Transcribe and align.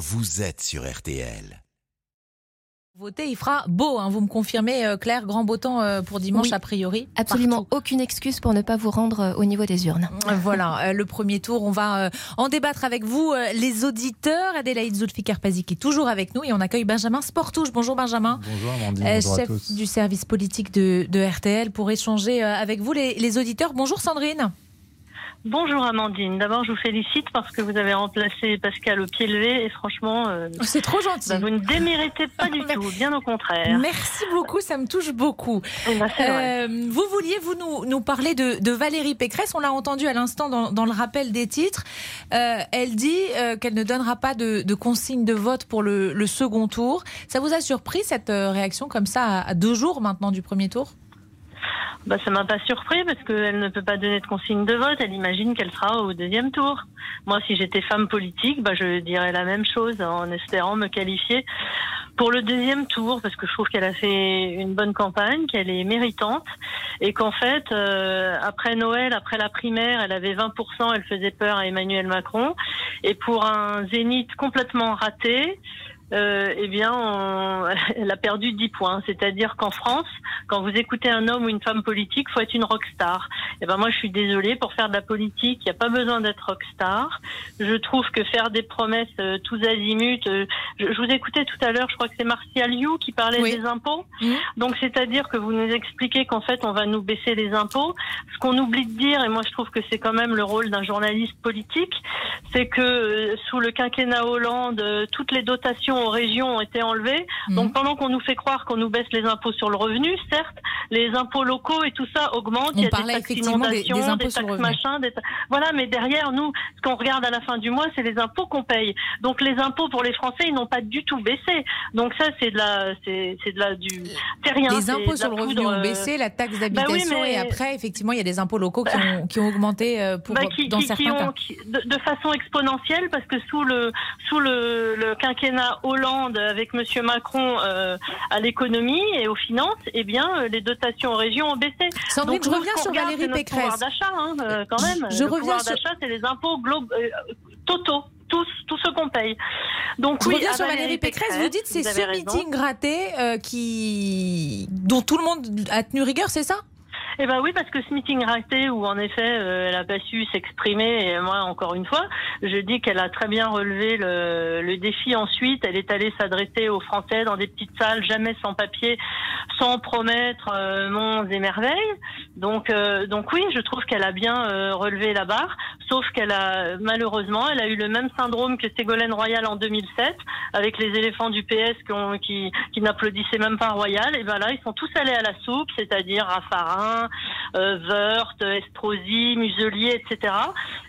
vous 0.00 0.40
êtes 0.40 0.62
sur 0.62 0.90
RTL. 0.90 1.62
Voter, 2.98 3.26
il 3.28 3.36
fera 3.36 3.64
beau, 3.68 3.98
hein. 3.98 4.08
vous 4.10 4.20
me 4.22 4.26
confirmez, 4.26 4.84
euh, 4.84 4.96
Claire, 4.96 5.24
grand 5.26 5.44
beau 5.44 5.56
temps 5.58 5.80
euh, 5.80 6.00
pour 6.02 6.20
dimanche 6.20 6.46
Oui, 6.48 6.52
a 6.54 6.58
priori. 6.58 7.08
Absolument 7.16 7.64
partout. 7.64 7.76
aucune 7.76 8.00
excuse 8.00 8.40
pour 8.40 8.52
ne 8.54 8.62
pas 8.62 8.76
vous 8.76 8.90
rendre 8.90 9.20
euh, 9.20 9.34
au 9.34 9.44
niveau 9.44 9.64
des 9.66 9.86
urnes. 9.86 10.08
Voilà, 10.42 10.88
euh, 10.88 10.92
le 10.94 11.04
premier 11.06 11.38
tour, 11.40 11.62
on 11.62 11.70
va 11.70 12.06
euh, 12.06 12.10
en 12.38 12.48
débattre 12.48 12.84
avec 12.84 13.04
vous, 13.04 13.30
euh, 13.32 13.52
les 13.52 13.84
auditeurs. 13.84 14.54
Adélaïde 14.56 14.96
Zoulfikar-Pazi 14.96 15.64
qui 15.64 15.74
est 15.74 15.76
toujours 15.78 16.08
avec 16.08 16.34
nous 16.34 16.44
et 16.44 16.52
on 16.52 16.60
accueille 16.60 16.84
Benjamin 16.84 17.20
Sportouche. 17.22 17.72
Bonjour 17.72 17.94
Benjamin. 17.94 18.40
Bonjour 18.50 18.72
Amandine, 18.72 19.06
Euh, 19.06 19.14
bonjour 19.16 19.34
à 19.34 19.36
chef 19.36 19.46
tous. 19.48 19.72
du 19.72 19.86
service 19.86 20.24
politique 20.24 20.72
de, 20.72 21.06
de 21.08 21.20
RTL 21.24 21.70
pour 21.70 21.90
échanger 21.90 22.42
euh, 22.42 22.54
avec 22.54 22.80
vous 22.80 22.92
les, 22.92 23.14
les 23.14 23.38
auditeurs. 23.38 23.72
Bonjour 23.74 24.00
Sandrine. 24.00 24.50
Bonjour 25.46 25.82
Amandine. 25.82 26.38
D'abord, 26.38 26.64
je 26.64 26.72
vous 26.72 26.76
félicite 26.76 27.24
parce 27.32 27.50
que 27.50 27.62
vous 27.62 27.74
avez 27.78 27.94
remplacé 27.94 28.58
Pascal 28.58 29.00
au 29.00 29.06
pied 29.06 29.26
levé 29.26 29.64
et 29.64 29.70
franchement, 29.70 30.28
euh, 30.28 30.50
C'est 30.60 30.82
trop 30.82 31.00
gentil. 31.00 31.30
bah, 31.30 31.38
vous 31.40 31.48
ne 31.48 31.58
déméritez 31.58 32.26
pas 32.26 32.48
du 32.50 32.60
tout, 32.60 32.90
bien 32.98 33.10
au 33.16 33.22
contraire. 33.22 33.78
Merci 33.78 34.24
beaucoup, 34.32 34.60
ça 34.60 34.76
me 34.76 34.86
touche 34.86 35.12
beaucoup. 35.14 35.62
Eh 35.88 35.94
ben. 35.98 36.10
Euh, 36.20 36.68
vous 36.90 37.04
vouliez 37.10 37.38
vous 37.42 37.54
nous, 37.54 37.86
nous 37.86 38.02
parler 38.02 38.34
de, 38.34 38.62
de 38.62 38.70
Valérie 38.70 39.14
Pécresse. 39.14 39.54
On 39.54 39.60
l'a 39.60 39.72
entendu 39.72 40.06
à 40.06 40.12
l'instant 40.12 40.50
dans, 40.50 40.72
dans 40.72 40.84
le 40.84 40.92
rappel 40.92 41.32
des 41.32 41.46
titres. 41.46 41.84
Euh, 42.34 42.58
elle 42.70 42.94
dit 42.94 43.16
qu'elle 43.62 43.74
ne 43.74 43.82
donnera 43.82 44.16
pas 44.16 44.34
de, 44.34 44.60
de 44.60 44.74
consigne 44.74 45.24
de 45.24 45.32
vote 45.32 45.64
pour 45.64 45.82
le, 45.82 46.12
le 46.12 46.26
second 46.26 46.68
tour. 46.68 47.02
Ça 47.28 47.40
vous 47.40 47.54
a 47.54 47.62
surpris 47.62 48.00
cette 48.04 48.28
réaction 48.28 48.88
comme 48.88 49.06
ça 49.06 49.24
à, 49.24 49.48
à 49.48 49.54
deux 49.54 49.72
jours 49.74 50.02
maintenant 50.02 50.32
du 50.32 50.42
premier 50.42 50.68
tour? 50.68 50.90
Bah, 52.06 52.16
ça 52.24 52.30
m'a 52.30 52.44
pas 52.44 52.58
surpris 52.66 53.04
parce 53.04 53.22
qu'elle 53.24 53.58
ne 53.58 53.68
peut 53.68 53.82
pas 53.82 53.96
donner 53.96 54.20
de 54.20 54.26
consigne 54.26 54.64
de 54.64 54.74
vote. 54.74 54.96
Elle 55.00 55.12
imagine 55.12 55.54
qu'elle 55.54 55.70
sera 55.70 56.02
au 56.02 56.12
deuxième 56.12 56.50
tour. 56.50 56.82
Moi, 57.26 57.40
si 57.46 57.56
j'étais 57.56 57.82
femme 57.82 58.08
politique, 58.08 58.62
bah, 58.62 58.74
je 58.74 59.00
dirais 59.00 59.32
la 59.32 59.44
même 59.44 59.64
chose 59.66 60.00
en 60.00 60.30
espérant 60.30 60.76
me 60.76 60.88
qualifier 60.88 61.44
pour 62.20 62.30
le 62.30 62.42
deuxième 62.42 62.86
tour 62.86 63.22
parce 63.22 63.34
que 63.34 63.46
je 63.46 63.52
trouve 63.54 63.68
qu'elle 63.68 63.84
a 63.84 63.94
fait 63.94 64.52
une 64.52 64.74
bonne 64.74 64.92
campagne, 64.92 65.46
qu'elle 65.46 65.70
est 65.70 65.84
méritante 65.84 66.44
et 67.00 67.14
qu'en 67.14 67.32
fait, 67.32 67.64
euh, 67.72 68.36
après 68.42 68.76
Noël, 68.76 69.14
après 69.14 69.38
la 69.38 69.48
primaire, 69.48 70.02
elle 70.02 70.12
avait 70.12 70.34
20%, 70.34 70.92
elle 70.94 71.04
faisait 71.04 71.30
peur 71.30 71.56
à 71.56 71.66
Emmanuel 71.66 72.06
Macron. 72.06 72.54
Et 73.04 73.14
pour 73.14 73.46
un 73.46 73.86
zénith 73.86 74.34
complètement 74.36 74.94
raté, 74.94 75.58
euh, 76.12 76.52
eh 76.56 76.68
bien, 76.68 76.92
on- 76.92 77.66
elle 77.96 78.10
a 78.10 78.16
perdu 78.16 78.52
10 78.52 78.68
points. 78.70 79.02
C'est-à-dire 79.06 79.56
qu'en 79.56 79.70
France, 79.70 80.06
quand 80.48 80.62
vous 80.62 80.70
écoutez 80.70 81.10
un 81.10 81.28
homme 81.28 81.44
ou 81.44 81.48
une 81.48 81.60
femme 81.62 81.82
politique, 81.82 82.28
faut 82.30 82.40
être 82.40 82.54
une 82.54 82.64
rockstar. 82.64 83.28
Et 83.62 83.66
ben 83.66 83.76
moi, 83.76 83.90
je 83.90 83.96
suis 83.96 84.10
désolée, 84.10 84.56
pour 84.56 84.72
faire 84.72 84.88
de 84.88 84.94
la 84.94 85.02
politique, 85.02 85.60
il 85.62 85.64
n'y 85.64 85.70
a 85.70 85.74
pas 85.74 85.88
besoin 85.88 86.20
d'être 86.20 86.44
rockstar. 86.46 87.20
Je 87.58 87.74
trouve 87.76 88.08
que 88.10 88.24
faire 88.24 88.50
des 88.50 88.62
promesses 88.62 89.08
euh, 89.20 89.38
tous 89.44 89.62
azimuts. 89.64 90.20
euh, 90.26 90.46
je, 90.78 90.92
je 90.92 90.96
vous 91.00 91.10
écoutais 91.10 91.44
tout 91.44 91.58
à 91.64 91.72
l'heure, 91.72 91.88
je 91.90 91.94
crois 91.96 92.08
que 92.08 92.14
c'est 92.18 92.24
Martial 92.24 92.72
You 92.74 92.98
qui 92.98 93.12
parlait 93.12 93.40
Oui. 93.40 93.56
des 93.56 93.64
impôts. 93.66 94.04
Donc, 94.56 94.76
c'est-à-dire 94.80 95.28
que 95.28 95.36
vous 95.36 95.52
nous 95.52 95.70
expliquez 95.72 96.26
qu'en 96.26 96.40
fait, 96.40 96.64
on 96.64 96.72
va 96.72 96.86
nous 96.86 97.02
baisser 97.02 97.34
les 97.34 97.52
impôts. 97.52 97.94
Ce 98.32 98.38
qu'on 98.38 98.56
oublie 98.58 98.86
de 98.86 98.98
dire, 98.98 99.22
et 99.24 99.28
moi, 99.28 99.42
je 99.46 99.52
trouve 99.52 99.70
que 99.70 99.80
c'est 99.90 99.98
quand 99.98 100.12
même 100.12 100.34
le 100.34 100.44
rôle 100.44 100.70
d'un 100.70 100.82
journaliste 100.82 101.36
politique, 101.42 101.94
c'est 102.52 102.66
que 102.68 102.80
euh, 102.80 103.36
sous 103.48 103.60
le 103.60 103.70
quinquennat 103.70 104.24
Hollande, 104.26 104.82
toutes 105.12 105.32
les 105.32 105.42
dotations 105.42 105.99
aux 106.06 106.10
régions 106.10 106.56
ont 106.56 106.60
été 106.60 106.82
enlevées. 106.82 107.26
Mhm. 107.48 107.54
Donc 107.56 107.72
pendant 107.74 107.96
qu'on 107.96 108.08
nous 108.08 108.20
fait 108.20 108.34
croire 108.34 108.64
qu'on 108.64 108.76
nous 108.76 108.88
baisse 108.90 109.06
les 109.12 109.24
impôts 109.24 109.52
sur 109.52 109.70
le 109.70 109.76
revenu, 109.76 110.16
certes, 110.32 110.56
les 110.90 111.10
impôts 111.14 111.44
locaux 111.44 111.84
et 111.84 111.92
tout 111.92 112.06
ça 112.14 112.34
augmentent. 112.34 112.72
On 112.74 112.78
Il 112.78 112.84
y 112.84 112.86
a 112.86 112.90
parlait 112.90 113.06
des 113.06 113.12
taxes 113.20 113.30
effectivement 113.30 113.68
des- 113.68 113.82
des 113.82 114.02
impôts 114.04 114.24
des 114.24 114.30
sur 114.30 114.40
taxes 114.42 114.50
revenu. 114.52 114.62
machin, 114.62 114.98
des 115.00 115.12
ta- 115.12 115.20
voilà. 115.48 115.72
Mais 115.74 115.86
derrière 115.86 116.32
nous, 116.32 116.52
ce 116.76 116.82
qu'on 116.82 116.96
regarde 116.96 117.24
à 117.24 117.30
la 117.30 117.40
fin 117.42 117.58
du 117.58 117.70
mois, 117.70 117.86
c'est 117.94 118.02
les 118.02 118.18
impôts 118.18 118.46
qu'on 118.46 118.62
paye. 118.64 118.94
Donc 119.20 119.40
les 119.40 119.56
impôts 119.58 119.88
pour 119.88 120.02
les 120.02 120.12
Français, 120.14 120.44
ils 120.48 120.54
n'ont 120.54 120.66
pas 120.66 120.80
du 120.80 121.04
tout 121.04 121.20
baissé. 121.22 121.64
Donc 121.94 122.12
ça, 122.18 122.26
c'est 122.40 122.50
de 122.50 122.56
la, 122.58 122.94
c'est 123.04 123.36
de 123.52 123.58
la 123.58 123.74
du, 123.74 123.88
c'est 124.44 124.52
rien. 124.52 124.70
Les 124.70 124.90
impôts 124.90 125.16
sur 125.16 125.28
le 125.34 125.42
revenu 125.42 125.60
ont 125.66 125.70
euh, 125.72 125.80
baissé, 125.82 126.16
la 126.18 126.30
taxe 126.30 126.52
bah 126.58 126.66
oui, 126.66 126.70
d'habitation 126.74 127.20
mais- 127.22 127.32
et 127.34 127.38
après, 127.38 127.74
effectivement, 127.74 128.12
il 128.12 128.18
y 128.18 128.20
a 128.20 128.24
des 128.24 128.38
impôts 128.38 128.58
locaux 128.58 128.84
qui 128.84 128.96
ont, 128.96 129.26
qui 129.26 129.40
ont 129.40 129.48
augmenté 129.48 130.02
euh, 130.02 130.18
pour, 130.18 130.34
bah, 130.34 130.42
qui, 130.46 130.68
dans 130.68 130.78
qui- 130.78 130.86
certains 130.86 131.04
cas. 131.14 131.28
ont, 131.28 131.34
de, 131.66 131.80
de 131.88 131.98
façon 132.00 132.32
exponentielle 132.32 133.08
parce 133.10 133.24
que 133.26 133.36
sous 133.48 133.62
le 133.64 133.92
sous 134.28 134.40
le, 134.40 134.94
le 134.96 135.14
quinquennat 135.16 135.78
Hollande 135.90 136.38
avec 136.38 136.72
Monsieur 136.74 137.02
Macron 137.02 137.58
euh, 137.60 137.96
à 138.30 138.40
l'économie 138.40 139.02
et 139.14 139.28
aux 139.28 139.34
finances, 139.36 139.74
eh 139.92 140.04
bien 140.04 140.28
euh, 140.38 140.48
les 140.48 140.60
dotations 140.60 141.12
aux 141.12 141.16
régions 141.16 141.48
ont 141.48 141.56
baissé. 141.56 141.88
Sandrine, 142.08 142.38
Donc, 142.40 142.44
je 142.44 142.50
reviens 142.58 142.72
ce 142.76 142.82
sur 142.82 142.92
Valérie 142.92 143.28
Pécresse. 143.28 143.78
d'achat 143.78 144.12
hein, 144.16 144.36
euh, 144.40 144.64
quand 144.68 144.80
même. 144.82 145.06
Je 145.10 145.18
le 145.24 145.24
reviens 145.26 145.38
pouvoir 145.40 145.60
sur- 145.62 145.70
d'achat, 145.74 145.94
c'est 146.00 146.08
les 146.08 146.24
impôts 146.24 146.58
euh, 146.66 147.08
totaux. 147.66 148.04
Tous, 148.28 148.46
tous 148.68 148.78
ceux 148.84 148.92
qu'on 148.92 149.08
paye. 149.08 149.36
Donc 149.98 150.22
Je 150.22 150.28
oui, 150.28 150.36
reviens 150.36 150.52
sur 150.52 150.64
Valérie 150.64 150.98
Pécresse. 150.98 151.36
Vous 151.36 151.48
dites 151.48 151.66
c'est 151.66 151.82
ce 151.82 152.00
raison. 152.00 152.12
meeting 152.32 152.54
raté 152.54 152.96
euh, 153.18 153.38
qui 153.38 154.68
dont 154.70 155.02
tout 155.02 155.18
le 155.18 155.24
monde 155.24 155.48
a 155.68 155.82
tenu 155.82 156.02
rigueur, 156.02 156.28
c'est 156.30 156.44
ça? 156.44 156.60
Eh 157.22 157.26
ben 157.26 157.38
oui, 157.42 157.52
parce 157.52 157.68
que 157.68 157.82
ce 157.82 157.92
meeting 157.92 158.24
raté 158.24 158.70
où 158.70 158.86
en 158.86 158.96
effet 158.96 159.20
euh, 159.20 159.68
elle 159.68 159.74
a 159.74 159.84
pas 159.84 159.98
su 159.98 160.24
s'exprimer 160.32 161.04
et 161.04 161.20
moi 161.20 161.40
encore 161.40 161.74
une 161.74 161.84
fois, 161.84 162.06
je 162.40 162.56
dis 162.62 162.80
qu'elle 162.80 162.98
a 162.98 163.10
très 163.10 163.28
bien 163.28 163.46
relevé 163.46 163.98
le, 163.98 164.62
le 164.62 164.78
défi. 164.78 165.14
Ensuite, 165.14 165.62
elle 165.66 165.76
est 165.76 165.92
allée 165.92 166.14
s'adresser 166.18 166.70
aux 166.70 166.80
Français 166.80 167.24
dans 167.24 167.36
des 167.36 167.46
petites 167.46 167.76
salles, 167.78 168.02
jamais 168.04 168.34
sans 168.42 168.54
papier, 168.54 168.96
sans 169.58 169.78
promettre 169.78 170.48
euh, 170.54 170.88
monts 170.88 171.28
et 171.28 171.40
merveilles. 171.40 171.92
Donc 172.36 172.70
euh, 172.70 173.06
donc 173.06 173.30
oui, 173.34 173.44
je 173.54 173.60
trouve 173.60 173.84
qu'elle 173.84 174.04
a 174.04 174.12
bien 174.12 174.50
euh, 174.50 174.74
relevé 174.74 175.12
la 175.12 175.26
barre. 175.26 175.58
Sauf 175.90 176.06
qu'elle 176.14 176.32
a 176.32 176.78
malheureusement, 176.80 177.50
elle 177.50 177.60
a 177.60 177.66
eu 177.66 177.76
le 177.76 177.88
même 177.88 178.08
syndrome 178.18 178.56
que 178.56 178.68
Ségolène 178.78 179.12
Royal 179.12 179.44
en 179.44 179.56
2007 179.56 180.16
avec 180.54 180.78
les 180.78 180.86
éléphants 180.86 181.28
du 181.28 181.42
PS 181.42 181.76
qui, 181.86 182.20
qui, 182.22 182.52
qui 182.72 182.80
n'applaudissaient 182.80 183.38
même 183.38 183.58
pas 183.58 183.68
Royal. 183.68 184.16
Et 184.16 184.24
ben 184.24 184.38
là, 184.38 184.52
ils 184.52 184.62
sont 184.62 184.72
tous 184.72 184.88
allés 184.94 185.12
à 185.12 185.20
la 185.20 185.34
soupe, 185.44 185.68
c'est-à-dire 185.76 186.24
Raffarin, 186.24 187.09
euh, 187.56 187.78
Wörth, 187.88 188.40
Estrosi, 188.42 189.36
Muselier, 189.36 190.00
etc. 190.02 190.32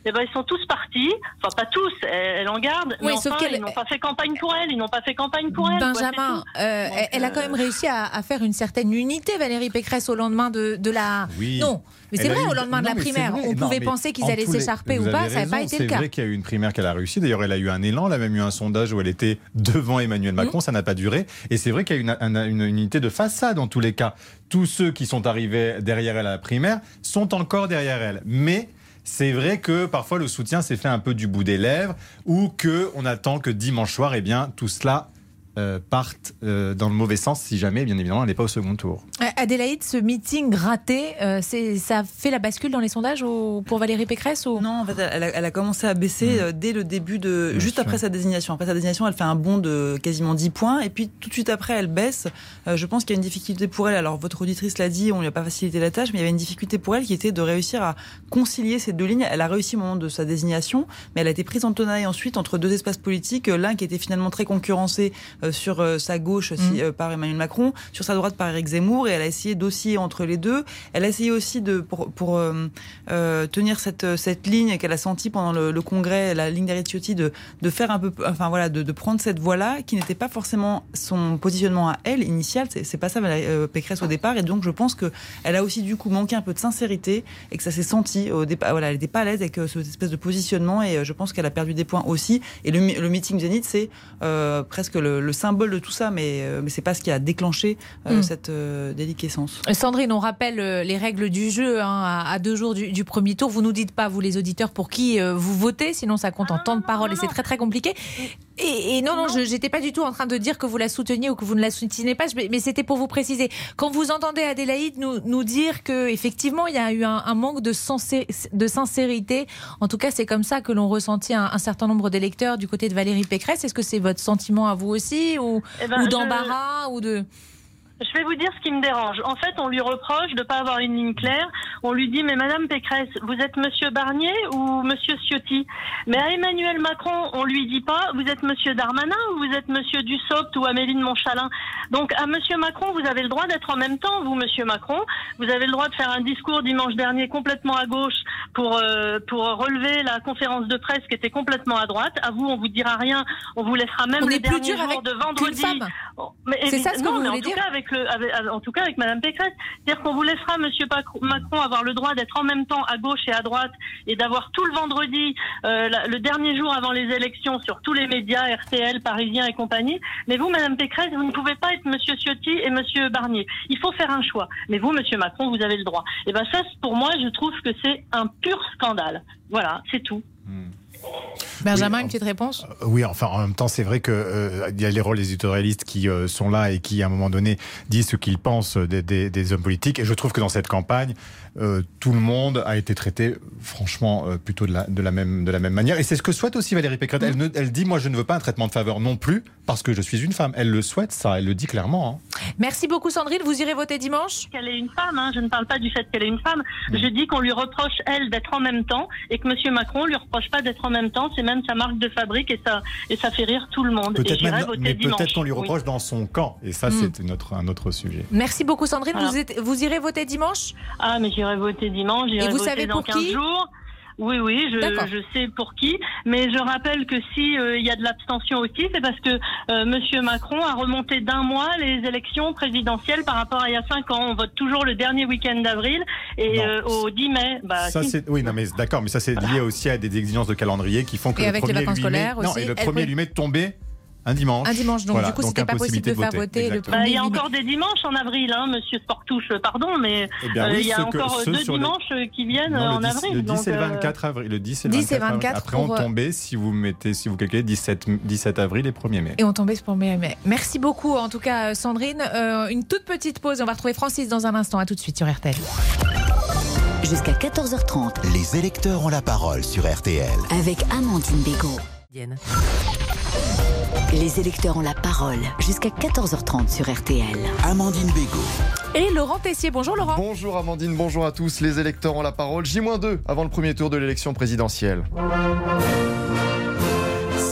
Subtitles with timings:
[0.06, 1.14] Et ben ils sont tous partis.
[1.38, 2.98] Enfin pas tous, elle, elle en garde.
[3.02, 4.72] Oui, mais sauf enfin, qu'elle- ils n'ont pas fait campagne pour elle.
[4.72, 5.80] Ils n'ont pas fait campagne pour elle.
[5.80, 9.38] Benjamin, euh, Donc, elle a quand euh, même réussi à, à faire une certaine unité,
[9.38, 11.28] Valérie Pécresse, au lendemain de, de la.
[11.40, 11.60] Oui.
[11.60, 11.82] Non,
[12.12, 13.80] mais c'est Elle a vrai, eu- au lendemain de la c'est primaire, on Non, pouvait
[13.80, 15.84] mais penser qu'ils en allaient s'écharper ou pas, avez ça n'a pas raison, été C'est
[15.84, 15.98] le cas.
[15.98, 17.20] vrai qu'il y a eu une primaire qu'elle a réussi.
[17.20, 18.08] D'ailleurs, elle a eu un élan.
[18.08, 20.58] Elle a même eu un sondage où elle était devant Emmanuel Macron.
[20.58, 20.62] Mmh.
[20.62, 21.26] Ça n'a pas duré.
[21.50, 23.94] Et c'est vrai qu'il y a une, un- une unité de façade dans tous les
[23.94, 24.16] cas.
[24.50, 28.22] Tous ceux qui sont arrivés derrière elle à la primaire sont encore derrière elle.
[28.26, 28.70] Mais
[29.04, 31.96] c'est vrai que parfois le soutien s'est fait un peu du bout des lèvres
[32.26, 35.10] ou que on attend que dimanche soir, eh bien, tout cela
[35.58, 38.48] euh, parte euh, dans le mauvais sens si jamais, bien évidemment, elle n'est pas au
[38.48, 39.04] second tour.
[39.22, 43.62] Euh, Adélaïde, ce meeting raté, euh, c'est- ça fait la bascule dans les sondages au-
[43.62, 44.60] pour Valérie Pécresse ou...
[44.62, 47.50] Non, en fait, elle a, elle a commencé à baisser euh, dès le début de.
[47.52, 47.84] Bien juste sûr.
[47.84, 48.54] après sa désignation.
[48.54, 50.80] Après sa désignation, elle fait un bond de quasiment 10 points.
[50.82, 52.28] Et puis, tout de suite après, elle baisse.
[52.68, 53.96] Euh, je pense qu'il y a une difficulté pour elle.
[53.96, 56.24] Alors, votre auditrice l'a dit, on lui a pas facilité la tâche, mais il y
[56.24, 57.96] avait une difficulté pour elle qui était de réussir à
[58.30, 59.26] concilier ces deux lignes.
[59.30, 62.06] Elle a réussi au moment de sa désignation, mais elle a été prise en tenaille
[62.06, 63.48] ensuite entre deux espaces politiques.
[63.48, 65.12] L'un qui était finalement très concurrencé
[65.50, 66.80] sur euh, sa gauche si- Mhm.
[66.82, 69.98] euh, par Emmanuel Macron, sur sa droite par Éric Zemmour, et elle a essayé d'osciller
[69.98, 70.64] entre les deux.
[70.94, 72.68] Elle a essayé aussi de pour, pour euh,
[73.10, 76.88] euh, tenir cette cette ligne qu'elle a sentie pendant le, le congrès, la ligne d'Eric
[76.88, 80.16] Ciotti, de de faire un peu, enfin voilà, de, de prendre cette voie-là qui n'était
[80.16, 82.68] pas forcément son positionnement à elle initial.
[82.84, 85.12] C'est pas ça Valérie euh, Pécresse au départ, et donc je pense que
[85.44, 88.32] elle a aussi du coup manqué un peu de sincérité et que ça s'est senti
[88.32, 88.72] au départ.
[88.72, 91.14] Voilà, elle n'était pas à l'aise avec euh, cette espèce de positionnement, et euh, je
[91.14, 92.42] pense qu'elle a perdu des points aussi.
[92.64, 93.90] Et le, meeting Zénith, c'est
[94.24, 97.12] euh, presque le, le symbole de tout ça, mais euh, mais c'est pas ce qui
[97.12, 98.24] a déclenché euh, Mm.
[98.24, 99.62] cette euh, déliquescence.
[99.74, 100.56] Sandrine, on rappelle
[100.86, 103.50] les règles du jeu hein, à, à deux jours du, du premier tour.
[103.50, 106.52] Vous nous dites pas, vous les auditeurs, pour qui euh, vous votez, sinon ça compte
[106.52, 107.94] en temps de parole et c'est très très compliqué.
[108.58, 110.90] Et, non, non, je n'étais pas du tout en train de dire que vous la
[110.90, 113.50] souteniez ou que vous ne la souteniez pas, mais, c'était pour vous préciser.
[113.76, 117.72] Quand vous entendez Adélaïde nous, nous dire qu'effectivement, il y a eu un, manque de,
[117.72, 119.48] de, sincérité,
[119.80, 122.90] en tout cas, c'est comme ça que l'on ressentit un, certain nombre d'électeurs du côté
[122.90, 123.64] de Valérie Pécresse.
[123.64, 127.26] Est-ce que c'est votre sentiment à vous aussi, ou, eh ben, ou d'embarras, ou de...
[128.02, 129.22] Je vais vous dire ce qui me dérange.
[129.26, 131.48] En fait, on lui reproche de ne pas avoir une ligne claire.
[131.84, 135.68] On lui dit, mais Madame Pécresse, vous êtes Monsieur Barnier ou Monsieur Ciotti?
[136.08, 139.68] Mais à Emmanuel Macron, on lui dit pas, vous êtes Monsieur Darmanin ou vous êtes
[139.68, 141.50] Monsieur Dussopt ou Amélie de Montchalin?
[141.92, 145.00] Donc à Monsieur Macron, vous avez le droit d'être en même temps, vous Monsieur Macron.
[145.38, 148.24] Vous avez le droit de faire un discours dimanche dernier complètement à gauche
[148.56, 152.14] pour euh, pour relever la conférence de presse qui était complètement à droite.
[152.24, 153.24] À vous, on vous dira rien.
[153.56, 155.64] On vous laissera même on les derniers jours avec de vendredi.
[156.66, 157.58] C'est ça ce que vous voulez dire
[158.52, 159.54] en tout cas avec Madame Pécresse.
[159.86, 160.86] C'est-à-dire qu'on vous laissera Monsieur
[161.22, 163.72] Macron avoir le droit d'être en même temps à gauche et à droite
[164.08, 165.36] et d'avoir tout le vendredi,
[165.66, 170.00] euh, le dernier jour avant les élections, sur tous les médias, RTL, Parisien et compagnie.
[170.28, 173.46] Mais vous, Madame Pécresse, vous ne pouvez pas être Monsieur Ciotti et Monsieur Barnier.
[173.70, 174.48] Il faut faire un choix.
[174.70, 176.04] Mais vous, Monsieur Macron, vous avez le droit.
[176.28, 179.24] Et ben ça, pour moi, je trouve que c'est un pur scandale.
[179.50, 180.24] Voilà, c'est tout.
[181.64, 182.66] Benjamin, une petite réponse?
[182.82, 185.30] Euh, Oui, enfin, en même temps, c'est vrai qu'il euh, y a les rôles des
[185.30, 187.58] éditorialistes qui euh, sont là et qui, à un moment donné,
[187.90, 190.00] disent ce qu'ils pensent des, hommes politiques.
[190.00, 191.14] Et je trouve que dans cette campagne,
[192.00, 195.60] tout le monde a été traité, franchement, plutôt de la, de, la même, de la
[195.60, 196.00] même manière.
[196.00, 197.22] Et c'est ce que souhaite aussi Valérie Pécresse.
[197.22, 199.84] Elle, elle, dit, moi, je ne veux pas un traitement de faveur non plus, parce
[199.84, 200.54] que je suis une femme.
[200.56, 202.22] Elle le souhaite, ça, elle le dit clairement.
[202.24, 202.42] Hein.
[202.58, 203.42] Merci beaucoup, Sandrine.
[203.44, 204.50] Vous irez voter dimanche?
[204.52, 205.32] Qu'elle est une femme, hein.
[205.34, 206.64] je ne parle pas du fait qu'elle est une femme.
[206.90, 206.98] Mm.
[206.98, 209.74] Je dis qu'on lui reproche, elle, d'être en même temps, et que M.
[209.74, 211.30] Macron lui reproche pas d'être en même temps.
[211.36, 214.16] C'est sa marque de fabrique et ça, et ça fait rire tout le monde.
[214.16, 214.42] Peut-être
[214.80, 216.58] mais peut-être qu'on lui reproche dans son camp.
[216.64, 217.12] Et ça, hmm.
[217.14, 218.26] c'est notre, un autre sujet.
[218.32, 219.16] Merci beaucoup, Sandrine.
[219.18, 220.74] Vous, vous, irez voter dimanche?
[221.00, 222.32] Ah, mais j'irai voter dimanche.
[222.32, 223.32] Et vous savez pour qui?
[223.32, 223.70] jours.
[224.22, 227.90] Oui, oui, je, je, sais pour qui, mais je rappelle que si euh, il y
[227.90, 229.32] a de l'abstention aussi, c'est parce que
[229.72, 233.76] euh, Monsieur Macron a remonté d'un mois les élections présidentielles par rapport à il y
[233.76, 234.28] a cinq ans.
[234.30, 236.04] On vote toujours le dernier week-end d'avril
[236.38, 237.60] et euh, au 10 mai.
[237.64, 240.48] Bah, ça c'est oui, non mais d'accord, mais ça c'est lié aussi à des exigences
[240.48, 242.48] de calendrier qui font que et le avec les vacances scolaires aussi.
[242.48, 243.74] Non, et le premier lui met tombé
[244.26, 244.68] un dimanche.
[244.68, 247.18] Un dimanche, donc du coup, c'était pas possible de, faire voter, le bah, Il y
[247.18, 250.94] a encore des dimanches en avril, hein, monsieur Sportouche, pardon, mais eh euh, il y
[250.94, 253.34] a encore deux dimanches qui viennent en avril.
[253.34, 254.50] Le 10 et le 24 avril.
[254.50, 257.64] Le 10 et le 24, 24 Après, on tombait, si vous mettez, si vous calculez,
[257.64, 259.36] 17, 17 avril et 1er mai.
[259.38, 260.38] Et on tombait pour 1er mai.
[260.46, 262.22] Merci beaucoup, en tout cas, Sandrine.
[262.34, 263.62] Euh, une toute petite pause.
[263.62, 264.78] On va retrouver Francis dans un instant.
[264.78, 265.56] À tout de suite sur RTL.
[267.04, 270.30] Jusqu'à 14h30, les électeurs ont la parole sur RTL.
[270.52, 271.80] Avec Amandine Bégaud.
[274.14, 277.26] Les électeurs ont la parole jusqu'à 14h30 sur RTL.
[277.64, 278.44] Amandine Bégaud.
[278.94, 279.72] Et Laurent Tessier.
[279.72, 280.16] Bonjour Laurent.
[280.18, 281.62] Bonjour Amandine, bonjour à tous.
[281.62, 282.66] Les électeurs ont la parole.
[282.66, 285.04] J-2 avant le premier tour de l'élection présidentielle.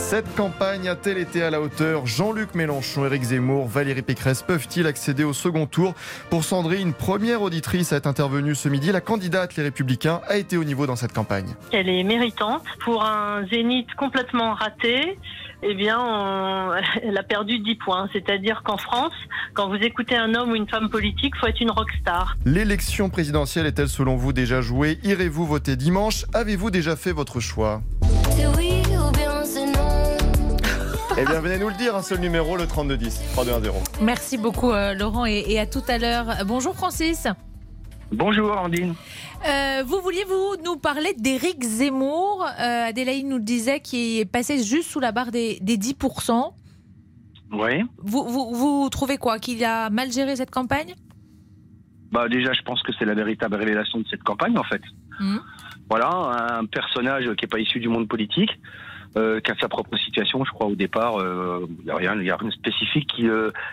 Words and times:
Cette 0.10 0.36
campagne 0.36 0.90
a-t-elle 0.90 1.20
été 1.20 1.44
à 1.44 1.52
la 1.52 1.62
hauteur 1.62 2.08
Jean-Luc 2.08 2.56
Mélenchon, 2.56 3.06
Éric 3.06 3.22
Zemmour, 3.22 3.68
Valérie 3.68 4.02
Pécresse 4.02 4.42
peuvent-ils 4.42 4.88
accéder 4.88 5.24
au 5.24 5.34
second 5.34 5.68
tour 5.68 5.94
Pour 6.32 6.44
Sandrine, 6.44 6.94
première 6.94 7.44
auditrice 7.44 7.94
à 7.94 7.98
être 7.98 8.08
intervenue 8.08 8.56
ce 8.56 8.70
midi, 8.70 8.92
la 8.92 9.02
candidate 9.02 9.56
Les 9.56 9.62
Républicains 9.62 10.22
a 10.28 10.38
été 10.38 10.58
au 10.58 10.64
niveau 10.64 10.88
dans 10.88 10.96
cette 10.96 11.14
campagne. 11.14 11.54
Elle 11.72 11.90
est 11.90 12.04
méritante 12.04 12.64
pour 12.80 13.06
un 13.06 13.46
zénith 13.52 13.94
complètement 14.00 14.56
raté 14.56 15.20
eh 15.62 15.76
bien, 15.76 16.72
elle 17.04 17.16
a 17.16 17.22
perdu 17.22 17.60
10 17.60 17.76
points. 17.76 18.10
C'est-à-dire 18.12 18.64
qu'en 18.64 18.78
France, 18.78 19.14
quand 19.54 19.70
vous 19.70 19.76
écoutez 19.76 20.18
un 20.18 20.34
homme 20.34 20.54
ou 20.54 20.56
une 20.56 20.68
femme 20.68 20.90
politique, 20.90 21.36
faut 21.40 21.46
être 21.46 21.62
une 21.62 21.70
rockstar. 21.70 22.36
L'élection 22.46 23.12
présidentielle 23.12 23.68
est-elle 23.68 23.90
selon 23.90 24.16
vous 24.16 24.34
déjà 24.34 24.62
jouée 24.62 24.98
Irez-vous 25.04 25.46
voter 25.46 25.76
dimanche 25.76 26.26
Avez-vous 26.34 26.72
déjà 26.72 26.96
fait 26.96 27.12
votre 27.12 27.40
choix 27.40 27.84
oui 28.58 28.82
ou 28.88 29.12
bien. 29.12 29.39
Eh 31.22 31.26
bien, 31.26 31.42
venez 31.42 31.60
nous 31.60 31.68
le 31.68 31.76
dire, 31.76 31.98
un 31.98 32.02
seul 32.02 32.22
numéro, 32.22 32.56
le 32.56 32.66
3210, 32.66 33.34
3210. 33.34 34.00
Merci 34.02 34.38
beaucoup, 34.38 34.72
euh, 34.72 34.94
Laurent, 34.94 35.26
et 35.26 35.60
à 35.60 35.66
tout 35.66 35.82
à 35.90 35.98
l'heure. 35.98 36.28
Bonjour, 36.46 36.74
Francis. 36.74 37.28
Bonjour 38.10 38.58
Andine. 38.58 38.96
Euh, 39.46 39.84
vous 39.86 40.00
vouliez 40.00 40.24
vous 40.24 40.56
nous 40.64 40.78
parler 40.78 41.14
d'Éric 41.18 41.62
Zemmour. 41.62 42.46
Euh, 42.46 42.88
Adélaïde 42.88 43.28
nous 43.28 43.36
le 43.36 43.44
disait, 43.44 43.82
qui 43.82 44.22
est 44.22 44.26
passé 44.26 44.64
juste 44.64 44.90
sous 44.90 45.02
la 45.02 45.12
barre 45.12 45.32
des, 45.32 45.60
10%. 45.60 46.54
Oui. 47.52 47.84
Vous, 47.98 48.54
vous, 48.54 48.90
trouvez 48.90 49.18
quoi? 49.18 49.40
Qu'il 49.40 49.66
a 49.66 49.90
mal 49.90 50.14
géré 50.14 50.38
cette 50.38 50.52
campagne? 50.52 50.96
Bah 52.14 52.30
Déjà, 52.30 52.54
je 52.54 52.62
pense 52.62 52.82
que 52.82 52.94
c'est 52.98 53.06
la 53.06 53.14
véritable 53.14 53.56
révélation 53.56 54.00
de 54.00 54.06
cette 54.10 54.24
campagne, 54.24 54.58
en 54.58 54.64
fait. 54.64 54.82
Hmm. 55.20 55.40
Voilà, 55.90 56.60
un 56.60 56.66
personnage 56.66 57.26
qui 57.36 57.44
n'est 57.44 57.50
pas 57.50 57.60
issu 57.60 57.82
du 57.82 57.90
monde 57.90 58.08
politique, 58.08 58.52
euh, 59.18 59.40
qui 59.40 59.52
a 59.52 59.56
sa 59.60 59.68
propre 59.68 59.98
situation, 59.98 60.44
je 60.46 60.52
crois, 60.52 60.68
au 60.68 60.76
départ. 60.76 61.16
Il 61.20 61.86
n'y 61.86 61.92
a, 61.92 61.96
rien, 61.96 62.12
a 62.12 62.38
rien 62.38 62.50
de 62.50 62.54
spécifique 62.54 63.10
qui, 63.16 63.28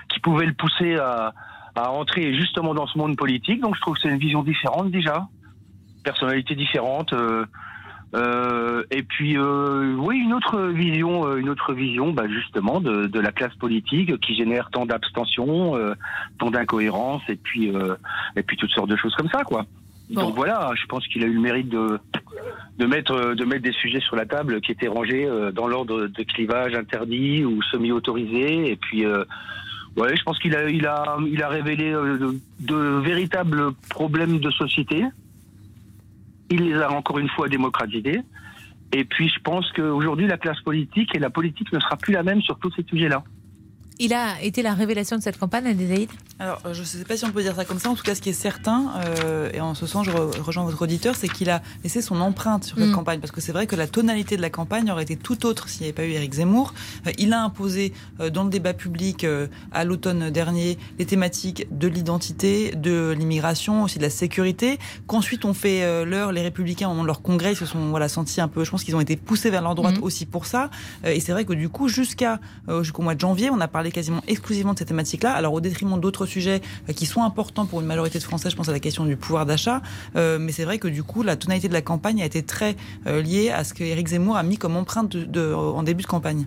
qui 0.08 0.20
pouvait 0.20 0.46
le 0.46 0.54
pousser 0.54 0.96
à 0.96 1.34
à 1.76 1.90
entrer 1.90 2.34
justement 2.34 2.74
dans 2.74 2.86
ce 2.86 2.98
monde 2.98 3.16
politique. 3.16 3.60
Donc 3.60 3.76
je 3.76 3.80
trouve 3.80 3.94
que 3.94 4.00
c'est 4.00 4.08
une 4.08 4.18
vision 4.18 4.42
différente 4.42 4.90
déjà, 4.90 5.28
personnalité 6.02 6.54
différente. 6.54 7.12
Euh, 7.12 7.44
euh, 8.14 8.84
et 8.90 9.02
puis 9.02 9.36
euh, 9.36 9.94
oui, 9.98 10.18
une 10.18 10.32
autre 10.32 10.58
vision, 10.68 11.36
une 11.36 11.50
autre 11.50 11.74
vision, 11.74 12.12
bah, 12.12 12.28
justement 12.28 12.80
de, 12.80 13.06
de, 13.06 13.20
la 13.20 13.30
classe 13.30 13.54
politique 13.56 14.18
qui 14.20 14.34
génère 14.34 14.70
tant 14.70 14.86
d'abstention, 14.86 15.74
tant 16.38 16.50
d'incohérences, 16.50 17.22
et 17.28 17.36
puis 17.36 17.72
et 18.36 18.42
puis 18.42 18.56
toutes 18.56 18.70
sortes 18.70 18.88
de 18.88 18.96
choses 18.96 19.14
comme 19.16 19.28
ça, 19.28 19.44
quoi. 19.44 19.66
Donc 20.10 20.34
voilà, 20.34 20.70
je 20.80 20.86
pense 20.86 21.06
qu'il 21.08 21.22
a 21.24 21.26
eu 21.26 21.34
le 21.34 21.40
mérite 21.40 21.68
de 21.68 21.98
de 22.78 22.86
mettre 22.86 23.34
de 23.34 23.44
mettre 23.44 23.62
des 23.62 23.72
sujets 23.72 24.00
sur 24.00 24.16
la 24.16 24.26
table 24.26 24.60
qui 24.60 24.70
étaient 24.70 24.88
rangés 24.88 25.28
dans 25.52 25.66
l'ordre 25.66 26.06
de 26.06 26.22
clivage 26.22 26.74
interdit 26.74 27.44
ou 27.44 27.62
semi 27.62 27.90
autorisé, 27.90 28.70
et 28.70 28.76
puis 28.76 29.04
Ouais, 29.96 30.14
je 30.14 30.22
pense 30.24 30.38
qu'il 30.38 30.54
a, 30.54 30.68
il 30.68 30.86
a, 30.86 31.16
il 31.26 31.42
a 31.42 31.48
révélé 31.48 31.90
euh, 31.90 32.34
de, 32.60 32.76
véritables 33.00 33.72
problèmes 33.88 34.40
de 34.40 34.50
société. 34.50 35.04
Il 36.50 36.64
les 36.66 36.74
a 36.74 36.92
encore 36.92 37.18
une 37.18 37.30
fois 37.30 37.48
démocratisés. 37.48 38.20
Et 38.92 39.04
puis, 39.04 39.28
je 39.28 39.40
pense 39.40 39.72
qu'aujourd'hui, 39.72 40.26
la 40.26 40.36
classe 40.36 40.60
politique 40.60 41.14
et 41.14 41.18
la 41.18 41.30
politique 41.30 41.72
ne 41.72 41.80
sera 41.80 41.96
plus 41.96 42.12
la 42.12 42.22
même 42.22 42.42
sur 42.42 42.58
tous 42.58 42.70
ces 42.76 42.84
sujets-là. 42.84 43.24
Il 43.98 44.12
a 44.12 44.40
été 44.42 44.62
la 44.62 44.74
révélation 44.74 45.16
de 45.16 45.22
cette 45.22 45.38
campagne, 45.38 45.66
Adélaïde? 45.66 46.10
Alors, 46.38 46.60
je 46.70 46.80
ne 46.80 46.84
sais 46.84 47.04
pas 47.04 47.16
si 47.16 47.24
on 47.24 47.30
peut 47.30 47.42
dire 47.42 47.54
ça 47.56 47.64
comme 47.64 47.78
ça. 47.78 47.88
En 47.88 47.94
tout 47.94 48.02
cas, 48.02 48.14
ce 48.14 48.20
qui 48.20 48.28
est 48.28 48.34
certain, 48.34 48.90
euh, 49.06 49.50
et 49.54 49.60
en 49.62 49.74
ce 49.74 49.86
sens, 49.86 50.04
je 50.04 50.10
rejoins 50.12 50.64
votre 50.64 50.82
auditeur, 50.82 51.16
c'est 51.16 51.28
qu'il 51.28 51.48
a 51.48 51.62
laissé 51.82 52.02
son 52.02 52.20
empreinte 52.20 52.64
sur 52.64 52.76
cette 52.76 52.88
mm. 52.88 52.92
campagne. 52.92 53.20
Parce 53.20 53.30
que 53.30 53.40
c'est 53.40 53.52
vrai 53.52 53.66
que 53.66 53.74
la 53.74 53.86
tonalité 53.86 54.36
de 54.36 54.42
la 54.42 54.50
campagne 54.50 54.90
aurait 54.90 55.04
été 55.04 55.16
tout 55.16 55.46
autre 55.46 55.70
s'il 55.70 55.80
n'y 55.82 55.86
avait 55.86 55.94
pas 55.94 56.04
eu 56.04 56.10
Éric 56.10 56.34
Zemmour. 56.34 56.74
Euh, 57.06 57.12
il 57.16 57.32
a 57.32 57.42
imposé 57.42 57.94
euh, 58.20 58.28
dans 58.28 58.44
le 58.44 58.50
débat 58.50 58.74
public 58.74 59.26
à 59.72 59.84
l'automne 59.84 60.30
dernier 60.30 60.78
les 60.98 61.06
thématiques 61.06 61.66
de 61.70 61.88
l'identité, 61.88 62.72
de 62.72 63.14
l'immigration, 63.16 63.84
aussi 63.84 63.98
de 63.98 64.02
la 64.02 64.10
sécurité. 64.10 64.78
Qu'ensuite, 65.06 65.44
on 65.46 65.54
fait 65.54 66.04
l'heure, 66.04 66.32
les 66.32 66.42
Républicains, 66.42 66.86
au 66.86 66.90
moment 66.90 67.02
de 67.02 67.06
leur 67.06 67.22
congrès, 67.22 67.52
ils 67.52 67.56
se 67.56 67.66
sont 67.66 67.88
voilà, 67.88 68.08
sentis 68.08 68.40
un 68.40 68.48
peu, 68.48 68.64
je 68.64 68.70
pense 68.70 68.84
qu'ils 68.84 68.96
ont 68.96 69.00
été 69.00 69.16
poussés 69.16 69.50
vers 69.50 69.62
leur 69.62 69.74
droite 69.74 69.98
mm. 69.98 70.02
aussi 70.02 70.26
pour 70.26 70.46
ça. 70.46 70.70
et 71.04 71.20
c'est 71.20 71.32
vrai 71.32 71.44
que 71.44 71.54
du 71.54 71.68
coup, 71.68 71.88
jusqu'à 71.88 72.40
jusqu'au 72.82 73.02
mois 73.02 73.14
de 73.14 73.20
janvier, 73.20 73.50
on 73.50 73.60
a 73.60 73.68
parlé 73.68 73.85
quasiment 73.90 74.22
exclusivement 74.26 74.74
de 74.74 74.78
cette 74.78 74.88
thématique-là, 74.88 75.32
alors 75.32 75.52
au 75.52 75.60
détriment 75.60 76.00
d'autres 76.00 76.26
sujets 76.26 76.60
euh, 76.88 76.92
qui 76.92 77.06
sont 77.06 77.22
importants 77.22 77.66
pour 77.66 77.80
une 77.80 77.86
majorité 77.86 78.18
de 78.18 78.24
Français, 78.24 78.50
je 78.50 78.56
pense 78.56 78.68
à 78.68 78.72
la 78.72 78.80
question 78.80 79.04
du 79.04 79.16
pouvoir 79.16 79.46
d'achat, 79.46 79.82
euh, 80.16 80.38
mais 80.38 80.52
c'est 80.52 80.64
vrai 80.64 80.78
que 80.78 80.88
du 80.88 81.02
coup, 81.02 81.22
la 81.22 81.36
tonalité 81.36 81.68
de 81.68 81.72
la 81.72 81.82
campagne 81.82 82.22
a 82.22 82.24
été 82.24 82.42
très 82.42 82.76
euh, 83.06 83.22
liée 83.22 83.50
à 83.50 83.64
ce 83.64 83.74
que 83.74 83.84
Éric 83.84 84.08
Zemmour 84.08 84.36
a 84.36 84.42
mis 84.42 84.58
comme 84.58 84.76
empreinte 84.76 85.16
de, 85.16 85.52
en 85.52 85.82
début 85.82 86.02
de 86.02 86.08
campagne. 86.08 86.46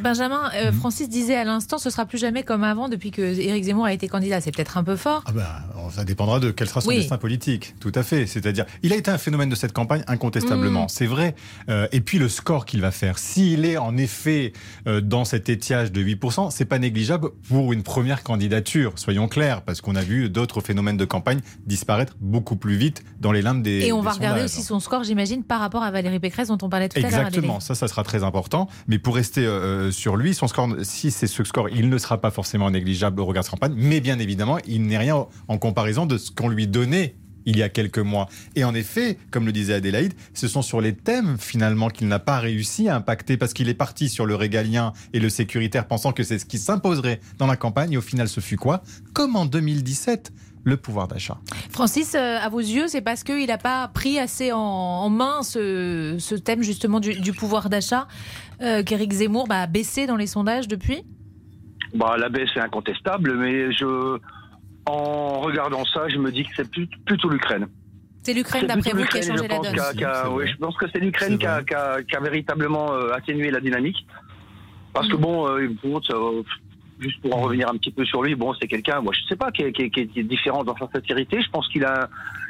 Benjamin, 0.00 0.50
Francis 0.78 1.08
disait 1.08 1.36
à 1.36 1.44
l'instant, 1.44 1.78
ce 1.78 1.90
sera 1.90 2.06
plus 2.06 2.18
jamais 2.18 2.44
comme 2.44 2.62
avant 2.62 2.88
depuis 2.88 3.10
que 3.10 3.22
Éric 3.22 3.64
Zemmour 3.64 3.86
a 3.86 3.92
été 3.92 4.06
candidat. 4.06 4.40
C'est 4.40 4.54
peut-être 4.54 4.76
un 4.76 4.84
peu 4.84 4.96
fort. 4.96 5.24
Ah 5.26 5.32
bah, 5.32 5.90
ça 5.90 6.04
dépendra 6.04 6.38
de 6.38 6.50
quel 6.50 6.68
sera 6.68 6.80
son 6.80 6.90
destin 6.90 7.18
politique, 7.18 7.74
tout 7.80 7.92
à 7.94 8.02
fait. 8.02 8.26
C'est-à-dire, 8.26 8.64
il 8.82 8.92
a 8.92 8.96
été 8.96 9.10
un 9.10 9.18
phénomène 9.18 9.48
de 9.48 9.54
cette 9.54 9.72
campagne 9.72 10.04
incontestablement, 10.06 10.84
mm. 10.84 10.88
c'est 10.88 11.06
vrai. 11.06 11.34
et 11.68 12.00
puis 12.00 12.18
le 12.18 12.28
score 12.28 12.64
qu'il 12.64 12.80
va 12.80 12.90
faire, 12.90 13.18
s'il 13.18 13.64
est 13.64 13.76
en 13.76 13.96
effet 13.96 14.52
dans 14.86 15.24
cet 15.24 15.48
étiage 15.48 15.90
de 15.92 16.02
8%, 16.02 16.50
c'est 16.56 16.64
pas 16.64 16.78
négligeable 16.78 17.28
pour 17.48 17.74
une 17.74 17.82
première 17.82 18.22
candidature, 18.22 18.94
soyons 18.96 19.28
clairs, 19.28 19.60
parce 19.60 19.82
qu'on 19.82 19.94
a 19.94 20.00
vu 20.00 20.30
d'autres 20.30 20.62
phénomènes 20.62 20.96
de 20.96 21.04
campagne 21.04 21.40
disparaître 21.66 22.16
beaucoup 22.18 22.56
plus 22.56 22.76
vite 22.76 23.04
dans 23.20 23.30
les 23.30 23.42
limbes 23.42 23.62
des 23.62 23.84
Et 23.84 23.92
on 23.92 24.00
va 24.00 24.12
regarder 24.12 24.42
aussi 24.42 24.62
son 24.62 24.80
score, 24.80 25.04
j'imagine, 25.04 25.44
par 25.44 25.60
rapport 25.60 25.82
à 25.82 25.90
Valérie 25.90 26.18
Pécresse 26.18 26.48
dont 26.48 26.56
on 26.62 26.70
parlait 26.70 26.88
tout 26.88 26.98
à 26.98 27.02
l'heure. 27.02 27.26
Exactement, 27.26 27.60
ça, 27.60 27.74
ça 27.74 27.88
sera 27.88 28.04
très 28.04 28.24
important. 28.24 28.68
Mais 28.88 28.98
pour 28.98 29.16
rester 29.16 29.44
euh, 29.44 29.50
euh, 29.50 29.90
sur 29.90 30.16
lui, 30.16 30.32
son 30.32 30.48
score, 30.48 30.68
si 30.82 31.10
c'est 31.10 31.26
ce 31.26 31.44
score, 31.44 31.68
il 31.68 31.90
ne 31.90 31.98
sera 31.98 32.22
pas 32.22 32.30
forcément 32.30 32.70
négligeable 32.70 33.20
au 33.20 33.26
regard 33.26 33.44
de 33.44 33.50
campagne, 33.50 33.74
mais 33.76 34.00
bien 34.00 34.18
évidemment, 34.18 34.56
il 34.66 34.86
n'est 34.86 34.98
rien 34.98 35.26
en 35.48 35.58
comparaison 35.58 36.06
de 36.06 36.16
ce 36.16 36.30
qu'on 36.30 36.48
lui 36.48 36.66
donnait 36.66 37.16
il 37.46 37.56
y 37.56 37.62
a 37.62 37.68
quelques 37.68 37.98
mois. 37.98 38.28
Et 38.54 38.64
en 38.64 38.74
effet, 38.74 39.18
comme 39.30 39.46
le 39.46 39.52
disait 39.52 39.74
Adélaïde, 39.74 40.14
ce 40.34 40.48
sont 40.48 40.62
sur 40.62 40.80
les 40.80 40.94
thèmes 40.94 41.38
finalement 41.38 41.88
qu'il 41.88 42.08
n'a 42.08 42.18
pas 42.18 42.38
réussi 42.38 42.88
à 42.88 42.96
impacter 42.96 43.36
parce 43.36 43.54
qu'il 43.54 43.68
est 43.68 43.74
parti 43.74 44.08
sur 44.08 44.26
le 44.26 44.34
régalien 44.34 44.92
et 45.12 45.20
le 45.20 45.28
sécuritaire 45.28 45.86
pensant 45.86 46.12
que 46.12 46.22
c'est 46.22 46.38
ce 46.38 46.46
qui 46.46 46.58
s'imposerait 46.58 47.20
dans 47.38 47.46
la 47.46 47.56
campagne 47.56 47.92
et 47.92 47.96
au 47.96 48.02
final 48.02 48.28
ce 48.28 48.40
fut 48.40 48.56
quoi? 48.56 48.82
Comme 49.14 49.36
en 49.36 49.46
2017 49.46 50.32
le 50.64 50.76
pouvoir 50.76 51.06
d'achat. 51.06 51.38
Francis, 51.70 52.16
euh, 52.16 52.38
à 52.38 52.48
vos 52.48 52.58
yeux, 52.58 52.88
c'est 52.88 53.00
parce 53.00 53.22
qu'il 53.22 53.46
n'a 53.46 53.56
pas 53.56 53.86
pris 53.86 54.18
assez 54.18 54.50
en, 54.52 55.08
main 55.08 55.44
ce, 55.44 56.34
thème 56.34 56.62
justement 56.62 56.98
du, 56.98 57.32
pouvoir 57.32 57.70
d'achat 57.70 58.08
euh, 58.60 58.82
qu'Éric 58.82 59.12
Zemmour 59.12 59.46
bah, 59.46 59.60
a 59.60 59.66
baissé 59.68 60.08
dans 60.08 60.16
les 60.16 60.26
sondages 60.26 60.66
depuis? 60.66 61.04
Bah, 61.94 62.16
La 62.18 62.28
baisse 62.28 62.50
est 62.56 62.60
incontestable, 62.60 63.36
mais 63.36 63.72
je, 63.72 64.18
en 64.86 65.40
regardant 65.40 65.84
ça, 65.84 66.08
je 66.08 66.18
me 66.18 66.30
dis 66.30 66.44
que 66.44 66.50
c'est 66.56 66.70
plutôt 67.04 67.28
l'Ukraine. 67.28 67.66
C'est 68.22 68.32
l'Ukraine, 68.32 68.66
d'après 68.66 68.92
vous, 68.92 69.04
qui 69.04 69.18
a 69.18 69.22
changé 69.22 69.46
la 69.46 69.58
donne. 69.58 70.46
je 70.46 70.56
pense 70.56 70.76
que 70.76 70.86
c'est 70.92 70.98
l'Ukraine 70.98 71.38
qui, 71.38 71.46
a, 71.46 72.20
véritablement 72.20 72.92
euh, 72.92 73.12
atténué 73.12 73.50
la 73.50 73.60
dynamique. 73.60 74.04
Parce 74.92 75.08
que 75.08 75.16
mm. 75.16 75.20
bon, 75.20 75.48
euh, 75.48 75.68
euh, 75.84 76.42
juste 76.98 77.20
pour 77.20 77.36
en 77.36 77.42
revenir 77.42 77.68
un 77.68 77.76
petit 77.76 77.92
peu 77.92 78.04
sur 78.04 78.22
lui, 78.22 78.34
bon, 78.34 78.54
c'est 78.54 78.66
quelqu'un, 78.66 79.00
moi, 79.00 79.12
je 79.12 79.28
sais 79.28 79.36
pas, 79.36 79.50
qui 79.52 79.62
est, 79.62 80.22
différent 80.24 80.64
dans 80.64 80.76
sa 80.76 80.88
sincérité. 80.90 81.40
Je 81.40 81.50
pense 81.50 81.68
qu'il 81.68 81.84
a, 81.84 82.08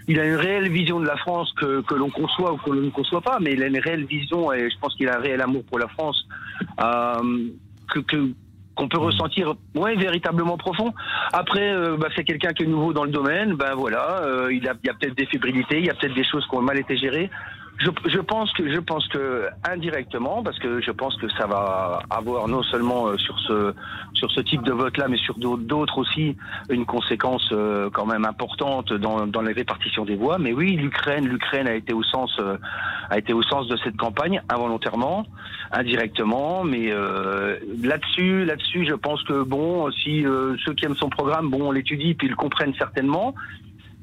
il 0.08 0.18
a 0.18 0.24
une 0.24 0.36
réelle 0.36 0.70
vision 0.70 0.98
de 0.98 1.06
la 1.06 1.16
France 1.16 1.52
que, 1.58 1.94
l'on 1.94 2.10
conçoit 2.10 2.54
ou 2.54 2.56
que 2.56 2.70
l'on 2.70 2.82
ne 2.82 2.90
conçoit 2.90 3.20
pas, 3.20 3.38
mais 3.40 3.52
il 3.52 3.62
a 3.62 3.66
une 3.66 3.78
réelle 3.78 4.06
vision 4.06 4.52
et 4.52 4.70
je 4.70 4.78
pense 4.78 4.94
qu'il 4.94 5.08
a 5.08 5.18
un 5.18 5.20
réel 5.20 5.42
amour 5.42 5.62
pour 5.64 5.78
la 5.78 5.88
France. 5.88 6.26
que, 6.78 8.00
que 8.00 8.30
qu'on 8.76 8.88
peut 8.88 8.98
ressentir 8.98 9.54
ouais, 9.74 9.96
véritablement 9.96 10.56
profond. 10.56 10.92
Après, 11.32 11.72
euh, 11.72 11.96
bah, 11.96 12.08
c'est 12.14 12.24
quelqu'un 12.24 12.52
qui 12.52 12.62
est 12.62 12.66
nouveau 12.66 12.92
dans 12.92 13.04
le 13.04 13.10
domaine, 13.10 13.54
ben 13.54 13.74
voilà, 13.74 14.20
euh, 14.22 14.52
il, 14.52 14.68
a, 14.68 14.74
il 14.82 14.86
y 14.86 14.90
a 14.90 14.94
peut-être 14.94 15.16
des 15.16 15.26
fébrilités, 15.26 15.78
il 15.78 15.86
y 15.86 15.90
a 15.90 15.94
peut-être 15.94 16.14
des 16.14 16.24
choses 16.24 16.46
qui 16.48 16.56
ont 16.56 16.62
mal 16.62 16.78
été 16.78 16.96
gérées. 16.96 17.30
Je, 17.78 17.90
je, 18.06 18.18
pense 18.20 18.50
que 18.52 18.72
je 18.72 18.78
pense 18.78 19.06
que 19.08 19.48
indirectement, 19.68 20.42
parce 20.42 20.58
que 20.58 20.80
je 20.80 20.90
pense 20.90 21.14
que 21.16 21.28
ça 21.30 21.46
va 21.46 22.00
avoir 22.08 22.48
non 22.48 22.62
seulement 22.62 23.08
euh, 23.08 23.18
sur 23.18 23.38
ce 23.40 23.74
sur 24.14 24.30
ce 24.30 24.40
type 24.40 24.62
de 24.62 24.72
vote-là, 24.72 25.08
mais 25.08 25.18
sur 25.18 25.36
d'autres 25.38 25.98
aussi 25.98 26.36
une 26.70 26.86
conséquence 26.86 27.46
euh, 27.52 27.90
quand 27.90 28.06
même 28.06 28.24
importante 28.24 28.94
dans, 28.94 29.26
dans 29.26 29.42
les 29.42 29.52
répartitions 29.52 30.06
des 30.06 30.16
voix. 30.16 30.38
Mais 30.38 30.54
oui, 30.54 30.76
l'Ukraine, 30.76 31.26
l'Ukraine 31.26 31.68
a 31.68 31.74
été 31.74 31.92
au 31.92 32.02
sens 32.02 32.34
euh, 32.40 32.56
a 33.10 33.18
été 33.18 33.34
au 33.34 33.42
sens 33.42 33.68
de 33.68 33.76
cette 33.84 33.96
campagne 33.96 34.40
involontairement, 34.48 35.26
indirectement. 35.70 36.64
Mais 36.64 36.90
là-dessus, 37.82 38.44
là-dessus, 38.44 38.86
je 38.86 38.94
pense 38.94 39.22
que 39.24 39.42
bon, 39.42 39.90
si 39.92 40.24
ceux 40.64 40.74
qui 40.74 40.86
aiment 40.86 40.96
son 40.96 41.10
programme, 41.10 41.50
bon, 41.50 41.68
on 41.68 41.70
l'étudie 41.72 42.14
puis 42.14 42.26
ils 42.26 42.30
le 42.30 42.36
comprennent 42.36 42.74
certainement 42.74 43.34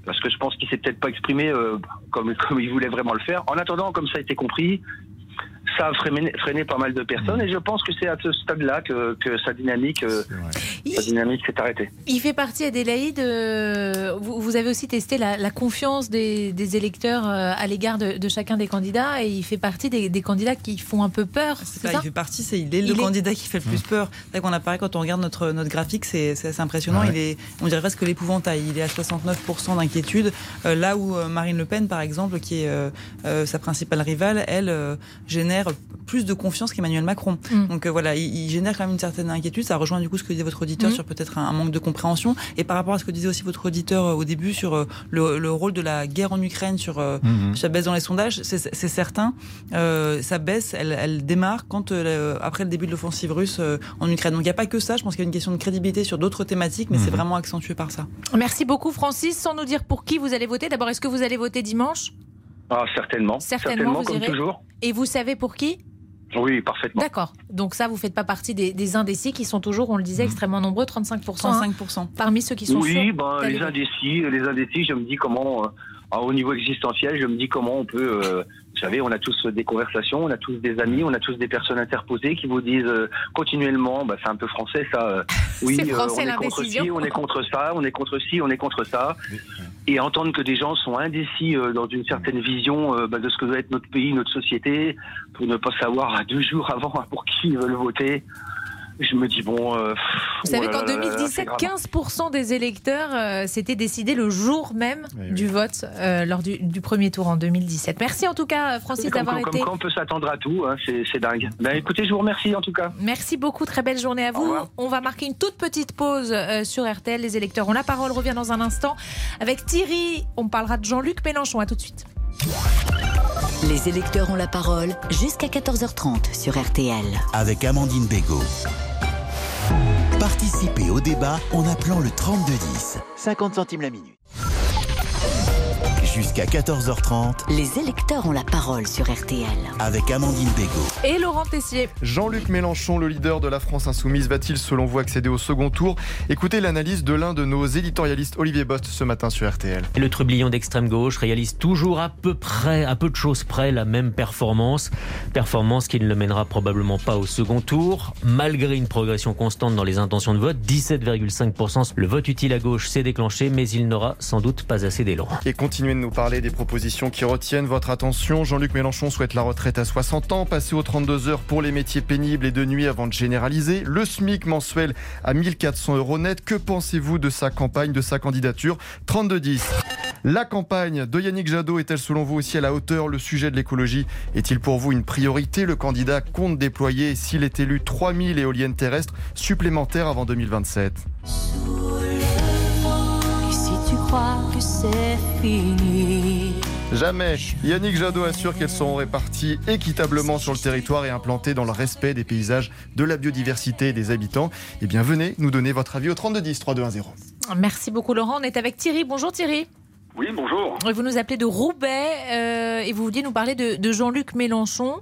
parce 0.06 0.20
que 0.20 0.30
je 0.30 0.38
pense 0.38 0.56
qu'il 0.58 0.68
s'est 0.70 0.78
peut-être 0.78 1.00
pas 1.00 1.10
exprimé 1.10 1.50
euh, 1.50 1.78
comme, 2.12 2.36
comme 2.48 2.60
il 2.60 2.70
voulait 2.70 2.90
vraiment 2.90 3.14
le 3.14 3.20
faire. 3.20 3.44
En 3.48 3.56
attendant, 3.56 3.92
comme 3.92 4.08
ça 4.08 4.18
a 4.18 4.22
été 4.22 4.36
compris, 4.36 4.82
ça 5.78 5.88
a 5.88 5.94
freiné, 5.94 6.66
pas 6.66 6.78
mal 6.78 6.94
de 6.94 7.04
personnes 7.04 7.42
et 7.42 7.50
je 7.50 7.58
pense 7.58 7.84
que 7.84 7.92
c'est 8.00 8.08
à 8.08 8.18
ce 8.22 8.32
stade-là 8.32 8.82
que, 8.82 9.18
sa 9.46 9.54
dynamique, 9.54 10.04
euh, 10.04 10.24
dynamique 10.84 11.46
s'est 11.46 11.60
arrêtée. 11.60 11.90
Il 12.08 12.20
fait 12.20 12.34
partie, 12.34 12.66
Adélaïde, 12.66 13.20
euh, 13.20 14.16
vous, 14.20 14.56
avez 14.56 14.70
aussi 14.70 14.88
testé 14.88 15.18
la, 15.18 15.52
confiance 15.52 16.10
des, 16.10 16.76
électeurs 16.76 17.28
euh, 17.28 17.54
à 17.56 17.68
l'égard 17.68 17.98
de, 17.98 18.30
chacun 18.30 18.58
des 18.58 18.68
candidats 18.68 19.22
et 19.22 19.28
il 19.28 19.44
fait 19.44 19.58
partie 19.58 19.90
des, 19.90 20.22
candidats 20.22 20.56
qui 20.56 20.78
font 20.78 21.04
un 21.04 21.10
peu 21.10 21.26
peur. 21.26 21.58
C'est 21.64 21.88
ça, 21.88 21.92
il 21.94 22.02
fait 22.02 22.12
partie, 22.12 22.44
c'est 22.44 22.60
il 22.60 22.74
est 22.74 22.82
le 22.82 22.96
candidat 22.96 23.34
qui 23.34 23.48
fait 23.48 23.60
le 23.60 23.66
plus 23.66 23.84
mmh. 23.84 23.90
peur. 23.90 24.12
C'est 24.34 24.42
qu'on 24.42 24.54
apparaît 24.54 24.78
quand 24.78 24.96
on 24.96 25.00
regarde 25.00 25.22
notre, 25.22 25.52
notre 25.52 25.70
graphique, 25.70 26.06
c'est 26.06 26.32
assez 26.32 26.62
impressionnant. 26.62 27.04
Il 27.04 27.18
est, 27.18 27.38
on 27.62 27.68
dirait 27.68 27.82
presque 27.82 28.02
l'épouvantail. 28.02 28.62
Il 28.70 28.78
est 28.78 28.82
à 28.82 28.88
69% 28.88 29.78
d'inquiétude, 29.78 30.32
là 30.64 30.98
où 30.98 31.16
Marine 31.28 31.58
Le 31.58 31.66
Pen, 31.66 31.88
par 31.88 32.02
exemple, 32.02 32.40
qui 32.40 32.64
est 32.64 33.46
sa 33.46 33.60
principale 33.60 34.02
rivale, 34.02 34.44
elle 34.48 34.98
génère 35.28 35.63
plus 36.06 36.26
de 36.26 36.34
confiance 36.34 36.74
qu'Emmanuel 36.74 37.04
Macron. 37.04 37.38
Mm. 37.52 37.68
Donc 37.68 37.86
euh, 37.86 37.90
voilà, 37.90 38.16
il, 38.16 38.50
génère 38.50 38.78
quand 38.78 38.84
même 38.84 38.94
une 38.94 39.00
certaine 39.00 39.30
inquiétude. 39.30 39.64
Ça 39.64 39.78
rejoint 39.78 40.00
du 40.00 40.10
coup 40.10 40.18
ce 40.18 40.24
que 40.24 40.34
disait 40.34 40.44
votre 40.44 40.62
auditeur 40.62 40.90
mm. 40.90 40.94
sur 40.94 41.06
peut-être 41.06 41.38
un, 41.38 41.52
manque 41.54 41.72
de 41.72 41.80
compréhension. 41.80 42.36
Et 42.58 42.64
par 42.64 42.78
rapport 42.78 42.94
à 42.94 43.00
ce 43.00 43.06
que 43.06 43.12
disait 43.12 43.28
aussi 43.28 43.44
votre 43.44 43.66
auditeur 43.66 44.06
euh, 44.06 44.14
au 44.14 44.24
début 44.24 44.54
sur 44.54 44.76
euh, 44.76 44.88
le, 45.10 45.52
rôle 45.52 45.74
de 45.74 45.82
la 45.82 46.08
guerre 46.08 46.32
en 46.32 46.42
Ukraine, 46.42 46.78
sur 46.78 47.00
mm-hmm. 47.00 47.56
sa 47.56 47.70
baisse 47.70 47.86
dans 47.86 47.94
les 47.94 48.00
sondages, 48.00 48.42
c'est 48.44 48.58
certain. 48.88 49.34
sa 49.72 50.38
baisse, 50.40 50.74
elle, 50.74 51.26
démarre 51.26 51.68
quand 51.68 51.92
après 52.42 52.64
le 52.64 52.70
début 52.70 52.86
de 52.86 52.92
l'offensive 52.92 53.32
russe 53.32 53.60
en 54.00 54.10
Ukraine. 54.10 54.34
Donc 54.34 54.42
il 54.42 54.46
n'y 54.46 54.50
a 54.50 54.56
pas 54.56 54.66
que 54.66 54.80
ça. 54.80 54.98
Je 54.98 55.04
pense 55.04 55.16
qu'il 55.16 55.24
y 55.24 55.26
a 55.26 55.30
une 55.30 55.34
question 55.34 55.52
de 55.52 55.58
crédibilité 55.58 56.04
sur 56.04 56.18
d'autres 56.18 56.44
thématiques, 56.44 56.90
mais 56.90 56.98
c'est 56.98 57.10
mm-hmm. 57.10 57.12
vraiment 57.12 57.36
accentué 57.36 57.76
par 57.76 57.92
ça. 57.92 58.08
Merci 58.36 58.66
beaucoup 58.66 58.92
Francis. 58.92 59.38
Sans 59.38 59.56
nous 59.56 59.66
dire 59.66 59.84
pour 59.84 60.04
qui 60.06 60.18
vous 60.18 60.34
allez 60.34 60.48
voter, 60.48 60.70
d'abord 60.70 60.90
est-ce 60.90 61.02
que 61.02 61.08
vous 61.08 61.22
allez 61.22 61.38
voter 61.38 61.62
dimanche? 61.62 62.14
Ah, 62.70 62.86
certainement. 62.96 63.40
Certainement, 63.40 64.04
comme 64.04 64.20
toujours. 64.20 64.64
Et 64.82 64.92
vous 64.92 65.06
savez 65.06 65.36
pour 65.36 65.56
qui? 65.56 65.80
Oui, 66.36 66.62
parfaitement. 66.62 67.02
D'accord. 67.02 67.34
Donc 67.52 67.76
ça, 67.76 67.88
vous 67.88 67.94
ne 67.94 68.00
faites 68.00 68.16
pas 68.16 68.24
partie 68.24 68.56
des, 68.56 68.96
indécis 68.96 69.34
qui 69.34 69.46
sont 69.46 69.60
toujours, 69.60 69.90
on 69.90 69.98
le 69.98 70.04
disait, 70.04 70.24
mmh. 70.24 70.28
extrêmement 70.28 70.62
nombreux, 70.62 70.86
35%. 70.86 71.22
35%. 71.24 72.00
Hein, 72.00 72.10
parmi 72.18 72.42
ceux 72.42 72.56
qui 72.56 72.66
sont 72.66 72.80
Oui, 72.80 73.12
ben, 73.12 73.40
les 73.44 73.62
indécis, 73.62 74.22
les 74.22 74.42
indécis, 74.42 74.84
je 74.86 74.94
me 74.94 75.04
dis 75.04 75.16
comment, 75.16 75.66
euh, 75.66 76.18
au 76.18 76.34
niveau 76.34 76.54
existentiel, 76.54 77.22
je 77.22 77.28
me 77.28 77.38
dis 77.38 77.48
comment 77.48 77.80
on 77.80 77.86
peut... 77.86 78.22
Euh, 78.24 78.44
savez, 78.84 79.02
on 79.02 79.12
a 79.12 79.20
tous 79.20 79.48
des 79.48 79.64
conversations, 79.64 80.26
on 80.26 80.30
a 80.30 80.38
tous 80.38 80.58
des 80.58 80.80
amis, 80.80 81.04
on 81.04 81.14
a 81.14 81.20
tous 81.20 81.36
des 81.36 81.48
personnes 81.48 81.80
interposées 81.80 82.36
qui 82.36 82.48
vous 82.48 82.62
disent 82.62 82.86
euh, 82.86 83.10
continuellement, 83.34 84.06
bah, 84.06 84.18
c'est 84.22 84.30
un 84.30 84.36
peu 84.36 84.48
français 84.48 84.86
ça, 84.92 85.26
oui, 85.62 85.78
on 85.80 85.86
est 85.86 86.36
contre 86.36 86.64
ci, 86.64 86.92
on 86.92 87.00
est 87.00 87.10
contre 87.10 87.44
ça, 87.44 87.72
on 87.76 87.84
est 87.84 87.92
contre 87.92 88.20
ci, 88.20 88.42
on 88.42 88.50
est 88.50 88.58
contre 88.58 88.84
ça. 88.84 89.16
Et 89.88 90.00
entendre 90.00 90.32
que 90.32 90.42
des 90.42 90.56
gens 90.56 90.76
sont 90.76 90.98
indécis 90.98 91.56
euh, 91.56 91.74
dans 91.74 91.88
une 91.88 92.06
certaine 92.06 92.40
vision 92.40 92.98
euh, 92.98 93.08
bah, 93.08 93.20
de 93.20 93.30
ce 93.30 93.38
que 93.38 93.46
doit 93.46 93.60
être 93.60 93.72
notre 93.72 93.90
pays, 93.90 94.14
notre 94.14 94.32
société, 94.32 94.96
pour 95.34 95.48
ne 95.48 95.58
pas 95.58 95.72
savoir 95.80 96.16
à 96.16 96.24
deux 96.26 96.42
jours 96.42 96.70
avant 96.72 96.94
pour 97.10 97.26
qui 97.26 97.50
ils 97.50 97.58
veulent 97.58 97.74
voter 97.74 98.24
je 99.00 99.16
me 99.16 99.28
dis 99.28 99.42
bon. 99.42 99.76
Euh, 99.76 99.94
Vous 100.44 100.52
savez 100.52 100.68
qu'en 100.68 100.84
2017, 100.84 101.48
15% 101.48 102.32
des 102.32 102.54
électeurs 102.54 103.10
euh, 103.14 103.48
s'étaient 103.48 103.76
décidés 103.76 104.16
le 104.16 104.30
jour 104.30 104.74
même 104.74 105.06
du 105.32 105.48
vote 105.48 105.86
euh, 105.96 106.26
lors 106.26 106.42
du, 106.44 106.82
premier 106.82 107.12
tour 107.12 107.28
en 107.28 107.38
2017. 107.38 108.00
Merci 108.00 108.28
en 108.28 108.34
tout 108.34 108.46
cas, 108.46 108.80
Francis, 108.80 109.10
d'avoir 109.10 109.38
été. 109.40 109.60
Comme 109.60 109.74
on 109.74 109.78
peut 109.78 109.90
s'attendre 109.90 110.30
à 110.30 110.38
tout, 110.38 110.66
hein, 110.68 110.76
c'est 110.86 111.20
dingue. 111.20 111.50
Ben, 111.60 111.76
écoutez, 111.76 112.06
je 112.06 112.12
vous 112.12 112.20
remercie 112.20 112.56
en 112.56 112.62
tout 112.62 112.74
cas. 112.74 112.92
Merci 113.00 113.38
beaucoup, 113.38 113.66
très 113.66 113.82
belle 113.82 114.00
journée 114.00 114.26
à 114.26 114.32
vous. 114.32 114.56
On 114.78 114.88
va 114.88 115.02
marquer 115.02 115.26
une 115.26 115.38
toute 115.38 115.56
petite 115.56 115.94
pause 115.94 116.34
sur 116.64 116.92
RTL. 116.92 117.22
Les 117.22 117.38
électeurs 117.38 117.68
ont 117.70 117.74
la 117.74 117.84
parole. 117.84 118.12
revient 118.12 118.34
dans 118.36 118.52
un 118.52 118.62
instant 118.62 118.96
avec 119.40 119.66
Thierry. 119.66 120.26
On 120.38 120.48
parlera 120.48 120.78
de 120.78 120.86
Jean-Luc 120.86 121.24
Mélenchon. 121.26 121.60
À 121.60 121.66
tout 121.66 121.76
de 121.76 121.82
suite. 121.82 122.06
Les 123.70 123.88
électeurs 123.88 124.30
ont 124.30 124.36
la 124.36 124.48
parole 124.48 124.94
jusqu'à 125.10 125.48
14h30 125.48 126.34
sur 126.38 126.62
RTL. 126.62 127.06
Avec 127.32 127.64
Amandine 127.64 128.06
Bégaud. 128.08 128.44
Participez 130.20 130.90
au 130.90 131.00
débat 131.00 131.40
en 131.54 131.66
appelant 131.68 132.00
le 132.00 132.10
3210. 132.10 132.98
50 133.16 133.56
centimes 133.56 133.82
la 133.82 133.90
minute. 133.90 134.23
Jusqu'à 136.14 136.46
14h30. 136.46 137.50
Les 137.50 137.80
électeurs 137.80 138.28
ont 138.28 138.32
la 138.32 138.44
parole 138.44 138.86
sur 138.86 139.12
RTL. 139.12 139.48
Avec 139.80 140.12
Amandine 140.12 140.50
Bégaud. 140.56 140.88
Et 141.04 141.18
Laurent 141.18 141.44
Tessier. 141.44 141.90
Jean-Luc 142.04 142.50
Mélenchon, 142.50 143.00
le 143.00 143.08
leader 143.08 143.40
de 143.40 143.48
la 143.48 143.60
France 143.60 143.88
Insoumise, 143.88 144.30
va-t-il, 144.30 144.60
selon 144.60 144.86
vous, 144.86 145.00
accéder 145.00 145.28
au 145.28 145.40
second 145.40 145.72
tour? 145.72 145.96
Écoutez 146.30 146.62
l'analyse 146.62 147.04
de 147.04 147.16
l'un 147.16 147.34
de 147.34 147.46
nos 147.46 147.66
éditorialistes, 147.66 148.36
Olivier 148.38 148.64
Bost, 148.64 148.86
ce 148.86 149.04
matin 149.04 149.32
sur 149.32 149.52
RTL. 149.52 149.82
Le 149.98 150.10
trublion 150.10 150.52
d'extrême 150.52 150.88
gauche 150.88 151.18
réalise 151.18 151.58
toujours 151.58 152.00
à 152.00 152.10
peu 152.10 152.36
près, 152.36 152.86
à 152.86 152.96
peu 152.96 153.10
de 153.10 153.16
choses 153.16 153.44
près, 153.44 153.72
la 153.72 153.86
même 153.86 154.12
performance. 154.12 154.92
Performance 155.34 155.88
qui 155.88 156.00
ne 156.00 156.08
le 156.08 156.14
mènera 156.14 156.46
probablement 156.46 157.00
pas 157.00 157.18
au 157.18 157.26
second 157.26 157.60
tour, 157.60 158.14
malgré 158.24 158.76
une 158.76 158.88
progression 158.88 159.34
constante 159.34 159.76
dans 159.76 159.84
les 159.84 159.98
intentions 159.98 160.36
de 160.36 160.40
vote. 160.40 160.58
17,5%. 160.68 161.94
Le 161.96 162.06
vote 162.06 162.28
utile 162.28 162.54
à 162.54 162.60
gauche 162.60 162.88
s'est 162.88 163.02
déclenché, 163.02 163.50
mais 163.50 163.68
il 163.68 163.88
n'aura 163.88 164.16
sans 164.20 164.42
doute 164.42 164.62
pas 164.62 164.86
assez 164.86 165.04
d'élan. 165.04 165.28
Et 165.48 165.54
continuez 165.54 165.96
de 165.96 166.03
nous 166.04 166.10
parler 166.10 166.42
des 166.42 166.50
propositions 166.50 167.10
qui 167.10 167.24
retiennent 167.24 167.66
votre 167.66 167.90
attention. 167.90 168.44
Jean-Luc 168.44 168.74
Mélenchon 168.74 169.10
souhaite 169.10 169.34
la 169.34 169.42
retraite 169.42 169.78
à 169.78 169.86
60 169.86 170.34
ans, 170.34 170.46
passer 170.46 170.76
aux 170.76 170.84
32 170.84 171.30
heures 171.30 171.40
pour 171.40 171.62
les 171.62 171.72
métiers 171.72 172.02
pénibles 172.02 172.46
et 172.46 172.52
de 172.52 172.66
nuit 172.66 172.88
avant 172.88 173.08
de 173.08 173.14
généraliser. 173.14 173.84
Le 173.86 174.04
SMIC 174.04 174.46
mensuel 174.46 174.96
à 175.24 175.34
1400 175.34 175.96
euros 175.96 176.18
net. 176.18 176.44
Que 176.44 176.56
pensez-vous 176.56 177.20
de 177.20 177.30
sa 177.30 177.52
campagne, 177.52 177.94
de 177.94 178.02
sa 178.02 178.20
candidature? 178.20 178.78
32-10. 179.08 179.62
La 180.26 180.44
campagne 180.44 181.06
de 181.06 181.20
Yannick 181.22 181.48
Jadot 181.48 181.80
est-elle 181.80 181.98
selon 181.98 182.24
vous 182.26 182.36
aussi 182.36 182.58
à 182.58 182.62
la 182.62 182.74
hauteur? 182.74 183.08
Le 183.08 183.18
sujet 183.18 183.50
de 183.50 183.56
l'écologie 183.56 184.06
est-il 184.36 184.60
pour 184.60 184.80
vous 184.80 184.92
une 184.92 185.06
priorité? 185.06 185.66
Le 185.66 185.78
candidat 185.78 186.20
compte 186.20 186.60
déployer, 186.60 187.16
s'il 187.16 187.46
est 187.46 187.62
élu, 187.62 187.80
3000 187.80 188.40
éoliennes 188.40 188.76
terrestres 188.76 189.14
supplémentaires 189.36 190.08
avant 190.08 190.26
2027. 190.26 190.94
Crois 194.14 194.38
que 194.54 194.60
c'est 194.60 195.18
fini. 195.42 196.54
Jamais. 196.92 197.36
Yannick 197.64 197.96
Jadot 197.96 198.24
assure 198.26 198.56
qu'elles 198.56 198.70
seront 198.70 198.96
réparties 198.96 199.58
équitablement 199.68 200.38
sur 200.38 200.52
le 200.54 200.60
territoire 200.60 201.04
et 201.06 201.10
implantées 201.10 201.56
dans 201.56 201.66
le 201.66 201.72
respect 201.72 202.14
des 202.14 202.24
paysages, 202.24 202.70
de 202.96 203.04
la 203.04 203.18
biodiversité 203.18 203.88
et 203.88 203.94
des 203.94 204.12
habitants. 204.12 204.52
Eh 204.84 204.86
bien, 204.86 205.02
venez 205.02 205.34
nous 205.40 205.50
donner 205.50 205.72
votre 205.72 205.96
avis 205.96 206.12
au 206.12 206.14
3210 206.14 206.60
3210. 206.60 207.04
Merci 207.58 207.90
beaucoup 207.90 208.14
Laurent. 208.14 208.38
On 208.40 208.44
est 208.44 208.56
avec 208.56 208.78
Thierry. 208.78 209.04
Bonjour 209.04 209.32
Thierry. 209.32 209.68
Oui, 210.16 210.28
bonjour. 210.32 210.78
Vous 210.94 211.02
nous 211.02 211.18
appelez 211.18 211.38
de 211.38 211.46
Roubaix 211.46 212.12
euh, 212.32 212.80
et 212.82 212.94
vous 212.94 213.04
vouliez 213.04 213.24
nous 213.24 213.32
parler 213.32 213.56
de, 213.56 213.78
de 213.78 213.92
Jean-Luc 213.92 214.36
Mélenchon. 214.36 215.02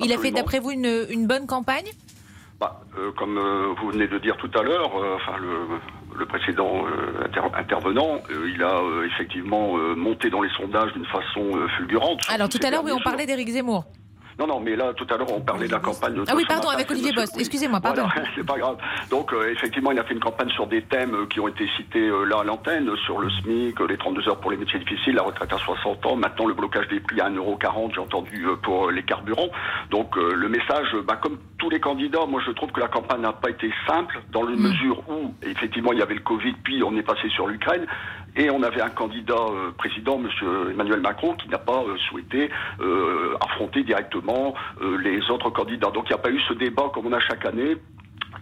Il 0.00 0.10
a 0.14 0.16
fait 0.16 0.30
d'après 0.30 0.58
vous 0.58 0.70
une, 0.70 1.06
une, 1.10 1.26
bonne 1.26 1.46
campagne? 1.46 1.90
Bah, 2.58 2.80
euh, 2.98 3.12
Comme 3.18 3.36
euh, 3.36 3.74
vous 3.78 3.90
venez 3.90 4.08
de 4.08 4.18
dire 4.18 4.38
tout 4.38 4.50
à 4.58 4.62
l'heure, 4.62 4.96
euh, 4.96 5.16
enfin 5.16 5.36
le, 5.36 5.80
le, 6.16 6.26
précédent 6.26 6.84
inter 7.24 7.40
intervenant, 7.54 8.20
il 8.30 8.62
a 8.62 8.80
effectivement 9.06 9.76
monté 9.96 10.30
dans 10.30 10.42
les 10.42 10.50
sondages 10.50 10.92
d'une 10.92 11.06
façon 11.06 11.52
fulgurante. 11.76 12.20
Alors 12.28 12.48
tout 12.48 12.60
à 12.62 12.70
l'heure, 12.70 12.84
oui, 12.84 12.92
on 12.92 13.00
parlait 13.00 13.26
d'Éric 13.26 13.48
Zemmour. 13.48 13.84
Non, 14.38 14.46
non, 14.46 14.60
mais 14.60 14.76
là, 14.76 14.92
tout 14.92 15.06
à 15.08 15.16
l'heure, 15.16 15.32
on 15.32 15.40
parlait 15.40 15.66
de 15.66 15.72
la 15.72 15.78
campagne 15.78 16.14
de 16.14 16.24
Ah 16.28 16.34
oui, 16.36 16.44
pardon, 16.46 16.68
avec 16.68 16.90
Olivier 16.90 17.12
Bost. 17.12 17.36
Excusez-moi, 17.38 17.80
pardon. 17.80 18.06
Voilà, 18.12 18.28
c'est 18.36 18.44
pas 18.44 18.58
grave. 18.58 18.76
Donc, 19.10 19.32
euh, 19.32 19.50
effectivement, 19.50 19.92
il 19.92 19.98
a 19.98 20.04
fait 20.04 20.12
une 20.12 20.20
campagne 20.20 20.50
sur 20.50 20.66
des 20.66 20.82
thèmes 20.82 21.14
euh, 21.14 21.26
qui 21.26 21.40
ont 21.40 21.48
été 21.48 21.66
cités 21.76 22.06
euh, 22.06 22.24
là 22.24 22.40
à 22.40 22.44
l'antenne, 22.44 22.94
sur 23.06 23.18
le 23.18 23.30
SMIC, 23.30 23.80
les 23.88 23.96
32 23.96 24.28
heures 24.28 24.40
pour 24.40 24.50
les 24.50 24.58
métiers 24.58 24.78
difficiles, 24.78 25.14
la 25.14 25.22
retraite 25.22 25.52
à 25.52 25.58
60 25.58 26.04
ans, 26.04 26.16
maintenant 26.16 26.46
le 26.46 26.52
blocage 26.52 26.86
des 26.88 27.00
prix 27.00 27.18
à 27.20 27.30
1,40€, 27.30 27.94
j'ai 27.94 28.00
entendu, 28.00 28.46
pour 28.62 28.90
les 28.90 29.02
carburants. 29.04 29.48
Donc, 29.90 30.16
le 30.16 30.48
message, 30.48 30.94
bah, 31.06 31.16
comme 31.16 31.38
tous 31.58 31.70
les 31.70 31.80
candidats, 31.80 32.26
moi, 32.26 32.40
je 32.44 32.50
trouve 32.52 32.70
que 32.70 32.80
la 32.80 32.88
campagne 32.88 33.22
n'a 33.22 33.32
pas 33.32 33.50
été 33.50 33.70
simple, 33.86 34.20
dans 34.30 34.42
la 34.42 34.56
mesure 34.56 35.02
où, 35.08 35.34
effectivement, 35.42 35.92
il 35.92 35.98
y 35.98 36.02
avait 36.02 36.14
le 36.14 36.20
Covid, 36.20 36.52
puis 36.62 36.82
on 36.82 36.96
est 36.96 37.02
passé 37.02 37.28
sur 37.30 37.46
l'Ukraine. 37.46 37.86
Et 38.36 38.50
on 38.50 38.62
avait 38.62 38.82
un 38.82 38.90
candidat 38.90 39.34
euh, 39.34 39.70
président, 39.78 40.20
M. 40.20 40.28
Emmanuel 40.70 41.00
Macron, 41.00 41.34
qui 41.34 41.48
n'a 41.48 41.58
pas 41.58 41.82
euh, 41.82 41.96
souhaité 42.08 42.50
euh, 42.80 43.34
affronter 43.40 43.82
directement 43.82 44.54
les 45.02 45.30
autres 45.30 45.50
candidats. 45.50 45.90
Donc 45.90 46.04
il 46.06 46.12
n'y 46.12 46.20
a 46.20 46.22
pas 46.22 46.30
eu 46.30 46.40
ce 46.40 46.52
débat 46.52 46.90
comme 46.92 47.06
on 47.06 47.12
a 47.12 47.20
chaque 47.20 47.46
année 47.46 47.76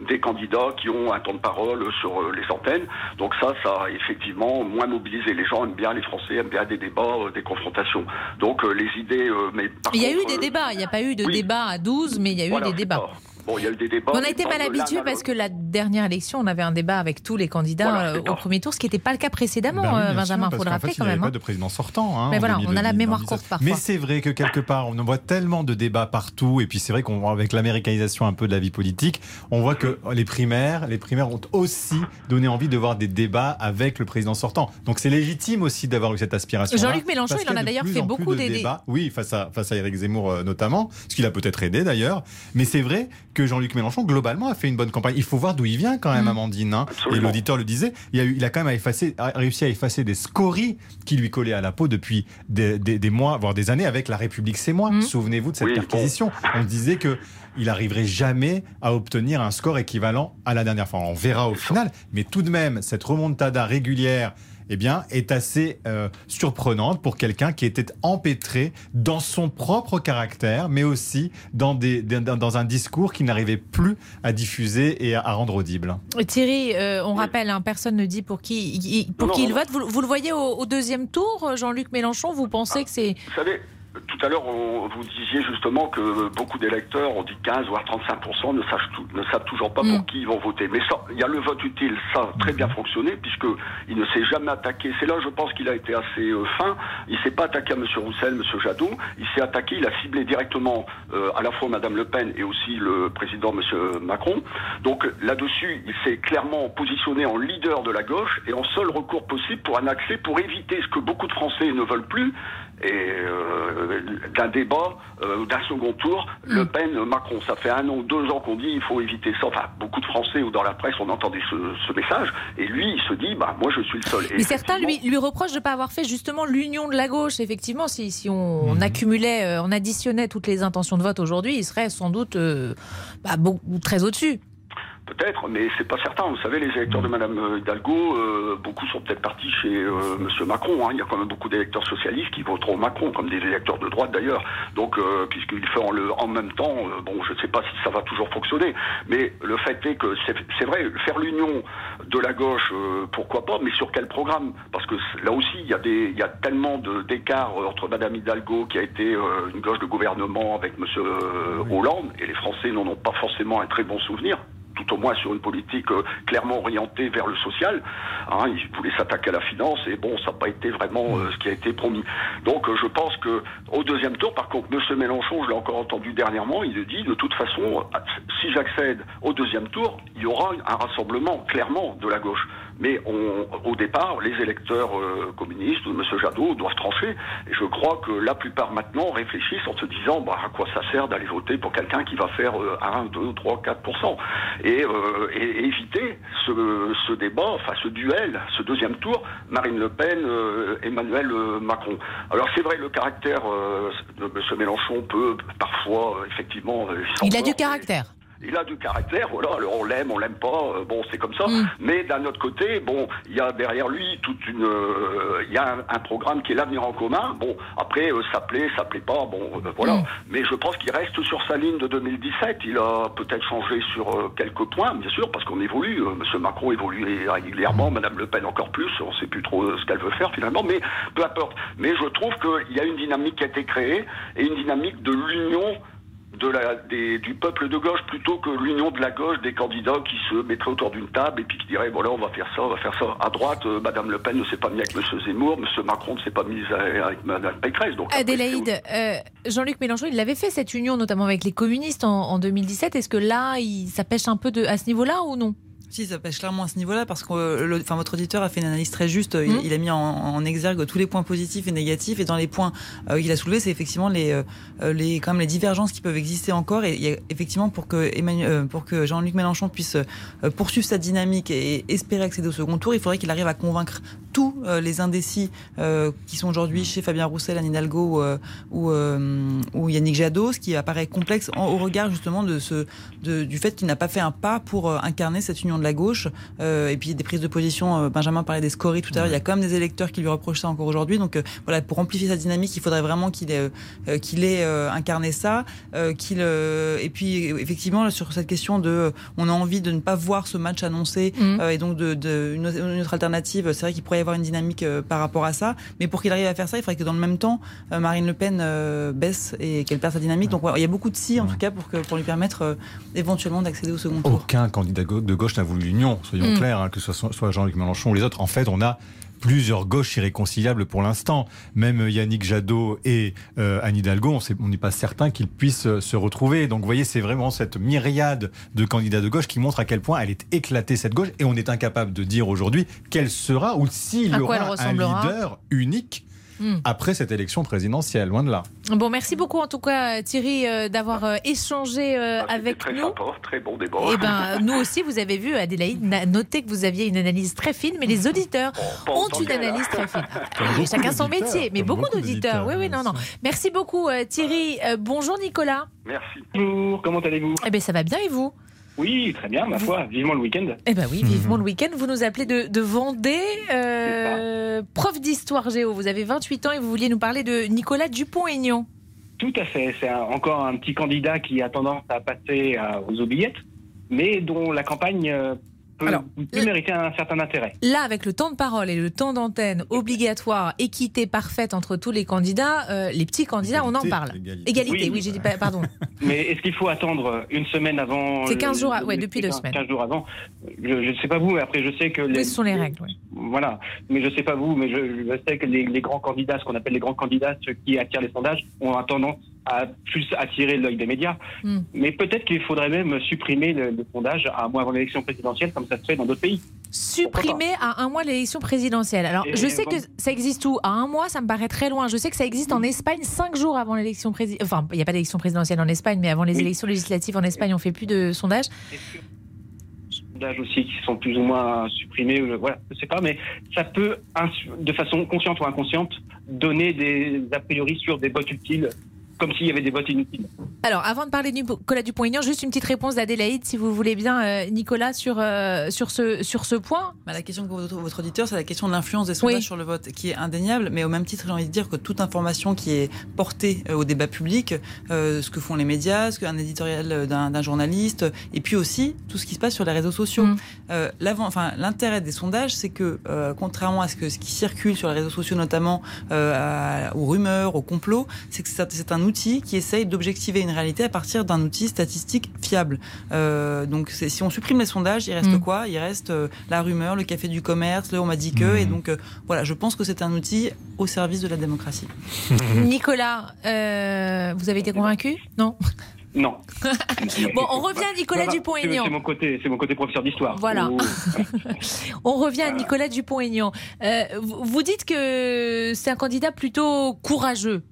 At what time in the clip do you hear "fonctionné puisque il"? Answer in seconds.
92.69-93.97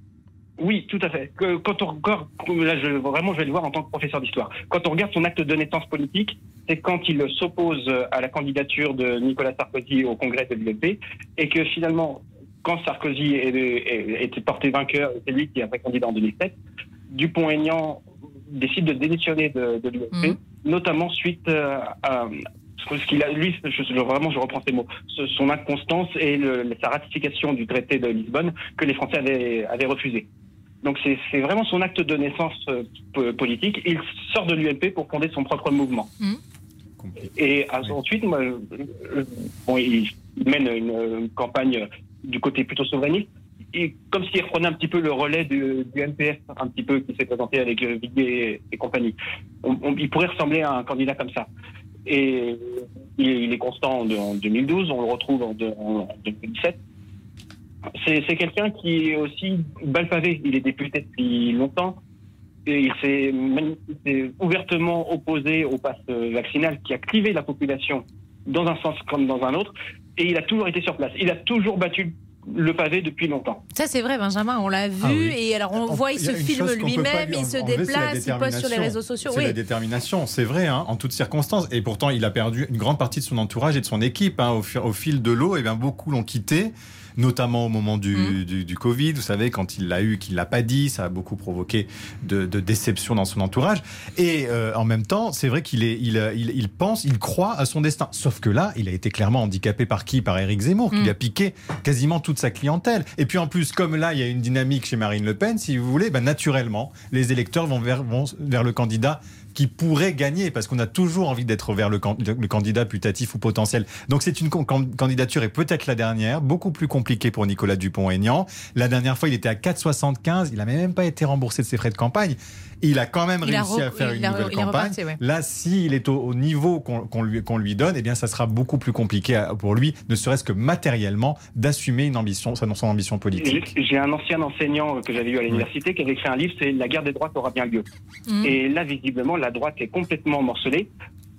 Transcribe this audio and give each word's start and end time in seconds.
Oui, 0.58 0.86
tout 0.88 0.98
à 1.02 1.10
fait. 1.10 1.32
Quand 1.36 1.82
on 1.82 1.86
regarde, 1.86 2.28
là, 2.48 2.78
je, 2.78 2.90
vraiment, 2.90 3.32
je 3.32 3.38
vais 3.38 3.44
le 3.44 3.50
voir 3.52 3.64
en 3.64 3.70
tant 3.70 3.82
que 3.82 3.90
professeur 3.90 4.20
d'histoire. 4.20 4.50
Quand 4.68 4.86
on 4.86 4.90
regarde 4.90 5.12
son 5.12 5.24
acte 5.24 5.40
de 5.40 5.54
naissance 5.54 5.86
politique, 5.86 6.38
c'est 6.68 6.76
quand 6.78 7.00
il 7.08 7.24
s'oppose 7.38 7.90
à 8.10 8.20
la 8.20 8.28
candidature 8.28 8.94
de 8.94 9.18
Nicolas 9.18 9.54
Sarkozy 9.58 10.04
au 10.04 10.14
congrès 10.14 10.46
de 10.46 10.54
l'UMP 10.54 10.98
et 11.38 11.48
que 11.48 11.64
finalement, 11.64 12.22
quand 12.62 12.78
Sarkozy 12.84 13.34
était 13.34 14.40
porté 14.40 14.70
vainqueur, 14.70 15.10
c'est 15.26 15.32
lui 15.32 15.48
qui 15.48 15.62
a 15.62 15.66
été 15.66 15.78
candidat 15.78 16.08
en 16.08 16.12
2007. 16.12 16.54
Dupont-Aignan 17.10 18.02
décide 18.48 18.84
de 18.84 18.92
démissionner 18.92 19.48
de, 19.48 19.78
de 19.78 19.88
l'UMP, 19.88 20.28
mhm. 20.28 20.36
notamment 20.64 21.08
suite 21.08 21.48
euh, 21.48 21.80
à 22.02 22.28
ce 22.98 23.06
qu'il 23.06 23.22
a, 23.22 23.30
lui, 23.30 23.54
je, 23.64 24.00
vraiment, 24.00 24.30
je 24.30 24.38
reprends 24.38 24.62
ses 24.66 24.72
mots, 24.72 24.86
son 25.36 25.50
inconstance 25.50 26.08
et 26.18 26.38
sa 26.82 26.90
ratification 26.90 27.52
du 27.52 27.66
traité 27.66 27.98
de 27.98 28.08
Lisbonne 28.08 28.52
que 28.76 28.84
les 28.84 28.94
Français 28.94 29.18
avaient, 29.18 29.64
avaient 29.66 29.86
refusé. 29.86 30.26
Donc 30.82 30.98
c'est 31.04 31.40
vraiment 31.40 31.64
son 31.64 31.80
acte 31.80 32.00
de 32.00 32.16
naissance 32.16 32.54
euh, 32.68 33.32
politique. 33.32 33.80
Il 33.86 34.00
sort 34.34 34.46
de 34.46 34.54
l'UMP 34.54 34.92
pour 34.94 35.08
fonder 35.08 35.30
son 35.32 35.44
propre 35.44 35.70
mouvement. 35.70 36.08
Mhm. 36.20 36.36
Et 37.36 37.66
ensuite, 37.70 38.22
moi, 38.24 38.40
bon, 39.66 39.76
il 39.76 40.08
mène 40.44 40.68
une, 40.68 41.28
campagne 41.34 41.88
du 42.22 42.38
côté 42.38 42.62
plutôt 42.64 42.84
souverainiste 42.84 43.28
et 43.74 43.96
comme 44.10 44.24
s'il 44.26 44.42
reprenait 44.42 44.68
un 44.68 44.72
petit 44.72 44.88
peu 44.88 45.00
le 45.00 45.12
relais 45.12 45.44
du, 45.44 45.84
du 45.94 46.00
NPF, 46.00 46.38
un 46.56 46.66
petit 46.68 46.82
peu 46.82 47.00
qui 47.00 47.14
s'est 47.16 47.24
présenté 47.24 47.58
avec 47.58 47.82
euh, 47.82 47.98
Viguier 48.00 48.60
et, 48.70 48.76
compagnie. 48.76 49.14
il 49.98 50.10
pourrait 50.10 50.26
ressembler 50.26 50.62
à 50.62 50.74
un 50.74 50.84
candidat 50.84 51.14
comme 51.14 51.30
ça. 51.30 51.46
Et 52.04 52.56
il, 53.18 53.52
est 53.52 53.58
constant 53.58 54.00
en, 54.00 54.34
2012, 54.34 54.90
on 54.90 55.02
le 55.02 55.12
retrouve 55.12 55.42
en, 55.42 55.54
2017. 55.54 56.78
C'est 58.06 58.36
quelqu'un 58.36 58.70
qui 58.70 59.10
est 59.10 59.16
aussi 59.16 59.64
balle 59.84 60.08
pavé. 60.08 60.40
Il 60.44 60.54
est 60.56 60.60
député 60.60 61.00
depuis 61.00 61.52
longtemps. 61.52 61.96
Et 62.66 62.80
il 62.80 62.92
s'est 63.02 64.32
ouvertement 64.38 65.12
opposé 65.12 65.64
au 65.64 65.78
pass 65.78 65.96
vaccinal 66.08 66.80
qui 66.84 66.94
a 66.94 66.98
clivé 66.98 67.32
la 67.32 67.42
population 67.42 68.04
dans 68.46 68.66
un 68.66 68.76
sens 68.76 68.96
comme 69.08 69.26
dans 69.26 69.42
un 69.42 69.54
autre. 69.54 69.72
Et 70.16 70.28
il 70.28 70.36
a 70.36 70.42
toujours 70.42 70.68
été 70.68 70.80
sur 70.82 70.96
place. 70.96 71.12
Il 71.18 71.30
a 71.30 71.36
toujours 71.36 71.76
battu 71.76 72.14
le 72.54 72.74
pavé 72.74 73.02
depuis 73.02 73.28
longtemps. 73.28 73.64
Ça 73.74 73.86
c'est 73.86 74.02
vrai 74.02 74.18
Benjamin, 74.18 74.58
on 74.58 74.68
l'a 74.68 74.82
ah 74.82 74.88
vu 74.88 75.30
et 75.30 75.54
alors 75.54 75.72
on 75.72 75.86
voit 75.86 76.12
il 76.12 76.18
se 76.18 76.32
filme 76.32 76.68
lui-même, 76.72 77.30
il 77.32 77.44
se 77.44 77.64
déplace, 77.64 78.26
il 78.26 78.34
poste 78.34 78.58
sur 78.58 78.68
les 78.68 78.78
réseaux 78.78 79.02
sociaux. 79.02 79.30
C'est 79.32 79.44
la 79.44 79.52
détermination, 79.52 80.26
c'est 80.26 80.44
vrai, 80.44 80.66
hein, 80.66 80.84
en 80.88 80.96
toutes 80.96 81.12
circonstances. 81.12 81.68
Et 81.70 81.82
pourtant 81.82 82.10
il 82.10 82.24
a 82.24 82.30
perdu 82.30 82.66
une 82.68 82.78
grande 82.78 82.98
partie 82.98 83.20
de 83.20 83.24
son 83.24 83.38
entourage 83.38 83.76
et 83.76 83.80
de 83.80 83.86
son 83.86 84.00
équipe 84.00 84.40
hein, 84.40 84.50
au, 84.50 84.78
au, 84.80 84.92
fil 84.92 85.22
de 85.22 85.30
l'eau. 85.30 85.56
Et 85.56 85.62
bien 85.62 85.74
beaucoup 85.74 86.10
l'ont 86.10 86.24
quitté 86.24 86.72
notamment 87.16 87.66
au 87.66 87.68
moment 87.68 87.98
du, 87.98 88.16
mm. 88.16 88.44
du, 88.44 88.74
Covid. 88.74 89.12
Vous 89.12 89.22
savez, 89.22 89.50
quand 89.50 89.78
il 89.78 89.88
l'a 89.88 90.02
eu, 90.02 90.18
qu'il 90.18 90.34
l'a 90.34 90.46
pas 90.46 90.62
dit, 90.62 90.88
ça 90.88 91.04
a 91.04 91.08
beaucoup 91.08 91.36
provoqué 91.36 91.86
de, 92.22 92.46
déception 92.46 93.14
dans 93.14 93.24
son 93.24 93.40
entourage. 93.40 93.82
Et 94.16 94.46
euh, 94.48 94.72
en 94.74 94.84
même 94.84 95.04
temps, 95.04 95.32
c'est 95.32 95.48
vrai 95.48 95.62
qu'il 95.62 95.82
est, 95.84 95.98
il, 96.00 96.16
il, 96.54 96.68
pense, 96.68 97.04
il 97.04 97.18
croit 97.18 97.54
à 97.54 97.64
son 97.64 97.80
destin. 97.80 98.08
Sauf 98.12 98.40
que 98.40 98.50
là, 98.50 98.72
il 98.76 98.88
a 98.88 98.92
été 98.92 99.10
clairement 99.10 99.42
handicapé 99.42 99.86
par 99.86 100.04
qui? 100.04 100.22
Par 100.22 100.38
Éric 100.38 100.60
Zemmour, 100.60 100.90
qui 100.90 101.04
mm. 101.04 101.08
a 101.08 101.14
piqué 101.14 101.54
quasiment 101.82 102.20
toute 102.20 102.38
sa 102.38 102.50
clientèle. 102.50 103.04
Et 103.18 103.26
puis 103.26 103.38
en 103.38 103.46
plus, 103.46 103.72
comme 103.72 103.96
là, 103.96 104.12
il 104.12 104.20
y 104.20 104.22
a 104.22 104.28
une 104.28 104.40
dynamique 104.40 104.86
chez 104.86 104.96
Marine 104.96 105.24
Le 105.24 105.34
Pen, 105.34 105.58
si 105.58 105.76
vous 105.76 105.90
voulez, 105.90 106.10
ben, 106.10 106.22
naturellement, 106.22 106.92
les 107.10 107.32
électeurs 107.32 107.66
vont 107.66 107.80
vers, 107.80 108.02
vont 108.02 108.24
vers 108.38 108.62
le 108.62 108.72
candidat 108.72 109.20
qui 109.54 109.66
pourrait 109.66 110.14
gagner, 110.14 110.50
parce 110.50 110.66
qu'on 110.66 110.78
a 110.78 110.86
toujours 110.86 111.28
envie 111.28 111.44
d'être 111.44 111.74
vers 111.74 111.90
le, 111.90 111.98
candidat 111.98 112.84
putatif 112.84 113.34
ou 113.34 113.38
potentiel. 113.38 113.86
Donc 114.08 114.22
c'est 114.22 114.40
une 114.40 114.50
candidature 114.50 115.42
et 115.42 115.48
peut-être 115.48 115.86
la 115.86 115.94
dernière, 115.94 116.40
beaucoup 116.40 116.70
plus 116.70 116.88
compliquée 116.88 117.30
pour 117.30 117.46
Nicolas 117.46 117.76
Dupont-Aignan. 117.76 118.46
La 118.74 118.88
dernière 118.88 119.18
fois, 119.18 119.28
il 119.28 119.34
était 119.34 119.48
à 119.48 119.54
4,75, 119.54 120.48
il 120.52 120.58
n'a 120.58 120.64
même 120.64 120.94
pas 120.94 121.04
été 121.04 121.24
remboursé 121.24 121.62
de 121.62 121.66
ses 121.66 121.76
frais 121.76 121.90
de 121.90 121.96
campagne 121.96 122.36
il 122.82 122.98
a 122.98 123.06
quand 123.06 123.26
même 123.26 123.42
réussi 123.42 123.80
à 123.80 123.90
faire 123.90 124.12
une 124.12 124.22
nouvelle 124.22 124.50
campagne. 124.50 124.92
Là, 125.20 125.42
s'il 125.42 125.94
est 125.94 126.08
au, 126.08 126.34
niveau 126.34 126.80
qu'on 126.80 127.22
lui, 127.22 127.42
lui, 127.58 127.76
donne, 127.76 127.94
eh 127.96 128.02
bien, 128.02 128.14
ça 128.14 128.26
sera 128.26 128.46
beaucoup 128.46 128.78
plus 128.78 128.92
compliqué 128.92 129.42
pour 129.58 129.74
lui, 129.74 129.94
ne 130.08 130.14
serait-ce 130.14 130.44
que 130.44 130.52
matériellement, 130.52 131.38
d'assumer 131.56 132.06
une 132.06 132.16
ambition, 132.16 132.54
son 132.54 132.86
ambition 132.86 133.18
politique. 133.18 133.74
J'ai 133.76 133.98
un 133.98 134.12
ancien 134.12 134.40
enseignant 134.40 135.00
que 135.00 135.12
j'avais 135.12 135.30
eu 135.30 135.38
à 135.38 135.42
l'université 135.42 135.94
qui 135.94 136.02
avait 136.02 136.12
écrit 136.12 136.28
un 136.28 136.36
livre, 136.36 136.54
c'est 136.58 136.72
La 136.72 136.88
guerre 136.88 137.02
des 137.02 137.12
droites 137.12 137.32
aura 137.34 137.50
bien 137.50 137.66
lieu. 137.66 137.84
Mmh. 138.28 138.44
Et 138.44 138.68
là, 138.68 138.84
visiblement, 138.84 139.36
la 139.36 139.50
droite 139.50 139.74
est 139.78 139.88
complètement 139.88 140.42
morcelée 140.42 140.88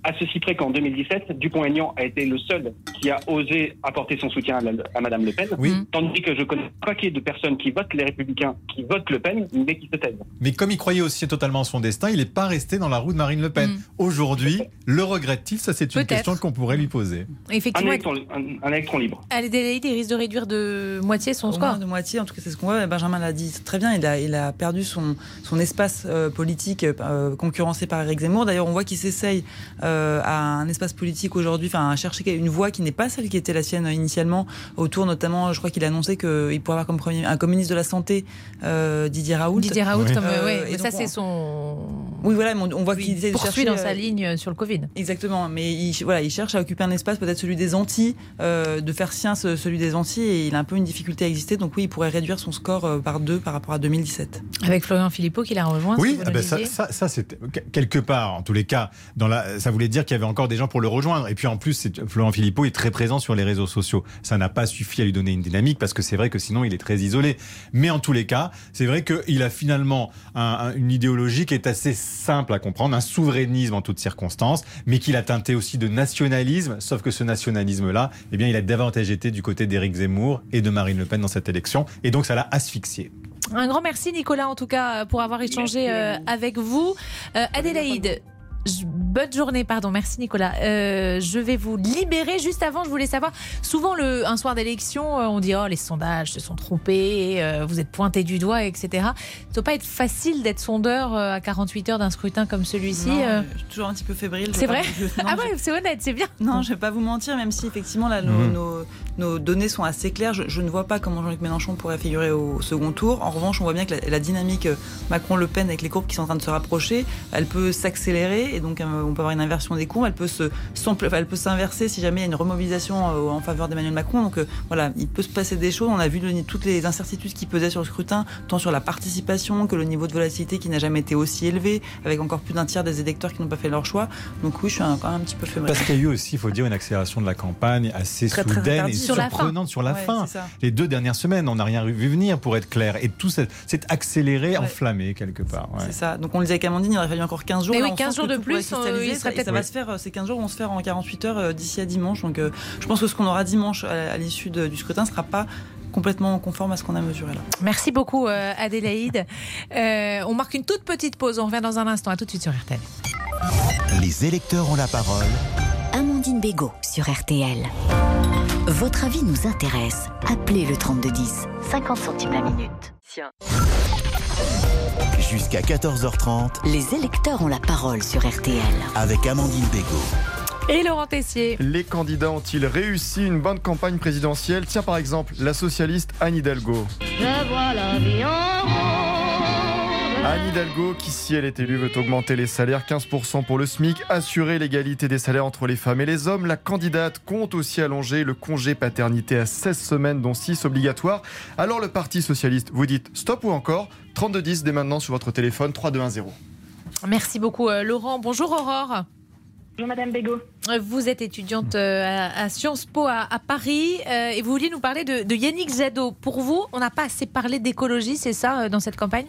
à 0.04 0.12
ceci 0.18 0.38
près 0.38 0.54
qu'en 0.54 0.70
2017, 0.70 1.38
Dupont-Aignan 1.38 1.94
a 1.96 2.04
été 2.04 2.26
le 2.26 2.38
seul 2.38 2.74
qui 3.04 3.10
a 3.10 3.20
osé 3.26 3.76
apporter 3.82 4.16
son 4.18 4.30
soutien 4.30 4.58
à, 4.94 5.00
Madame 5.00 5.26
Le 5.26 5.32
Pen, 5.32 5.48
oui. 5.58 5.74
tandis 5.92 6.22
que 6.22 6.34
je 6.34 6.42
connais 6.42 6.70
pas 6.84 6.94
qu'il 6.94 7.12
de 7.12 7.20
personnes 7.20 7.58
qui 7.58 7.70
votent 7.70 7.92
les 7.92 8.04
Républicains, 8.04 8.56
qui 8.74 8.82
votent 8.82 9.10
Le 9.10 9.18
Pen, 9.18 9.46
mais 9.52 9.78
qui 9.78 9.90
se 9.92 9.96
taisent. 9.98 10.14
Mais 10.40 10.52
comme 10.52 10.70
il 10.70 10.78
croyait 10.78 11.02
aussi 11.02 11.28
totalement 11.28 11.60
en 11.60 11.64
son 11.64 11.80
destin, 11.80 12.08
il 12.08 12.16
n'est 12.16 12.24
pas 12.24 12.46
resté 12.46 12.78
dans 12.78 12.88
la 12.88 12.96
roue 12.96 13.12
de 13.12 13.18
Marine 13.18 13.42
Le 13.42 13.50
Pen. 13.50 13.70
Mm. 13.70 13.78
Aujourd'hui, 13.98 14.62
le 14.86 15.04
regrette-t-il 15.04 15.58
Ça, 15.58 15.74
c'est 15.74 15.94
une 15.94 16.06
question 16.06 16.34
qu'on 16.36 16.52
pourrait 16.52 16.78
lui 16.78 16.86
poser. 16.86 17.26
Effectivement, 17.50 17.90
un 17.92 18.72
électron, 18.72 18.98
libre. 18.98 19.20
il 19.30 19.94
risque 19.94 20.10
de 20.10 20.14
réduire 20.14 20.46
de 20.46 21.00
moitié 21.02 21.34
son 21.34 21.52
score. 21.52 21.76
De 21.78 21.84
moitié, 21.84 22.20
en 22.20 22.24
tout 22.24 22.34
cas, 22.34 22.40
c'est 22.42 22.50
ce 22.50 22.56
qu'on 22.56 22.66
voit. 22.66 22.86
Benjamin 22.86 23.18
l'a 23.18 23.32
dit 23.32 23.52
très 23.64 23.78
bien. 23.78 23.92
Il 23.92 24.06
a, 24.06 24.18
il 24.18 24.34
a 24.34 24.52
perdu 24.52 24.82
son, 24.82 25.16
son 25.42 25.58
espace 25.58 26.04
euh, 26.06 26.30
politique 26.30 26.84
euh, 26.84 27.36
concurrencé 27.36 27.86
par 27.86 28.02
Eric 28.02 28.20
Zemmour. 28.20 28.46
D'ailleurs, 28.46 28.66
on 28.66 28.72
voit 28.72 28.84
qu'il 28.84 28.98
s'essaye. 28.98 29.44
Euh, 29.82 30.20
à 30.24 30.38
un 30.38 30.68
espace 30.68 30.92
politique 30.92 31.36
aujourd'hui, 31.36 31.68
enfin 31.68 31.90
à 31.90 31.96
chercher 31.96 32.34
une 32.34 32.48
voie 32.48 32.70
qui 32.70 32.82
n'est 32.82 32.92
pas 32.94 33.08
celle 33.08 33.28
qui 33.28 33.36
était 33.36 33.52
la 33.52 33.62
sienne 33.62 33.86
initialement, 33.86 34.46
autour 34.76 35.06
notamment, 35.06 35.52
je 35.52 35.58
crois 35.58 35.70
qu'il 35.70 35.84
a 35.84 35.88
annoncé 35.88 36.16
qu'il 36.16 36.60
pourrait 36.60 36.76
avoir 36.76 36.86
comme 36.86 36.96
premier, 36.96 37.24
un 37.24 37.36
communiste 37.36 37.70
de 37.70 37.74
la 37.74 37.84
santé 37.84 38.24
euh, 38.62 39.08
Didier 39.08 39.36
Raoult. 39.36 39.60
Didier 39.60 39.82
Raoult, 39.82 40.06
comme, 40.12 40.24
euh, 40.24 40.66
mais 40.70 40.78
ça 40.78 40.90
c'est 40.90 41.06
son. 41.06 41.76
Oui, 42.22 42.34
voilà, 42.34 42.54
on, 42.56 42.84
voit 42.84 42.96
qu'il 42.96 43.20
poursuit 43.32 43.64
dans 43.64 43.76
sa 43.76 43.92
ligne 43.92 44.36
sur 44.36 44.50
le 44.50 44.56
Covid. 44.56 44.82
Exactement, 44.96 45.48
mais 45.48 45.72
il, 45.72 45.94
voilà, 46.04 46.22
il 46.22 46.30
cherche 46.30 46.54
à 46.54 46.60
occuper 46.60 46.84
un 46.84 46.90
espace, 46.90 47.18
peut-être 47.18 47.38
celui 47.38 47.56
des 47.56 47.74
Antilles, 47.74 48.16
de 48.40 48.92
faire 48.92 49.12
sien 49.12 49.34
celui 49.34 49.78
des 49.78 49.94
Antilles, 49.94 50.24
et 50.24 50.46
il 50.46 50.54
a 50.54 50.58
un 50.58 50.64
peu 50.64 50.76
une 50.76 50.84
difficulté 50.84 51.24
à 51.24 51.28
exister. 51.28 51.56
Donc 51.56 51.72
oui, 51.76 51.84
il 51.84 51.88
pourrait 51.88 52.08
réduire 52.08 52.38
son 52.38 52.52
score 52.52 53.00
par 53.02 53.20
deux 53.20 53.38
par 53.38 53.52
rapport 53.52 53.74
à 53.74 53.78
2017. 53.78 54.42
Avec 54.64 54.84
Florian 54.84 55.10
Philippot 55.10 55.42
qui 55.42 55.54
l'a 55.54 55.64
rejoint. 55.64 55.96
Oui, 55.98 56.18
ah 56.24 56.30
ben 56.30 56.42
ça, 56.42 56.64
ça, 56.64 56.90
ça 56.90 57.08
c'est 57.08 57.38
quelque 57.72 57.98
part, 57.98 58.34
en 58.34 58.42
tous 58.42 58.52
les 58.52 58.64
cas, 58.64 58.90
dans 59.16 59.28
la, 59.28 59.58
ça 59.60 59.70
voulait 59.70 59.88
dire 59.88 60.04
qu'il 60.04 60.14
y 60.14 60.18
avait 60.18 60.24
encore 60.24 60.48
des 60.48 60.56
gens 60.56 60.68
pour 60.68 60.80
le 60.80 60.88
rejoindre. 60.88 61.28
Et 61.28 61.34
puis 61.34 61.46
en 61.46 61.56
plus, 61.56 61.88
Florent 62.06 62.32
Philippot 62.32 62.64
est 62.74 62.84
très 62.84 62.90
présent 62.90 63.18
sur 63.18 63.34
les 63.34 63.44
réseaux 63.44 63.66
sociaux. 63.66 64.04
Ça 64.22 64.36
n'a 64.36 64.48
pas 64.48 64.66
suffi 64.66 65.00
à 65.02 65.04
lui 65.04 65.12
donner 65.12 65.32
une 65.32 65.42
dynamique 65.42 65.78
parce 65.78 65.94
que 65.94 66.02
c'est 66.02 66.16
vrai 66.16 66.30
que 66.30 66.38
sinon 66.38 66.64
il 66.64 66.74
est 66.74 66.78
très 66.78 66.98
isolé. 66.98 67.36
Mais 67.72 67.90
en 67.90 67.98
tous 67.98 68.12
les 68.12 68.26
cas, 68.26 68.50
c'est 68.72 68.86
vrai 68.86 69.04
qu'il 69.04 69.42
a 69.42 69.50
finalement 69.50 70.10
une 70.34 70.90
idéologie 70.90 71.46
qui 71.46 71.54
est 71.54 71.66
assez 71.66 71.94
simple 71.94 72.52
à 72.52 72.58
comprendre, 72.58 72.96
un 72.96 73.00
souverainisme 73.00 73.74
en 73.74 73.82
toutes 73.82 74.00
circonstances, 74.00 74.64
mais 74.86 74.98
qu'il 74.98 75.16
a 75.16 75.22
teinté 75.22 75.54
aussi 75.54 75.78
de 75.78 75.88
nationalisme. 75.88 76.76
Sauf 76.80 77.02
que 77.02 77.10
ce 77.10 77.24
nationalisme-là, 77.24 78.10
eh 78.32 78.36
bien, 78.36 78.48
il 78.48 78.56
a 78.56 78.62
davantage 78.62 79.10
été 79.10 79.30
du 79.30 79.42
côté 79.42 79.66
d'Éric 79.66 79.94
Zemmour 79.94 80.42
et 80.52 80.60
de 80.60 80.70
Marine 80.70 80.98
Le 80.98 81.04
Pen 81.04 81.20
dans 81.20 81.28
cette 81.28 81.48
élection. 81.48 81.86
Et 82.02 82.10
donc 82.10 82.26
ça 82.26 82.34
l'a 82.34 82.48
asphyxié. 82.50 83.12
Un 83.52 83.66
grand 83.66 83.82
merci 83.82 84.10
Nicolas 84.12 84.48
en 84.48 84.54
tout 84.54 84.66
cas 84.66 85.04
pour 85.04 85.20
avoir 85.20 85.42
échangé 85.42 85.90
euh, 85.90 86.16
avec 86.26 86.56
vous. 86.56 86.94
Euh, 87.36 87.44
Adélaïde, 87.52 88.22
bonne 89.14 89.32
journée, 89.32 89.64
pardon. 89.64 89.90
Merci 89.90 90.20
Nicolas. 90.20 90.54
Euh, 90.60 91.20
je 91.20 91.38
vais 91.38 91.56
vous 91.56 91.76
libérer. 91.76 92.38
Juste 92.38 92.62
avant, 92.62 92.84
je 92.84 92.88
voulais 92.88 93.06
savoir, 93.06 93.32
souvent 93.62 93.94
le, 93.94 94.26
un 94.26 94.36
soir 94.36 94.54
d'élection, 94.54 95.20
euh, 95.20 95.26
on 95.26 95.40
dit 95.40 95.54
oh 95.54 95.66
les 95.66 95.76
sondages 95.76 96.32
se 96.32 96.40
sont 96.40 96.56
trompés, 96.56 97.36
euh, 97.42 97.64
vous 97.66 97.80
êtes 97.80 97.90
pointé 97.90 98.24
du 98.24 98.38
doigt, 98.38 98.64
etc. 98.64 98.88
Ça 98.92 99.14
ne 99.50 99.54
doit 99.54 99.62
pas 99.62 99.74
être 99.74 99.84
facile 99.84 100.42
d'être 100.42 100.58
sondeur 100.58 101.14
à 101.14 101.40
48 101.40 101.88
heures 101.90 101.98
d'un 101.98 102.10
scrutin 102.10 102.46
comme 102.46 102.64
celui-ci. 102.64 103.10
Je 103.10 103.58
suis 103.58 103.68
toujours 103.68 103.88
un 103.88 103.94
petit 103.94 104.04
peu 104.04 104.14
fébrile. 104.14 104.50
C'est 104.54 104.66
vrai 104.66 104.82
Ah 105.24 105.36
ouais, 105.36 105.54
c'est 105.56 105.72
honnête, 105.72 105.98
c'est 106.00 106.12
bien. 106.12 106.26
Non, 106.40 106.62
je 106.62 106.70
vais 106.70 106.78
pas 106.78 106.90
vous 106.90 107.00
mentir, 107.00 107.36
même 107.36 107.52
si 107.52 107.66
effectivement 107.66 108.08
là 108.08 108.22
nos, 108.22 108.84
mmh. 109.18 109.38
données 109.38 109.68
sont 109.68 109.84
assez 109.84 110.10
claires. 110.10 110.34
Je, 110.34 110.60
ne 110.60 110.70
vois 110.70 110.86
pas 110.86 110.98
comment 110.98 111.22
Jean-Luc 111.22 111.40
Mélenchon 111.40 111.74
pourrait 111.74 111.98
figurer 111.98 112.30
au 112.30 112.60
second 112.60 112.92
tour. 112.92 113.22
En 113.22 113.30
revanche, 113.30 113.60
on 113.60 113.64
voit 113.64 113.74
bien 113.74 113.84
que 113.84 113.94
la, 113.94 114.00
la 114.08 114.20
dynamique 114.20 114.66
Macron-Le 115.10 115.46
Pen 115.46 115.68
avec 115.68 115.82
les 115.82 115.88
courbes 115.88 116.06
qui 116.06 116.16
sont 116.16 116.22
en 116.22 116.26
train 116.26 116.36
de 116.36 116.42
se 116.42 116.50
rapprocher, 116.50 117.04
elle 117.32 117.46
peut 117.46 117.70
s'accélérer 117.70 118.53
et 118.54 118.60
donc, 118.60 118.80
euh, 118.80 119.02
on 119.02 119.14
peut 119.14 119.22
avoir 119.22 119.30
une 119.30 119.40
inversion 119.40 119.76
des 119.76 119.86
courbes. 119.86 120.06
Elle 120.06 120.14
peut 120.14 120.28
se, 120.28 120.50
elle 121.12 121.26
peut 121.26 121.36
s'inverser 121.36 121.88
si 121.88 122.00
jamais 122.00 122.20
il 122.20 122.24
y 122.24 122.26
a 122.26 122.28
une 122.28 122.34
remobilisation 122.34 123.04
en 123.04 123.40
faveur 123.40 123.68
d'Emmanuel 123.68 123.92
Macron. 123.92 124.22
Donc 124.22 124.38
voilà, 124.68 124.92
il 124.96 125.08
peut 125.08 125.22
se 125.22 125.28
passer 125.28 125.56
des 125.56 125.72
choses. 125.72 125.88
On 125.90 125.98
a 125.98 126.08
vu 126.08 126.20
toutes 126.44 126.64
les 126.64 126.86
incertitudes 126.86 127.32
qui 127.32 127.46
pesaient 127.46 127.70
sur 127.70 127.80
le 127.80 127.86
scrutin, 127.86 128.24
tant 128.48 128.58
sur 128.58 128.70
la 128.70 128.80
participation 128.80 129.66
que 129.66 129.76
le 129.76 129.84
niveau 129.84 130.06
de 130.06 130.12
volatilité 130.12 130.58
qui 130.58 130.68
n'a 130.68 130.78
jamais 130.78 131.00
été 131.00 131.14
aussi 131.14 131.46
élevé, 131.46 131.82
avec 132.04 132.20
encore 132.20 132.40
plus 132.40 132.54
d'un 132.54 132.66
tiers 132.66 132.84
des 132.84 133.00
électeurs 133.00 133.32
qui 133.32 133.42
n'ont 133.42 133.48
pas 133.48 133.56
fait 133.56 133.68
leur 133.68 133.86
choix. 133.86 134.08
Donc 134.42 134.62
oui, 134.62 134.68
je 134.68 134.74
suis 134.74 134.82
quand 134.82 135.10
même 135.10 135.20
un 135.20 135.24
petit 135.24 135.36
peu 135.36 135.46
fébrile. 135.46 135.72
Parce 135.72 135.84
qu'il 135.84 135.96
y 135.96 135.98
a 135.98 136.02
eu 136.02 136.06
aussi, 136.06 136.36
il 136.36 136.38
faut 136.38 136.50
dire, 136.50 136.66
une 136.66 136.72
accélération 136.72 137.20
de 137.20 137.26
la 137.26 137.34
campagne 137.34 137.90
assez 137.94 138.28
soudaine 138.28 138.88
et 138.88 138.92
surprenante 138.92 139.68
sur 139.68 139.82
la 139.82 139.94
fin. 139.94 140.26
Les 140.62 140.70
deux 140.70 140.88
dernières 140.88 141.16
semaines, 141.16 141.48
on 141.48 141.56
n'a 141.56 141.64
rien 141.64 141.84
vu 141.84 142.08
venir, 142.08 142.38
pour 142.38 142.56
être 142.56 142.68
clair. 142.68 142.96
Et 143.02 143.08
tout 143.08 143.30
s'est 143.30 143.48
accéléré, 143.88 144.56
enflammé 144.56 145.14
quelque 145.14 145.42
part. 145.42 145.68
C'est 145.78 145.92
ça. 145.92 146.16
Donc 146.18 146.34
on 146.34 146.38
le 146.38 146.44
disait 146.44 146.54
avec 146.54 146.64
Amandine, 146.64 146.92
il 146.92 146.98
aurait 146.98 147.08
fallu 147.08 147.22
encore 147.22 147.44
15 147.44 147.64
jours. 147.64 147.74
Mais 147.74 147.82
oui, 147.82 147.94
15 147.94 148.16
jours 148.16 148.26
de 148.26 148.36
plus, 148.44 148.56
euh, 148.56 149.14
ça, 149.14 149.52
va 149.52 149.62
se 149.62 149.72
faire, 149.72 149.98
ces 149.98 150.10
15 150.10 150.28
jours 150.28 150.40
vont 150.40 150.48
se 150.48 150.56
faire 150.56 150.70
en 150.70 150.80
48 150.80 151.24
heures 151.24 151.38
euh, 151.38 151.52
d'ici 151.52 151.80
à 151.80 151.86
dimanche. 151.86 152.22
Donc 152.22 152.38
euh, 152.38 152.50
je 152.80 152.86
pense 152.86 153.00
que 153.00 153.06
ce 153.06 153.14
qu'on 153.14 153.26
aura 153.26 153.44
dimanche 153.44 153.84
à, 153.84 154.16
l'issue 154.16 154.50
du 154.50 154.76
scrutin 154.76 155.02
ne 155.02 155.08
sera 155.08 155.22
pas 155.22 155.46
complètement 155.92 156.38
conforme 156.38 156.72
à 156.72 156.76
ce 156.76 156.84
qu'on 156.84 156.96
a 156.96 157.00
mesuré 157.00 157.34
là. 157.34 157.40
Merci 157.60 157.92
beaucoup 157.92 158.26
Adélaïde. 158.26 159.26
on 159.70 160.34
marque 160.34 160.54
une 160.54 160.64
toute 160.64 160.82
petite 160.84 161.16
pause, 161.16 161.38
on 161.38 161.46
revient 161.46 161.60
dans 161.62 161.78
un 161.78 161.86
instant. 161.86 162.10
À 162.10 162.16
tout 162.16 162.24
de 162.24 162.30
suite 162.30 162.42
sur 162.42 162.52
RTL. 162.52 162.80
Les 164.00 164.24
électeurs 164.24 164.70
ont 164.70 164.76
la 164.76 164.88
parole. 164.88 165.26
Amandine 165.92 166.40
Bégaud 166.40 166.72
sur 166.82 167.10
RTL. 167.10 167.58
Votre 168.66 169.04
avis 169.04 169.22
nous 169.22 169.46
intéresse. 169.46 170.08
Appelez 170.28 170.66
le 170.66 170.76
3210, 170.76 171.46
50 171.70 171.96
centimes 171.96 172.32
la 172.32 172.42
minute. 172.42 172.94
Jusqu'à 175.30 175.60
14h30, 175.62 176.66
les 176.66 176.94
électeurs 176.94 177.42
ont 177.42 177.48
la 177.48 177.58
parole 177.58 178.02
sur 178.02 178.26
RTL. 178.26 178.60
Avec 178.94 179.26
Amandine 179.26 179.64
Bégaud. 179.72 180.68
Et 180.68 180.82
Laurent 180.82 181.06
Tessier. 181.06 181.56
Les 181.60 181.82
candidats 181.82 182.30
ont-ils 182.30 182.66
réussi 182.66 183.26
une 183.26 183.40
bonne 183.40 183.58
campagne 183.58 183.98
présidentielle? 183.98 184.66
Tiens 184.66 184.82
par 184.82 184.96
exemple 184.96 185.34
la 185.40 185.54
socialiste 185.54 186.10
Anne 186.20 186.36
Hidalgo. 186.36 186.86
Je 187.00 187.48
vois 187.48 187.74
la 187.74 187.98
vie 187.98 188.24
en 188.24 188.94
Anne 190.26 190.48
Hidalgo, 190.48 190.94
qui 190.98 191.10
si 191.10 191.34
elle 191.34 191.44
est 191.44 191.60
élue, 191.60 191.76
veut 191.76 191.90
augmenter 191.96 192.34
les 192.34 192.46
salaires 192.46 192.84
15% 192.88 193.44
pour 193.44 193.58
le 193.58 193.66
SMIC, 193.66 194.02
assurer 194.08 194.58
l'égalité 194.58 195.06
des 195.06 195.18
salaires 195.18 195.44
entre 195.44 195.66
les 195.66 195.76
femmes 195.76 196.00
et 196.00 196.06
les 196.06 196.28
hommes. 196.28 196.46
La 196.46 196.56
candidate 196.56 197.20
compte 197.26 197.54
aussi 197.54 197.82
allonger 197.82 198.24
le 198.24 198.32
congé 198.32 198.74
paternité 198.74 199.36
à 199.36 199.44
16 199.44 199.78
semaines, 199.78 200.22
dont 200.22 200.32
6 200.32 200.64
obligatoires. 200.64 201.20
Alors 201.58 201.78
le 201.78 201.88
Parti 201.88 202.22
Socialiste, 202.22 202.70
vous 202.72 202.86
dites 202.86 203.10
stop 203.12 203.44
ou 203.44 203.50
encore 203.50 203.90
3210 204.14 204.64
dès 204.64 204.72
maintenant 204.72 205.00
sur 205.00 205.12
votre 205.12 205.30
téléphone 205.30 205.72
3210. 205.72 206.24
Merci 207.06 207.38
beaucoup 207.38 207.68
euh, 207.68 207.82
Laurent. 207.82 208.18
Bonjour 208.18 208.52
Aurore. 208.52 209.04
Bonjour 209.76 209.88
Madame 209.88 210.12
Bégaud. 210.12 210.38
Euh, 210.68 210.78
vous 210.80 211.08
êtes 211.08 211.20
étudiante 211.20 211.74
euh, 211.74 212.28
à, 212.34 212.48
Sciences 212.48 212.86
Po 212.86 213.06
à, 213.08 213.28
Paris 213.46 213.98
et 214.06 214.40
vous 214.42 214.50
vouliez 214.50 214.70
nous 214.70 214.80
parler 214.80 215.04
de, 215.04 215.24
de 215.24 215.34
Yannick 215.34 215.74
Jadot. 215.74 216.12
Pour 216.12 216.40
vous, 216.40 216.64
on 216.72 216.78
n'a 216.78 216.90
pas 216.90 217.04
assez 217.04 217.26
parlé 217.26 217.58
d'écologie, 217.58 218.16
c'est 218.16 218.32
ça, 218.32 218.68
dans 218.68 218.80
cette 218.80 218.96
campagne? 218.96 219.26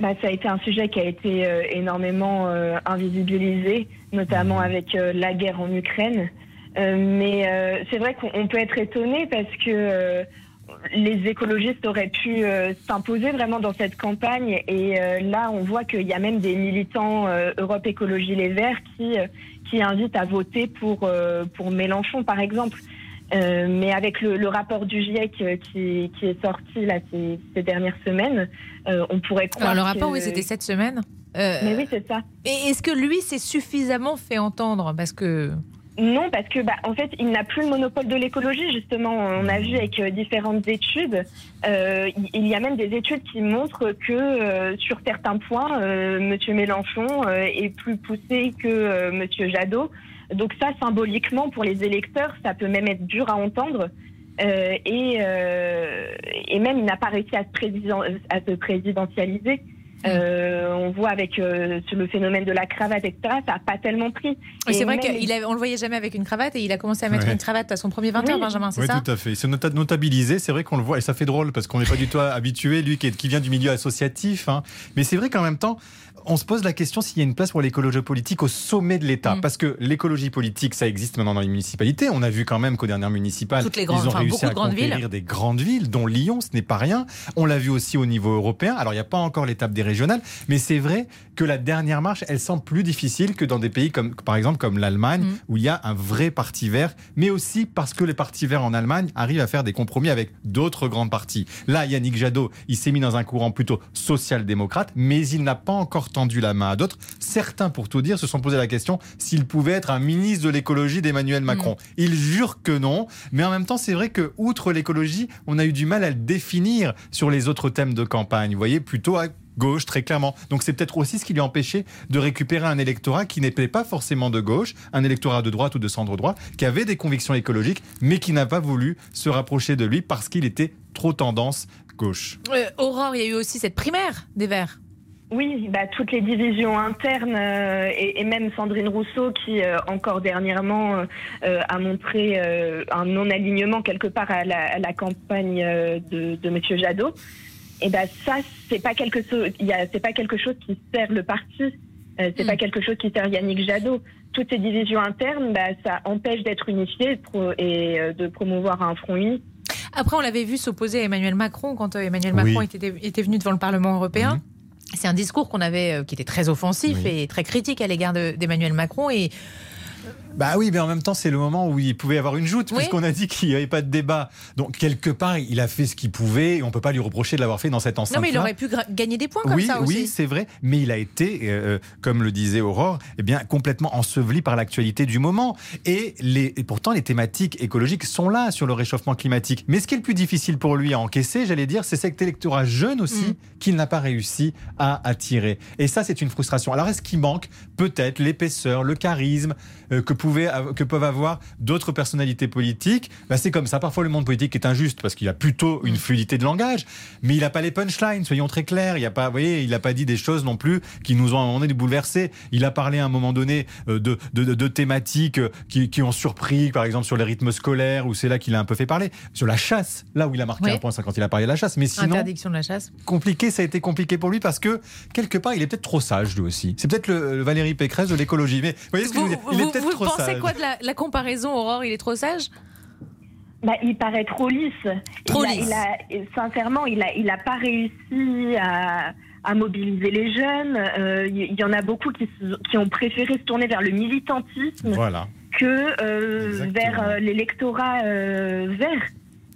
Bah, 0.00 0.08
ça 0.20 0.28
a 0.28 0.30
été 0.30 0.48
un 0.48 0.58
sujet 0.58 0.88
qui 0.88 0.98
a 0.98 1.04
été 1.04 1.46
euh, 1.46 1.62
énormément 1.70 2.48
euh, 2.48 2.78
invisibilisé, 2.84 3.86
notamment 4.12 4.58
mmh. 4.58 4.64
avec 4.64 4.94
euh, 4.94 5.12
la 5.14 5.34
guerre 5.34 5.60
en 5.60 5.72
Ukraine. 5.72 6.30
mais 6.76 7.84
c'est 7.90 7.98
vrai 7.98 8.14
qu'on 8.14 8.48
peut 8.48 8.58
être 8.58 8.76
étonné 8.76 9.28
parce 9.30 9.56
que 9.64 10.24
les 10.92 11.28
écologistes 11.28 11.86
auraient 11.86 12.10
pu 12.10 12.44
s'imposer 12.86 13.30
vraiment 13.30 13.60
dans 13.60 13.72
cette 13.72 13.96
campagne. 13.96 14.62
Et 14.68 14.96
là, 15.22 15.50
on 15.52 15.62
voit 15.62 15.84
qu'il 15.84 16.06
y 16.06 16.12
a 16.12 16.18
même 16.18 16.40
des 16.40 16.54
militants 16.56 17.26
Europe 17.58 17.86
Écologie 17.86 18.34
Les 18.34 18.48
Verts 18.48 18.80
qui, 18.96 19.16
qui 19.70 19.82
invitent 19.82 20.16
à 20.16 20.24
voter 20.24 20.66
pour, 20.66 21.08
pour 21.54 21.70
Mélenchon, 21.70 22.24
par 22.24 22.40
exemple. 22.40 22.78
Euh, 23.32 23.66
mais 23.68 23.92
avec 23.92 24.20
le, 24.20 24.48
rapport 24.48 24.84
du 24.84 25.02
GIEC 25.02 25.32
euh, 25.40 25.56
qui, 25.56 26.10
est 26.22 26.44
sorti 26.44 26.84
là, 26.84 27.00
ces, 27.10 27.62
dernières 27.62 27.96
semaines, 28.04 28.48
euh, 28.86 29.06
on 29.08 29.18
pourrait 29.20 29.48
croire. 29.48 29.70
Alors, 29.70 29.84
le 29.84 29.90
rapport, 29.90 30.10
oui, 30.10 30.20
c'était 30.20 30.42
cette 30.42 30.62
semaine. 30.62 31.00
mais 31.34 31.74
oui, 31.76 31.86
c'est 31.88 32.06
ça. 32.06 32.20
Et 32.44 32.68
est-ce 32.68 32.82
que 32.82 32.90
lui 32.90 33.20
s'est 33.22 33.38
suffisamment 33.38 34.16
fait 34.16 34.38
entendre? 34.38 34.94
Parce 34.96 35.12
que. 35.12 35.52
Non, 35.96 36.28
parce 36.30 36.48
que 36.48 36.60
bah, 36.60 36.74
en 36.82 36.94
fait, 36.94 37.10
il 37.18 37.30
n'a 37.30 37.44
plus 37.44 37.62
le 37.62 37.68
monopole 37.68 38.08
de 38.08 38.16
l'écologie. 38.16 38.72
Justement, 38.72 39.14
on 39.14 39.48
a 39.48 39.60
vu 39.60 39.76
avec 39.76 40.00
différentes 40.12 40.66
études. 40.66 41.24
il 41.64 42.46
y 42.46 42.54
a 42.54 42.60
même 42.60 42.76
des 42.76 42.96
études 42.96 43.22
qui 43.22 43.40
montrent 43.40 43.92
que 43.92 44.76
sur 44.78 44.98
certains 45.06 45.38
points, 45.38 45.78
Monsieur 46.18 46.54
Mélenchon 46.54 47.28
est 47.28 47.74
plus 47.76 47.96
poussé 47.96 48.52
que 48.60 49.10
Monsieur 49.10 49.48
Jadot. 49.48 49.90
Donc 50.32 50.52
ça, 50.60 50.70
symboliquement, 50.80 51.50
pour 51.50 51.64
les 51.64 51.84
électeurs, 51.84 52.34
ça 52.42 52.54
peut 52.54 52.68
même 52.68 52.88
être 52.88 53.06
dur 53.06 53.28
à 53.30 53.36
entendre. 53.36 53.88
Euh, 54.40 54.76
et, 54.84 55.18
euh, 55.20 56.06
même, 56.58 56.78
il 56.78 56.84
n'a 56.84 56.96
pas 56.96 57.08
réussi 57.08 57.36
à 57.36 57.44
se, 57.44 58.26
à 58.30 58.40
se 58.40 58.56
présidentialiser. 58.56 59.60
Mm. 60.04 60.08
Euh, 60.10 60.74
on 60.74 60.90
voit 60.90 61.08
avec 61.08 61.38
euh, 61.38 61.80
le 61.90 62.06
phénomène 62.06 62.44
de 62.44 62.52
la 62.52 62.66
cravate, 62.66 63.04
etc. 63.04 63.16
Ça 63.46 63.52
n'a 63.52 63.58
pas 63.58 63.78
tellement 63.78 64.10
pris. 64.10 64.36
c'est 64.70 64.84
vrai 64.84 64.98
qu'on 64.98 65.08
ne 65.08 65.52
le 65.52 65.58
voyait 65.58 65.76
jamais 65.76 65.96
avec 65.96 66.14
une 66.14 66.24
cravate 66.24 66.54
et 66.56 66.60
il 66.60 66.72
a 66.72 66.78
commencé 66.78 67.06
à 67.06 67.08
mettre 67.08 67.28
une 67.28 67.38
cravate 67.38 67.72
à 67.72 67.76
son 67.76 67.88
premier 67.88 68.10
20 68.10 68.24
h 68.24 68.40
Benjamin, 68.40 68.70
c'est 68.70 68.86
ça 68.86 68.94
Oui, 68.94 69.02
tout 69.02 69.10
à 69.10 69.16
fait. 69.16 69.30
Il 69.30 69.36
s'est 69.36 69.48
notabilisé. 69.48 70.38
C'est 70.38 70.52
vrai 70.52 70.64
qu'on 70.64 70.76
le 70.76 70.82
voit 70.82 70.98
et 70.98 71.00
ça 71.00 71.14
fait 71.14 71.24
drôle 71.24 71.52
parce 71.52 71.66
qu'on 71.66 71.80
n'est 71.80 71.86
pas 71.86 71.96
du 71.96 72.08
tout 72.08 72.18
habitué, 72.20 72.82
lui 72.82 72.98
qui, 72.98 73.10
qui, 73.12 73.28
vient 73.28 73.40
du 73.40 73.50
milieu 73.50 73.70
associatif. 73.70 74.48
Hein. 74.48 74.62
Mais 74.96 75.04
c'est 75.04 75.16
vrai 75.16 75.30
qu'en 75.30 75.42
même 75.42 75.58
temps, 75.58 75.78
on 76.26 76.36
se 76.36 76.44
pose 76.44 76.64
la 76.64 76.72
question 76.72 77.00
s'il 77.00 77.18
y 77.18 77.20
a 77.20 77.24
une 77.24 77.34
place 77.34 77.50
pour 77.50 77.60
l'écologie 77.60 78.02
politique 78.02 78.42
au 78.42 78.48
sommet 78.48 78.98
de 78.98 79.04
l'État. 79.04 79.36
Mm. 79.36 79.40
Parce 79.40 79.56
que 79.56 79.76
l'écologie 79.78 80.30
politique, 80.30 80.74
ça 80.74 80.86
existe 80.86 81.16
maintenant 81.16 81.34
dans 81.34 81.40
les 81.40 81.48
municipalités. 81.48 82.08
On 82.10 82.22
a 82.22 82.30
vu 82.30 82.44
quand 82.44 82.58
même 82.58 82.76
qu'aux 82.76 82.86
dernières 82.86 83.10
municipales, 83.10 83.64
ils 83.76 83.90
ont 83.90 84.10
réussi 84.10 84.44
à 84.44 84.50
conquérir 84.50 85.08
des 85.08 85.22
grandes 85.22 85.60
villes, 85.60 85.90
dont 85.90 86.06
Lyon, 86.06 86.40
ce 86.40 86.48
n'est 86.54 86.62
pas 86.62 86.76
rien. 86.76 87.06
On 87.36 87.46
l'a 87.46 87.58
vu 87.58 87.70
aussi 87.70 87.96
au 87.96 88.06
niveau 88.06 88.34
européen. 88.34 88.74
Alors, 88.74 88.92
il 88.92 88.96
n'y 88.96 89.00
a 89.00 89.04
pas 89.04 89.18
encore 89.18 89.46
l'étape 89.46 89.72
des 89.72 89.82
régionales, 89.82 90.20
mais 90.48 90.58
c'est 90.58 90.78
vrai 90.78 91.06
que 91.36 91.44
la 91.44 91.58
dernière 91.58 92.00
marche, 92.00 92.24
elle 92.28 92.40
semble 92.40 92.62
plus 92.62 92.82
difficile 92.82 93.34
que 93.34 93.44
dans 93.44 93.58
des 93.58 93.70
pays 93.70 93.90
comme, 93.90 94.14
par 94.14 94.36
exemple, 94.36 94.58
comme 94.58 94.78
l'Allemagne, 94.78 95.22
mm. 95.22 95.38
où 95.48 95.56
il 95.56 95.64
y 95.64 95.68
a 95.68 95.80
un 95.84 95.94
vrai 95.94 96.30
parti 96.30 96.68
vert, 96.68 96.94
mais 97.16 97.30
aussi 97.30 97.66
parce 97.66 97.92
que 97.92 98.04
les 98.04 98.14
partis 98.14 98.46
verts 98.46 98.64
en 98.64 98.72
Allemagne 98.72 99.08
arrivent 99.14 99.40
à 99.40 99.46
faire 99.46 99.64
des 99.64 99.72
compromis 99.72 100.10
avec 100.10 100.30
d'autres 100.44 100.88
grands 100.88 101.08
partis. 101.08 101.46
Là, 101.66 101.86
Yannick 101.86 102.16
Jadot, 102.16 102.50
il 102.68 102.76
s'est 102.76 102.92
mis 102.92 103.00
dans 103.00 103.16
un 103.16 103.24
courant 103.24 103.50
plutôt 103.50 103.80
social-démocrate, 103.92 104.92
mais 104.94 105.26
il 105.28 105.42
n'a 105.42 105.54
pas 105.54 105.72
encore 105.72 106.10
tendu 106.14 106.40
la 106.40 106.54
main 106.54 106.70
à 106.70 106.76
d'autres. 106.76 106.96
Certains, 107.18 107.68
pour 107.68 107.90
tout 107.90 108.00
dire, 108.00 108.18
se 108.18 108.26
sont 108.26 108.40
posé 108.40 108.56
la 108.56 108.66
question 108.66 108.98
s'il 109.18 109.44
pouvait 109.44 109.72
être 109.72 109.90
un 109.90 109.98
ministre 109.98 110.44
de 110.44 110.50
l'écologie 110.50 111.02
d'Emmanuel 111.02 111.42
mm. 111.42 111.46
Macron. 111.46 111.76
Il 111.96 112.14
jure 112.14 112.62
que 112.62 112.76
non, 112.76 113.06
mais 113.32 113.44
en 113.44 113.50
même 113.50 113.66
temps, 113.66 113.76
c'est 113.76 113.92
vrai 113.92 114.08
que 114.08 114.32
outre 114.38 114.72
l'écologie, 114.72 115.28
on 115.46 115.58
a 115.58 115.64
eu 115.66 115.72
du 115.72 115.84
mal 115.84 116.04
à 116.04 116.08
le 116.08 116.14
définir 116.14 116.94
sur 117.10 117.30
les 117.30 117.48
autres 117.48 117.68
thèmes 117.68 117.94
de 117.94 118.04
campagne. 118.04 118.52
Vous 118.52 118.58
voyez, 118.58 118.80
plutôt 118.80 119.16
à 119.16 119.26
gauche, 119.58 119.86
très 119.86 120.02
clairement. 120.02 120.34
Donc 120.50 120.62
c'est 120.62 120.72
peut-être 120.72 120.96
aussi 120.96 121.18
ce 121.18 121.24
qui 121.24 121.32
lui 121.32 121.40
a 121.40 121.44
empêché 121.44 121.84
de 122.10 122.18
récupérer 122.18 122.66
un 122.66 122.78
électorat 122.78 123.26
qui 123.26 123.40
n'était 123.40 123.68
pas 123.68 123.84
forcément 123.84 124.30
de 124.30 124.40
gauche, 124.40 124.74
un 124.92 125.04
électorat 125.04 125.42
de 125.42 125.50
droite 125.50 125.74
ou 125.74 125.78
de 125.78 125.88
centre-droit, 125.88 126.34
qui 126.56 126.64
avait 126.64 126.84
des 126.84 126.96
convictions 126.96 127.34
écologiques, 127.34 127.82
mais 128.00 128.18
qui 128.18 128.32
n'a 128.32 128.46
pas 128.46 128.60
voulu 128.60 128.96
se 129.12 129.28
rapprocher 129.28 129.76
de 129.76 129.84
lui 129.84 130.02
parce 130.02 130.28
qu'il 130.28 130.44
était 130.44 130.74
trop 130.92 131.12
tendance 131.12 131.66
gauche. 131.96 132.40
Euh, 132.50 132.70
Aurore, 132.78 133.14
il 133.14 133.22
y 133.22 133.24
a 133.24 133.28
eu 133.28 133.34
aussi 133.34 133.58
cette 133.58 133.74
primaire 133.74 134.26
des 134.34 134.46
Verts. 134.46 134.80
Oui, 135.34 135.68
bah, 135.68 135.88
toutes 135.90 136.12
les 136.12 136.20
divisions 136.20 136.78
internes 136.78 137.34
euh, 137.36 137.90
et, 137.98 138.22
même 138.22 138.52
Sandrine 138.54 138.88
Rousseau 138.88 139.32
qui 139.32 139.62
euh, 139.62 139.78
encore 139.88 140.20
dernièrement 140.20 141.04
euh, 141.44 141.60
a 141.68 141.78
montré 141.80 142.40
un 142.90 143.04
non-alignement 143.04 143.82
quelque 143.82 144.06
part 144.06 144.30
à 144.30 144.44
la, 144.44 144.92
campagne 144.92 145.56
de, 146.10 146.36
de 146.36 146.50
Monsieur 146.50 146.76
Jadot. 146.76 147.12
Et 147.82 147.90
ben 147.90 148.06
ça 148.24 148.36
c'est 148.68 148.80
pas 148.80 148.94
quelque 148.94 149.20
chose, 149.22 149.48
c'est 149.58 150.00
pas 150.00 150.12
quelque 150.12 150.36
chose 150.36 150.54
qui 150.64 150.78
sert 150.94 151.10
le 151.10 151.24
parti, 151.24 151.74
c'est 152.16 152.46
pas 152.46 152.54
hmm. 152.54 152.56
quelque 152.56 152.80
chose 152.80 152.96
qui 152.96 153.10
sert 153.10 153.26
Yannick 153.26 153.66
Jadot. 153.66 154.00
Toutes 154.32 154.50
ces 154.50 154.58
divisions 154.58 155.00
internes, 155.00 155.52
bah, 155.52 155.74
ça 155.84 156.00
empêche 156.04 156.42
d'être 156.44 156.68
unifié 156.68 157.20
et 157.58 157.98
de 158.16 158.26
promouvoir 158.28 158.82
un 158.82 158.94
front 158.94 159.16
uni. 159.16 159.42
Après, 159.92 160.16
on 160.16 160.20
l'avait 160.20 160.44
vu 160.44 160.56
s'opposer 160.56 161.00
à 161.00 161.04
Emmanuel 161.04 161.34
Macron 161.34 161.74
quand 161.74 161.96
Emmanuel 161.96 162.34
Macron 162.34 162.60
était, 162.62 162.94
était, 163.02 163.22
venu 163.22 163.38
devant 163.38 163.52
le 163.52 163.58
Parlement 163.58 163.94
européen. 163.94 164.36
Mhm. 164.36 164.53
C'est 164.92 165.08
un 165.08 165.14
discours 165.14 165.48
qu'on 165.48 165.60
avait, 165.60 166.00
euh, 166.00 166.04
qui 166.04 166.14
était 166.14 166.24
très 166.24 166.48
offensif 166.48 166.98
et 167.04 167.26
très 167.26 167.42
critique 167.42 167.80
à 167.80 167.86
l'égard 167.86 168.12
d'Emmanuel 168.12 168.72
Macron. 168.72 169.10
Et 169.10 169.30
Bah 170.36 170.54
oui, 170.56 170.70
mais 170.72 170.80
en 170.80 170.88
même 170.88 171.02
temps, 171.02 171.14
c'est 171.14 171.30
le 171.30 171.38
moment 171.38 171.68
où 171.68 171.78
il 171.78 171.96
pouvait 171.96 172.18
avoir 172.18 172.36
une 172.36 172.46
joute, 172.46 172.72
puisqu'on 172.74 173.04
a 173.04 173.12
dit 173.12 173.28
qu'il 173.28 173.48
n'y 173.48 173.54
avait 173.54 173.68
pas 173.68 173.82
de 173.82 173.90
débat. 173.90 174.30
Donc, 174.56 174.76
quelque 174.76 175.10
part, 175.10 175.38
il 175.38 175.60
a 175.60 175.68
fait 175.68 175.86
ce 175.86 175.94
qu'il 175.94 176.10
pouvait 176.10 176.56
et 176.56 176.62
on 176.62 176.66
ne 176.66 176.72
peut 176.72 176.80
pas 176.80 176.90
lui 176.90 176.98
reprocher 176.98 177.36
de 177.36 177.40
l'avoir 177.40 177.60
fait 177.60 177.70
dans 177.70 177.78
cette 177.78 178.00
enceinte. 178.00 178.16
Non, 178.16 178.22
mais 178.22 178.30
il 178.30 178.38
aurait 178.38 178.54
pu 178.54 178.68
gagner 178.90 179.16
des 179.16 179.28
points 179.28 179.42
comme 179.42 179.54
oui, 179.54 179.66
ça 179.66 179.80
aussi. 179.80 179.94
Oui, 179.94 180.06
c'est 180.08 180.26
vrai, 180.26 180.48
mais 180.62 180.80
il 180.80 180.90
a 180.90 180.96
été, 180.96 181.40
euh, 181.44 181.78
comme 182.00 182.22
le 182.22 182.32
disait 182.32 182.60
Aurore, 182.60 182.98
eh 183.18 183.22
bien, 183.22 183.40
complètement 183.44 183.96
enseveli 183.96 184.42
par 184.42 184.56
l'actualité 184.56 185.06
du 185.06 185.20
moment. 185.20 185.56
Et, 185.84 186.16
les, 186.20 186.52
et 186.56 186.64
pourtant, 186.64 186.90
les 186.90 187.02
thématiques 187.02 187.62
écologiques 187.62 188.04
sont 188.04 188.28
là 188.28 188.50
sur 188.50 188.66
le 188.66 188.72
réchauffement 188.72 189.14
climatique. 189.14 189.64
Mais 189.68 189.78
ce 189.78 189.86
qui 189.86 189.94
est 189.94 189.98
le 189.98 190.02
plus 190.02 190.14
difficile 190.14 190.58
pour 190.58 190.76
lui 190.76 190.94
à 190.94 190.98
encaisser, 190.98 191.46
j'allais 191.46 191.66
dire, 191.66 191.84
c'est 191.84 191.96
cet 191.96 192.20
électorat 192.20 192.64
jeune 192.64 193.00
aussi 193.00 193.30
mm. 193.30 193.34
qu'il 193.60 193.76
n'a 193.76 193.86
pas 193.86 194.00
réussi 194.00 194.52
à 194.78 195.06
attirer. 195.08 195.58
Et 195.78 195.86
ça, 195.86 196.02
c'est 196.02 196.20
une 196.20 196.30
frustration. 196.30 196.72
Alors, 196.72 196.88
est-ce 196.88 197.02
qu'il 197.02 197.20
manque 197.20 197.48
peut-être 197.76 198.18
l'épaisseur, 198.18 198.82
le 198.82 198.94
charisme 198.94 199.54
euh, 199.92 200.02
que, 200.02 200.12
que 200.74 200.84
peuvent 200.84 201.04
avoir 201.04 201.40
d'autres 201.58 201.92
personnalités 201.92 202.48
politiques 202.48 203.10
bah, 203.28 203.36
C'est 203.36 203.50
comme 203.50 203.66
ça. 203.66 203.78
Parfois, 203.78 204.04
le 204.04 204.10
monde 204.10 204.26
politique 204.26 204.54
est 204.54 204.66
injuste 204.66 205.00
parce 205.02 205.14
qu'il 205.14 205.28
a 205.28 205.34
plutôt 205.34 205.84
une 205.84 205.96
fluidité 205.96 206.38
de 206.38 206.44
langage, 206.44 206.86
mais 207.22 207.34
il 207.34 207.40
n'a 207.40 207.50
pas 207.50 207.62
les 207.62 207.70
punchlines, 207.70 208.24
soyons 208.24 208.48
très 208.48 208.64
clairs. 208.64 208.96
Il 208.96 209.02
n'a 209.02 209.10
pas, 209.10 209.28
voyez, 209.28 209.62
il 209.62 209.70
n'a 209.70 209.78
pas 209.78 209.92
dit 209.92 210.06
des 210.06 210.16
choses 210.16 210.44
non 210.44 210.56
plus 210.56 210.80
qui 211.02 211.14
nous 211.14 211.34
ont 211.34 211.38
à 211.38 211.42
un 211.42 211.46
moment 211.46 211.60
donné 211.60 211.74
bouleversés. 211.74 212.30
Il 212.52 212.64
a 212.64 212.70
parlé 212.70 212.98
à 212.98 213.04
un 213.04 213.08
moment 213.08 213.32
donné 213.32 213.66
euh, 213.88 213.98
de, 213.98 214.18
de, 214.32 214.68
thématiques 214.68 215.38
euh, 215.38 215.50
qui, 215.68 215.90
qui, 215.90 216.02
ont 216.02 216.12
surpris, 216.12 216.70
par 216.72 216.84
exemple 216.84 217.06
sur 217.06 217.16
les 217.16 217.24
rythmes 217.24 217.52
scolaires, 217.52 218.06
où 218.06 218.14
c'est 218.14 218.28
là 218.28 218.38
qu'il 218.38 218.54
a 218.54 218.60
un 218.60 218.64
peu 218.64 218.74
fait 218.74 218.86
parler. 218.86 219.10
Sur 219.32 219.46
la 219.46 219.56
chasse, 219.56 220.04
là 220.14 220.28
où 220.28 220.34
il 220.34 220.40
a 220.40 220.46
marqué 220.46 220.70
un 220.70 220.78
point, 220.78 220.90
c'est 220.90 221.02
quand 221.02 221.16
il 221.16 221.22
a 221.22 221.28
parlé 221.28 221.46
de 221.46 221.50
la 221.50 221.56
chasse. 221.56 221.76
Mais 221.76 221.86
sinon, 221.86 222.14
interdiction 222.14 222.50
de 222.50 222.54
la 222.54 222.62
chasse. 222.62 222.92
Compliqué, 223.04 223.50
ça 223.50 223.62
a 223.62 223.64
été 223.64 223.80
compliqué 223.80 224.18
pour 224.18 224.30
lui 224.30 224.40
parce 224.40 224.58
que 224.58 224.80
quelque 225.12 225.38
part, 225.38 225.54
il 225.54 225.62
est 225.62 225.66
peut-être 225.66 225.82
trop 225.82 226.00
sage 226.00 226.34
lui 226.36 226.42
aussi. 226.42 226.74
C'est 226.78 226.88
peut-être 226.88 227.08
le, 227.08 227.42
Valérie 227.42 227.74
Pécresse 227.74 228.08
de 228.08 228.14
l'écologie. 228.14 228.60
Mais 228.62 228.72
vous 228.72 228.88
voyez 228.90 229.06
ce 229.06 229.12
que 229.12 229.18
je 229.18 229.22
veux 229.22 229.28
dire? 229.28 229.38
Il 229.52 229.60
est 229.60 229.70
peut-être 229.70 229.90
trop. 229.90 230.04
Vous 230.04 230.10
pensez 230.16 230.38
quoi 230.38 230.52
de 230.52 230.60
la, 230.60 230.94
comparaison, 230.94 231.52
Aurore? 231.52 231.84
Il 231.84 231.92
est 231.92 231.98
trop 231.98 232.14
sage? 232.14 232.50
Bah, 233.62 233.74
il 233.82 233.96
paraît 233.96 234.24
trop 234.24 234.48
lisse. 234.48 234.72
Trop 235.24 235.44
il 235.44 235.60
lisse. 235.60 236.28
sincèrement, 236.34 236.86
il 236.86 236.98
n'a 236.98 237.12
il 237.14 237.30
a 237.30 237.38
pas 237.38 237.56
réussi 237.56 238.56
à, 238.60 239.14
à 239.44 239.54
mobiliser 239.54 240.10
les 240.10 240.32
jeunes. 240.34 240.76
Euh, 240.76 241.26
il 241.28 241.58
y, 241.58 241.64
en 241.64 241.72
a 241.72 241.82
beaucoup 241.82 242.10
qui, 242.10 242.28
qui, 242.70 242.78
ont 242.78 242.88
préféré 242.88 243.34
se 243.34 243.42
tourner 243.44 243.66
vers 243.66 243.82
le 243.82 243.90
militantisme 243.90 244.92
que 245.58 246.02
euh, 246.02 246.66
vers 246.70 247.02
euh, 247.02 247.18
l'électorat 247.20 248.02
vert. 248.02 249.02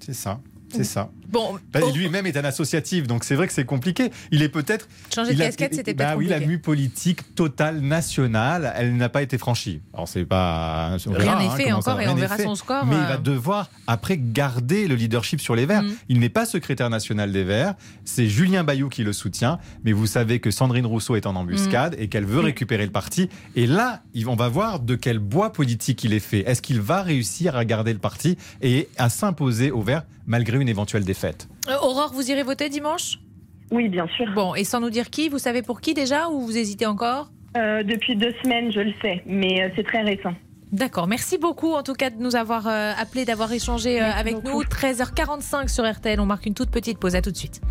C'est 0.01 0.15
ça. 0.15 0.41
C'est 0.69 0.85
ça. 0.85 1.11
Bon, 1.29 1.59
bah, 1.73 1.81
lui-même 1.95 2.27
est 2.27 2.37
un 2.37 2.45
associatif, 2.45 3.07
donc 3.07 3.25
c'est 3.25 3.35
vrai 3.35 3.47
que 3.47 3.53
c'est 3.53 3.65
compliqué. 3.65 4.11
Il 4.31 4.43
est 4.43 4.49
peut-être. 4.49 4.89
Changer 5.15 5.35
de 5.35 5.39
casquette, 5.39 5.75
c'était 5.75 5.93
bah, 5.93 6.17
Oui, 6.17 6.27
la 6.27 6.41
mue 6.41 6.59
politique 6.59 7.35
totale 7.35 7.81
nationale, 7.81 8.73
elle 8.77 8.97
n'a 8.97 9.09
pas 9.09 9.23
été 9.23 9.37
franchie. 9.37 9.81
Alors 9.93 10.09
c'est 10.09 10.25
pas. 10.25 10.97
Rien 11.07 11.39
n'est 11.39 11.47
hein, 11.47 11.51
fait 11.51 11.73
encore 11.73 12.01
et 12.01 12.09
on 12.09 12.15
verra 12.15 12.39
son 12.39 12.55
score. 12.55 12.87
Mais 12.87 12.97
il 12.97 13.03
va 13.03 13.15
euh. 13.15 13.19
devoir 13.19 13.71
après 13.87 14.17
garder 14.17 14.89
le 14.89 14.95
leadership 14.95 15.41
sur 15.41 15.55
les 15.55 15.67
Verts. 15.67 15.83
Mm. 15.83 15.97
Il 16.09 16.19
n'est 16.19 16.29
pas 16.31 16.47
secrétaire 16.47 16.89
national 16.89 17.31
des 17.31 17.45
Verts. 17.45 17.75
C'est 18.05 18.27
Julien 18.27 18.65
Bayou 18.65 18.89
qui 18.89 19.05
le 19.05 19.13
soutient. 19.13 19.59
Mais 19.85 19.93
vous 19.93 20.07
savez 20.07 20.41
que 20.41 20.51
Sandrine 20.51 20.87
Rousseau 20.87 21.17
est 21.17 21.27
en 21.27 21.37
embuscade 21.37 21.97
mm. 21.99 22.03
et 22.03 22.09
qu'elle 22.09 22.25
veut 22.25 22.41
récupérer 22.41 22.87
le 22.87 22.93
parti. 22.93 23.29
Et 23.55 23.67
là, 23.67 24.03
on 24.27 24.37
va 24.37 24.49
voir 24.49 24.81
de 24.81 24.95
quel 24.95 25.19
bois 25.19 25.53
politique 25.53 26.05
il 26.05 26.15
est 26.15 26.21
fait. 26.21 26.41
Est-ce 26.41 26.63
qu'il 26.63 26.81
va 26.81 27.03
réussir 27.03 27.57
à 27.57 27.65
garder 27.65 27.93
le 27.93 27.99
parti 27.99 28.39
et 28.63 28.89
à 28.97 29.09
s'imposer 29.09 29.71
aux 29.71 29.83
Verts 29.83 30.05
malgré 30.27 30.59
une 30.59 30.69
éventuelle 30.69 31.05
défaite? 31.05 31.18
Euh, 31.25 31.77
Aurore, 31.83 32.13
vous 32.13 32.31
irez 32.31 32.43
voter 32.43 32.69
dimanche? 32.69 33.19
Oui, 33.71 33.89
bien 33.89 34.07
sûr. 34.17 34.27
Bon, 34.35 34.55
et 34.55 34.65
sans 34.65 34.81
nous 34.81 34.91
dire 34.91 35.11
qui, 35.11 35.29
vous 35.29 35.39
savez 35.39 35.63
pour 35.63 35.81
qui 35.81 35.95
déjà 35.95 36.29
ou 36.29 36.41
vous 36.41 36.57
hésitez 36.57 36.87
encore? 36.87 37.31
Euh, 37.57 37.83
Depuis 37.83 38.17
deux 38.17 38.35
semaines, 38.43 38.73
je 38.73 38.81
le 38.81 38.93
sais, 39.03 39.23
mais 39.27 39.63
euh, 39.63 39.69
c'est 39.77 39.85
très 39.87 40.03
récent. 40.03 40.33
D'accord, 40.71 41.07
merci 41.07 41.39
beaucoup 41.39 41.73
en 41.73 41.83
tout 41.83 41.95
cas 41.95 42.11
de 42.11 42.21
nous 42.21 42.37
avoir 42.37 42.67
appelé, 42.67 43.25
d'avoir 43.25 43.51
échangé 43.51 44.01
avec 44.01 44.45
nous. 44.45 44.63
13h45 44.65 45.69
sur 45.69 45.91
RTL, 45.91 46.21
on 46.21 46.27
marque 46.27 46.45
une 46.45 46.53
toute 46.53 46.71
petite 46.71 46.99
pause, 46.99 47.15
à 47.17 47.23
tout 47.23 47.31
de 47.31 47.37
suite. 47.39 47.63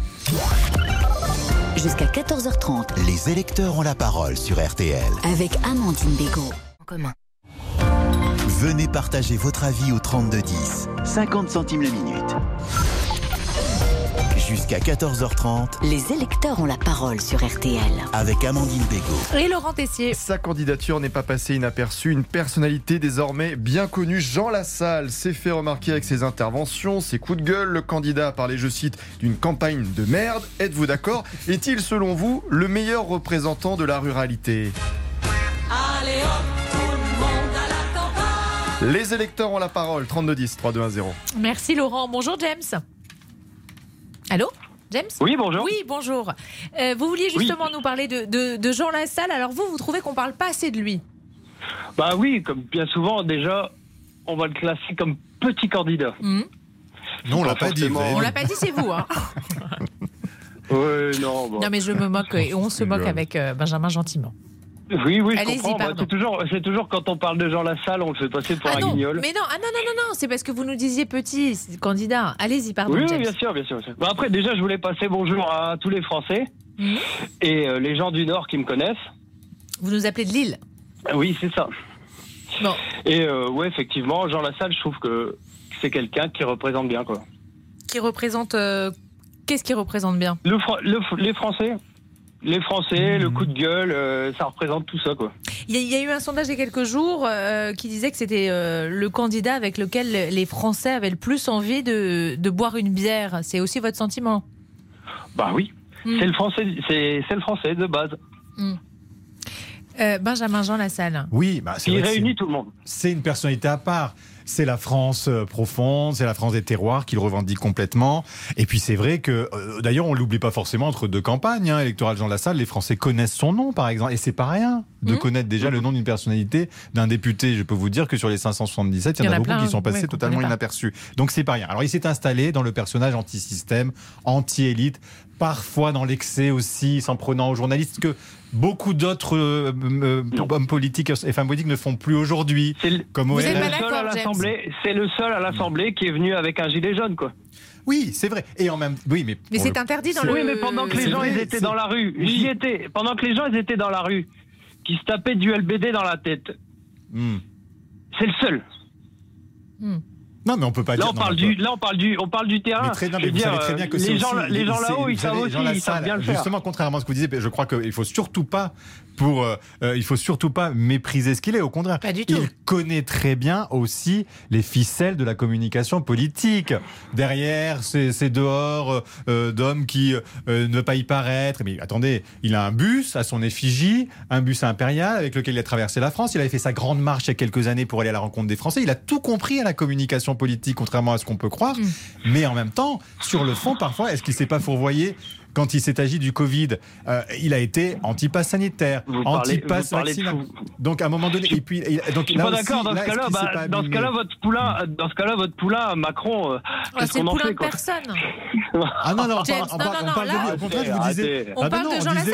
Jusqu'à 1.75 2.05
14h30, 2.05 3.05
les 3.05 3.31
électeurs 3.31 3.77
ont 3.77 3.83
la 3.83 3.93
parole 3.93 4.35
sur 4.35 4.57
RTL. 4.59 4.99
Avec 5.31 5.51
Amandine 5.63 6.15
Bégaud. 6.15 6.49
En 6.81 6.85
commun. 6.85 7.13
Venez 8.59 8.87
partager 8.87 9.37
votre 9.37 9.63
avis 9.63 9.91
au 9.91 9.99
3210. 9.99 10.89
50 11.03 11.49
centimes 11.51 11.83
la 11.83 11.91
minute. 11.91 12.35
Jusqu'à 14.47 14.79
14h30, 14.79 15.83
les 15.83 16.13
électeurs 16.13 16.61
ont 16.61 16.65
la 16.65 16.77
parole 16.77 17.19
sur 17.19 17.45
RTL. 17.45 17.81
Avec 18.13 18.45
Amandine 18.45 18.83
Bégaud. 18.89 19.37
Et 19.37 19.49
Laurent 19.49 19.73
Tessier. 19.73 20.13
Sa 20.13 20.37
candidature 20.37 21.01
n'est 21.01 21.09
pas 21.09 21.21
passée 21.21 21.55
inaperçue. 21.55 22.11
Une 22.11 22.23
personnalité 22.23 22.97
désormais 22.97 23.57
bien 23.57 23.87
connue, 23.87 24.21
Jean 24.21 24.47
Lassalle, 24.49 25.11
s'est 25.11 25.33
fait 25.33 25.51
remarquer 25.51 25.91
avec 25.91 26.05
ses 26.05 26.23
interventions, 26.23 27.01
ses 27.01 27.19
coups 27.19 27.39
de 27.39 27.43
gueule. 27.43 27.67
Le 27.67 27.81
candidat 27.81 28.27
a 28.27 28.31
parlé, 28.31 28.57
je 28.57 28.69
cite, 28.69 28.97
d'une 29.19 29.35
campagne 29.35 29.85
de 29.97 30.05
merde. 30.05 30.43
Êtes-vous 30.61 30.85
d'accord? 30.85 31.25
Est-il, 31.49 31.81
selon 31.81 32.15
vous, 32.15 32.41
le 32.49 32.69
meilleur 32.69 33.05
représentant 33.05 33.75
de 33.75 33.83
la 33.83 33.99
ruralité? 33.99 34.71
Allez 35.69 36.21
hop 36.23 36.57
les 38.81 39.11
électeurs 39.11 39.51
ont 39.51 39.57
la 39.57 39.69
parole. 39.69 40.05
3210 40.05 40.57
3210. 40.57 41.03
Merci 41.39 41.73
Laurent. 41.73 42.07
Bonjour 42.07 42.37
James. 42.39 42.81
Allô 44.29 44.49
James? 44.91 45.07
Oui, 45.19 45.35
bonjour. 45.37 45.63
Oui, 45.63 45.83
bonjour. 45.85 46.33
Euh, 46.79 46.95
vous 46.97 47.07
vouliez 47.07 47.29
justement 47.29 47.69
nous 47.69 47.81
parler 47.81 48.07
de, 48.07 48.71
Jean 48.71 48.89
Lassalle. 48.89 49.31
Alors 49.31 49.51
vous, 49.51 49.63
vous 49.69 49.77
trouvez 49.77 49.99
qu'on 49.99 50.13
parle 50.13 50.33
pas 50.33 50.49
assez 50.49 50.71
de 50.71 50.79
lui? 50.79 51.01
Bah 51.97 52.11
oui, 52.17 52.41
comme 52.41 52.61
bien 52.61 52.85
souvent, 52.87 53.23
déjà, 53.23 53.71
on 54.25 54.37
va 54.37 54.47
le 54.47 54.53
classer 54.53 54.95
comme 54.97 55.17
petit 55.41 55.67
candidat. 55.67 56.13
Hmm. 56.21 56.43
Non, 57.29 57.39
on 57.39 57.43
l'a 57.43 57.55
pas, 57.55 57.71
dit. 57.71 57.89
On 57.93 58.19
l'a 58.19 58.31
pas 58.31 58.43
dit, 58.43 58.53
c'est 58.55 58.71
vous. 58.71 58.91
Hein 58.91 59.05
oui, 60.69 61.19
non. 61.19 61.49
Non, 61.49 61.67
mais 61.69 61.81
je 61.81 61.91
me 61.91 62.07
moque 62.07 62.35
et 62.35 62.53
on 62.53 62.69
se 62.69 62.83
moque 62.83 63.05
avec 63.05 63.35
euh, 63.35 63.53
Benjamin 63.53 63.89
gentiment. 63.89 64.33
Oui, 64.89 65.19
oui, 65.21 65.35
je 65.37 65.43
comprends. 65.43 65.77
Bah, 65.77 65.93
c'est 65.97 66.07
toujours, 66.07 66.43
c'est 66.49 66.61
toujours 66.61 66.87
quand 66.87 67.09
on 67.09 67.17
parle 67.17 67.37
de 67.37 67.49
Jean 67.49 67.63
Lassalle, 67.63 68.01
on 68.01 68.11
le 68.11 68.15
fait 68.15 68.29
passer 68.29 68.55
pour 68.55 68.69
ah 68.73 68.77
un 68.77 68.79
non, 68.79 68.91
guignol. 68.91 69.19
Mais 69.21 69.33
non, 69.33 69.41
ah 69.49 69.57
non, 69.57 69.67
non, 69.73 69.79
non, 69.85 70.01
non, 70.07 70.13
c'est 70.13 70.27
parce 70.27 70.43
que 70.43 70.51
vous 70.51 70.63
nous 70.63 70.75
disiez 70.75 71.05
petit 71.05 71.57
candidat. 71.81 72.35
Allez-y, 72.39 72.73
pardon. 72.73 72.93
Oui, 72.93 73.05
bien 73.05 73.33
sûr, 73.33 73.53
bien 73.53 73.65
sûr. 73.65 73.79
Bah, 73.97 74.07
après, 74.11 74.29
déjà, 74.29 74.55
je 74.55 74.61
voulais 74.61 74.77
passer 74.77 75.07
bonjour 75.07 75.51
à 75.51 75.77
tous 75.77 75.89
les 75.89 76.01
Français 76.01 76.45
mhm. 76.77 76.97
et 77.41 77.67
euh, 77.67 77.79
les 77.79 77.95
gens 77.97 78.11
du 78.11 78.25
Nord 78.25 78.47
qui 78.47 78.57
me 78.57 78.63
connaissent. 78.63 78.95
Vous 79.81 79.91
nous 79.91 80.05
appelez 80.05 80.25
de 80.25 80.31
Lille 80.31 80.57
Oui, 81.13 81.37
c'est 81.39 81.53
ça. 81.53 81.67
Bon. 82.61 82.73
Et 83.05 83.21
euh, 83.21 83.49
ouais, 83.49 83.67
effectivement, 83.67 84.27
Jean 84.29 84.41
Lassalle, 84.41 84.73
je 84.73 84.79
trouve 84.79 84.97
que 84.99 85.37
c'est 85.81 85.91
quelqu'un 85.91 86.29
qui 86.29 86.43
représente 86.43 86.87
bien, 86.87 87.03
quoi. 87.03 87.23
Qui 87.87 87.99
représente. 87.99 88.55
Euh, 88.55 88.91
qu'est-ce 89.45 89.63
qui 89.63 89.73
représente 89.73 90.17
bien? 90.17 90.37
Le, 90.43 90.57
Les 91.17 91.33
Français? 91.33 91.75
Les 92.47 92.61
Français, 92.61 93.19
le 93.19 93.29
coup 93.29 93.45
de 93.45 93.53
gueule, 93.53 93.91
euh, 93.91 94.33
ça 94.33 94.45
représente 94.45 94.85
tout 94.85 94.97
ça, 94.99 95.13
quoi. 95.15 95.33
Il 95.67 95.75
y, 95.75 95.95
a 95.95 96.01
eu 96.01 96.09
un 96.09 96.21
sondage 96.21 96.47
il 96.47 96.51
y 96.51 96.53
a 96.53 96.55
quelques 96.55 96.85
jours 96.85 97.25
euh, 97.27 97.73
qui 97.73 97.89
disait 97.89 98.09
que 98.09 98.15
c'était 98.15 98.47
euh, 98.49 98.89
le 98.89 99.09
candidat 99.09 99.53
avec 99.53 99.77
lequel 99.77 100.33
les 100.33 100.45
Français 100.45 100.91
avaient 100.91 101.09
le 101.09 101.17
plus 101.17 101.49
envie 101.49 101.83
de, 101.83 102.49
boire 102.49 102.77
une 102.77 102.93
bière. 102.93 103.39
C'est 103.43 103.59
aussi 103.59 103.81
votre 103.81 103.97
sentiment? 103.97 104.45
Bah 105.35 105.51
oui, 105.53 105.73
hmm. 106.05 106.19
c'est 106.19 106.25
le 106.25 106.33
français, 106.33 106.65
c'est 106.87 107.35
le 107.35 107.41
français 107.41 107.75
de 107.75 107.85
base. 107.85 108.11
Hmm. 108.57 108.75
Benjamin 110.21 110.61
Jean 110.63 110.77
Lassalle. 110.77 111.27
Oui, 111.31 111.59
bah, 111.59 111.75
il 111.85 112.01
réunit 112.01 112.35
tout 112.35 112.45
le 112.45 112.51
monde. 112.51 112.67
C'est 112.85 113.11
une 113.11 113.23
personnalité 113.23 113.67
à 113.67 113.77
part 113.77 114.15
c'est 114.47 114.65
la 114.65 114.77
France 114.77 115.27
euh, 115.27 115.45
profonde, 115.45 116.15
c'est 116.15 116.25
la 116.25 116.33
France 116.33 116.53
des 116.53 116.63
terroirs 116.63 117.05
qu'il 117.05 117.19
revendique 117.19 117.59
complètement. 117.59 118.23
Et 118.55 118.65
puis 118.65 118.79
c'est 118.79 118.95
vrai 118.95 119.19
que, 119.19 119.49
euh, 119.53 119.81
d'ailleurs, 119.81 120.07
on 120.07 120.13
l'oublie 120.13 120.39
pas 120.39 120.51
forcément 120.51 120.87
entre 120.87 121.07
deux 121.07 121.21
campagnes 121.21 121.69
hein, 121.69 121.79
électorales 121.79 122.17
Jean 122.17 122.27
Lassalle. 122.27 122.57
Les 122.57 122.65
Français 122.65 122.95
connaissent 122.95 123.33
son 123.33 123.53
nom, 123.53 123.73
par 123.73 123.89
exemple, 123.89 124.13
et 124.13 124.17
c'est 124.17 124.31
pas 124.31 124.47
rien 124.47 124.83
de 125.03 125.13
mmh. 125.13 125.17
connaître 125.19 125.49
déjà 125.49 125.69
le 125.69 125.79
nom 125.79 125.91
d'une 125.91 126.03
personnalité, 126.03 126.69
d'un 126.93 127.07
député. 127.07 127.55
Je 127.55 127.63
peux 127.63 127.75
vous 127.75 127.89
dire 127.89 128.07
que 128.07 128.17
sur 128.17 128.29
les 128.29 128.37
577, 128.37 129.19
il 129.19 129.25
y 129.25 129.29
en 129.29 129.31
a, 129.31 129.39
beaucoup 129.39 129.63
qui 129.63 129.69
sont 129.69 129.81
passés 129.81 130.07
totalement 130.07 130.41
inaperçus. 130.41 130.93
Donc 131.17 131.31
c'est 131.31 131.43
pas 131.43 131.53
rien. 131.53 131.67
Alors 131.67 131.83
il 131.83 131.89
s'est 131.89 132.07
installé 132.07 132.51
dans 132.51 132.63
le 132.63 132.71
personnage 132.71 133.13
anti-système, 133.13 133.91
anti-élite, 134.25 134.99
parfois 135.37 135.91
dans 135.91 136.05
l'excès 136.05 136.51
aussi, 136.51 137.01
s'en 137.01 137.15
prenant 137.15 137.49
aux 137.49 137.55
journalistes, 137.55 137.99
que 137.99 138.15
beaucoup 138.53 138.93
d'autres 138.93 139.37
euh, 139.37 139.71
euh, 139.83 140.23
hommes 140.49 140.67
politiques 140.67 141.09
et 141.09 141.33
femmes 141.33 141.47
politiques 141.47 141.67
ne 141.67 141.75
font 141.75 141.95
plus 141.95 142.15
aujourd'hui. 142.15 142.75
Comme 143.13 143.31
Vous 143.31 143.39
êtes 143.39 143.55
l'Assemblée. 143.55 144.71
C'est 144.83 144.93
le 144.93 145.07
seul 145.17 145.31
à 145.31 145.39
l'Assemblée 145.39 145.93
qui 145.93 146.07
est 146.07 146.11
venu 146.11 146.33
avec 146.33 146.59
un 146.59 146.69
gilet 146.69 146.95
jaune, 146.95 147.15
quoi. 147.15 147.33
Oui, 147.85 148.11
c'est 148.13 148.27
vrai. 148.27 148.43
Et 148.57 148.69
en 148.69 148.77
même, 148.77 148.95
oui, 149.09 149.23
mais. 149.25 149.37
Mais 149.49 149.59
c'est 149.59 149.77
interdit 149.77 150.13
dans 150.13 150.23
le. 150.23 150.33
Oui, 150.33 150.41
mais 150.45 150.57
pendant 150.57 150.87
que 150.87 150.97
les 150.97 151.09
gens 151.09 151.23
ils 151.23 151.37
étaient 151.37 151.61
dans 151.61 151.73
la 151.73 151.85
rue, 151.85 152.15
j'y 152.19 152.47
étais. 152.47 152.89
Pendant 152.93 153.15
que 153.15 153.25
les 153.25 153.35
gens 153.35 153.45
ils 153.45 153.55
étaient 153.55 153.77
dans 153.77 153.89
la 153.89 154.01
rue, 154.01 154.27
qui 154.85 154.97
se 154.97 155.03
tapaient 155.05 155.35
du 155.35 155.53
LBD 155.53 155.91
dans 155.93 156.03
la 156.03 156.17
tête. 156.17 156.51
Hmm. 157.11 157.37
C'est 158.19 158.25
le 158.25 158.33
seul. 158.41 158.63
Hmm. 159.79 159.97
Non, 160.47 160.55
mais 160.57 160.65
on 160.65 160.71
peut 160.71 160.83
pas 160.83 160.95
là, 160.95 161.03
dire. 161.03 161.11
On 161.13 161.17
parle 161.17 161.35
du, 161.35 161.55
là, 161.55 161.71
on 161.73 161.77
parle 161.77 161.97
du, 161.97 162.17
on 162.19 162.27
parle 162.27 162.47
du 162.47 162.61
terrain. 162.61 162.87
Mais 162.87 162.91
très, 162.91 163.09
non, 163.09 163.19
mais 163.21 163.29
vous 163.29 163.39
savez 163.39 163.57
très 163.59 163.73
bien 163.73 163.87
que 163.87 163.97
les 163.97 164.17
gens, 164.17 164.33
aussi, 164.33 164.51
les 164.51 164.65
gens 164.65 164.79
là-haut, 164.79 165.09
ils 165.09 165.19
savent 165.19 165.37
aussi, 165.37 165.55
ils 165.73 165.81
savent 165.81 166.03
bien 166.03 166.15
le 166.15 166.21
faire. 166.21 166.35
Justement, 166.35 166.61
contrairement 166.61 166.97
à 166.97 167.01
ce 167.01 167.05
que 167.05 167.11
vous 167.11 167.19
disiez, 167.19 167.29
je 167.39 167.49
crois 167.49 167.65
qu'il 167.65 167.91
faut 167.91 168.03
surtout 168.03 168.43
pas 168.43 168.73
pour, 169.17 169.43
euh, 169.43 169.57
il 169.95 170.03
faut 170.03 170.15
surtout 170.15 170.51
pas 170.51 170.69
mépriser 170.69 171.35
ce 171.35 171.41
qu'il 171.41 171.55
est. 171.55 171.61
Au 171.61 171.69
contraire, 171.69 171.99
pas 171.99 172.13
du 172.13 172.25
tout. 172.25 172.35
il 172.39 172.49
connaît 172.65 173.01
très 173.01 173.35
bien 173.35 173.67
aussi 173.71 174.25
les 174.51 174.61
ficelles 174.61 175.17
de 175.17 175.23
la 175.23 175.35
communication 175.35 176.01
politique. 176.01 176.73
Derrière 177.13 177.83
ces, 177.83 178.13
ces 178.13 178.29
dehors 178.29 179.03
euh, 179.27 179.51
d'hommes 179.51 179.85
qui 179.85 180.13
euh, 180.47 180.67
ne 180.67 180.81
pas 180.81 180.95
y 180.95 181.03
paraître. 181.03 181.63
Mais 181.65 181.79
attendez, 181.79 182.23
il 182.43 182.55
a 182.55 182.65
un 182.65 182.71
bus 182.71 183.15
à 183.15 183.23
son 183.23 183.41
effigie, 183.41 184.07
un 184.29 184.41
bus 184.41 184.63
impérial 184.63 185.17
avec 185.17 185.35
lequel 185.35 185.55
il 185.55 185.59
a 185.59 185.63
traversé 185.63 185.99
la 185.99 186.11
France. 186.11 186.35
Il 186.35 186.39
avait 186.39 186.49
fait 186.49 186.59
sa 186.59 186.71
grande 186.71 186.99
marche 186.99 187.25
il 187.25 187.29
y 187.29 187.31
a 187.31 187.35
quelques 187.35 187.67
années 187.67 187.85
pour 187.85 188.01
aller 188.01 188.09
à 188.09 188.13
la 188.13 188.19
rencontre 188.19 188.47
des 188.47 188.55
Français. 188.55 188.81
Il 188.83 188.89
a 188.91 188.95
tout 188.95 189.19
compris 189.19 189.59
à 189.59 189.63
la 189.63 189.73
communication 189.73 190.35
politique, 190.37 190.75
contrairement 190.75 191.13
à 191.13 191.17
ce 191.17 191.25
qu'on 191.25 191.37
peut 191.37 191.49
croire. 191.49 191.77
Mm. 191.77 191.85
Mais 192.25 192.45
en 192.45 192.53
même 192.53 192.71
temps, 192.71 192.99
sur 193.21 193.43
le 193.43 193.53
fond, 193.53 193.75
parfois, 193.75 194.13
est-ce 194.13 194.23
qu'il 194.23 194.33
ne 194.33 194.37
s'est 194.37 194.45
pas 194.45 194.59
fourvoyé 194.59 195.15
quand 195.57 195.73
il 195.73 195.81
s'est 195.81 195.99
agi 195.99 196.19
du 196.19 196.33
Covid, 196.33 196.67
euh, 197.07 197.23
il 197.41 197.51
a 197.51 197.57
été 197.57 197.97
anti-pass 198.03 198.49
sanitaire, 198.49 199.01
anti-pass 199.25 199.91
vaccinal. 199.91 200.35
Donc 200.77 201.01
à 201.01 201.07
un 201.07 201.09
moment 201.09 201.31
donné, 201.31 201.47
et 201.51 201.61
puis 201.61 201.81
donc 202.13 202.27
je 202.27 202.33
suis 202.33 202.35
pas 202.35 202.51
d'accord 202.51 202.83
dans 202.83 202.95
ce 202.95 203.03
cas-là. 203.03 203.27
Bah, 203.31 203.67
dans 203.67 203.81
ce 203.81 203.89
cas-là, 203.89 204.11
votre 204.11 204.39
poulain, 204.39 204.77
dans 204.87 205.09
ce 205.09 205.15
cas-là, 205.15 205.35
votre 205.35 205.55
poulain, 205.55 205.95
Macron, 205.95 206.53
euh, 206.53 206.59
qu'est-ce 206.99 207.13
qu'on 207.13 207.25
en 207.25 207.35
fait 207.37 207.55
quoi? 207.55 207.69
personne. 207.69 208.03
ah 209.01 209.15
non 209.15 209.27
non, 209.27 209.37
on, 209.39 209.43
James, 209.45 209.65
on, 209.71 209.77
non, 209.79 209.85
on, 209.99 210.05
non, 210.05 210.13
parle 210.13 210.27
là, 210.27 210.51
de, 210.51 210.53
au 210.53 210.57
contraire, 210.59 210.83
je 210.85 210.91
vous 210.91 211.07
disais, 211.07 211.53
on 211.55 211.63
ah, 211.63 211.69
parle 211.71 211.97
de 211.97 212.03
Jean 212.03 212.13
Lassalle 212.13 212.33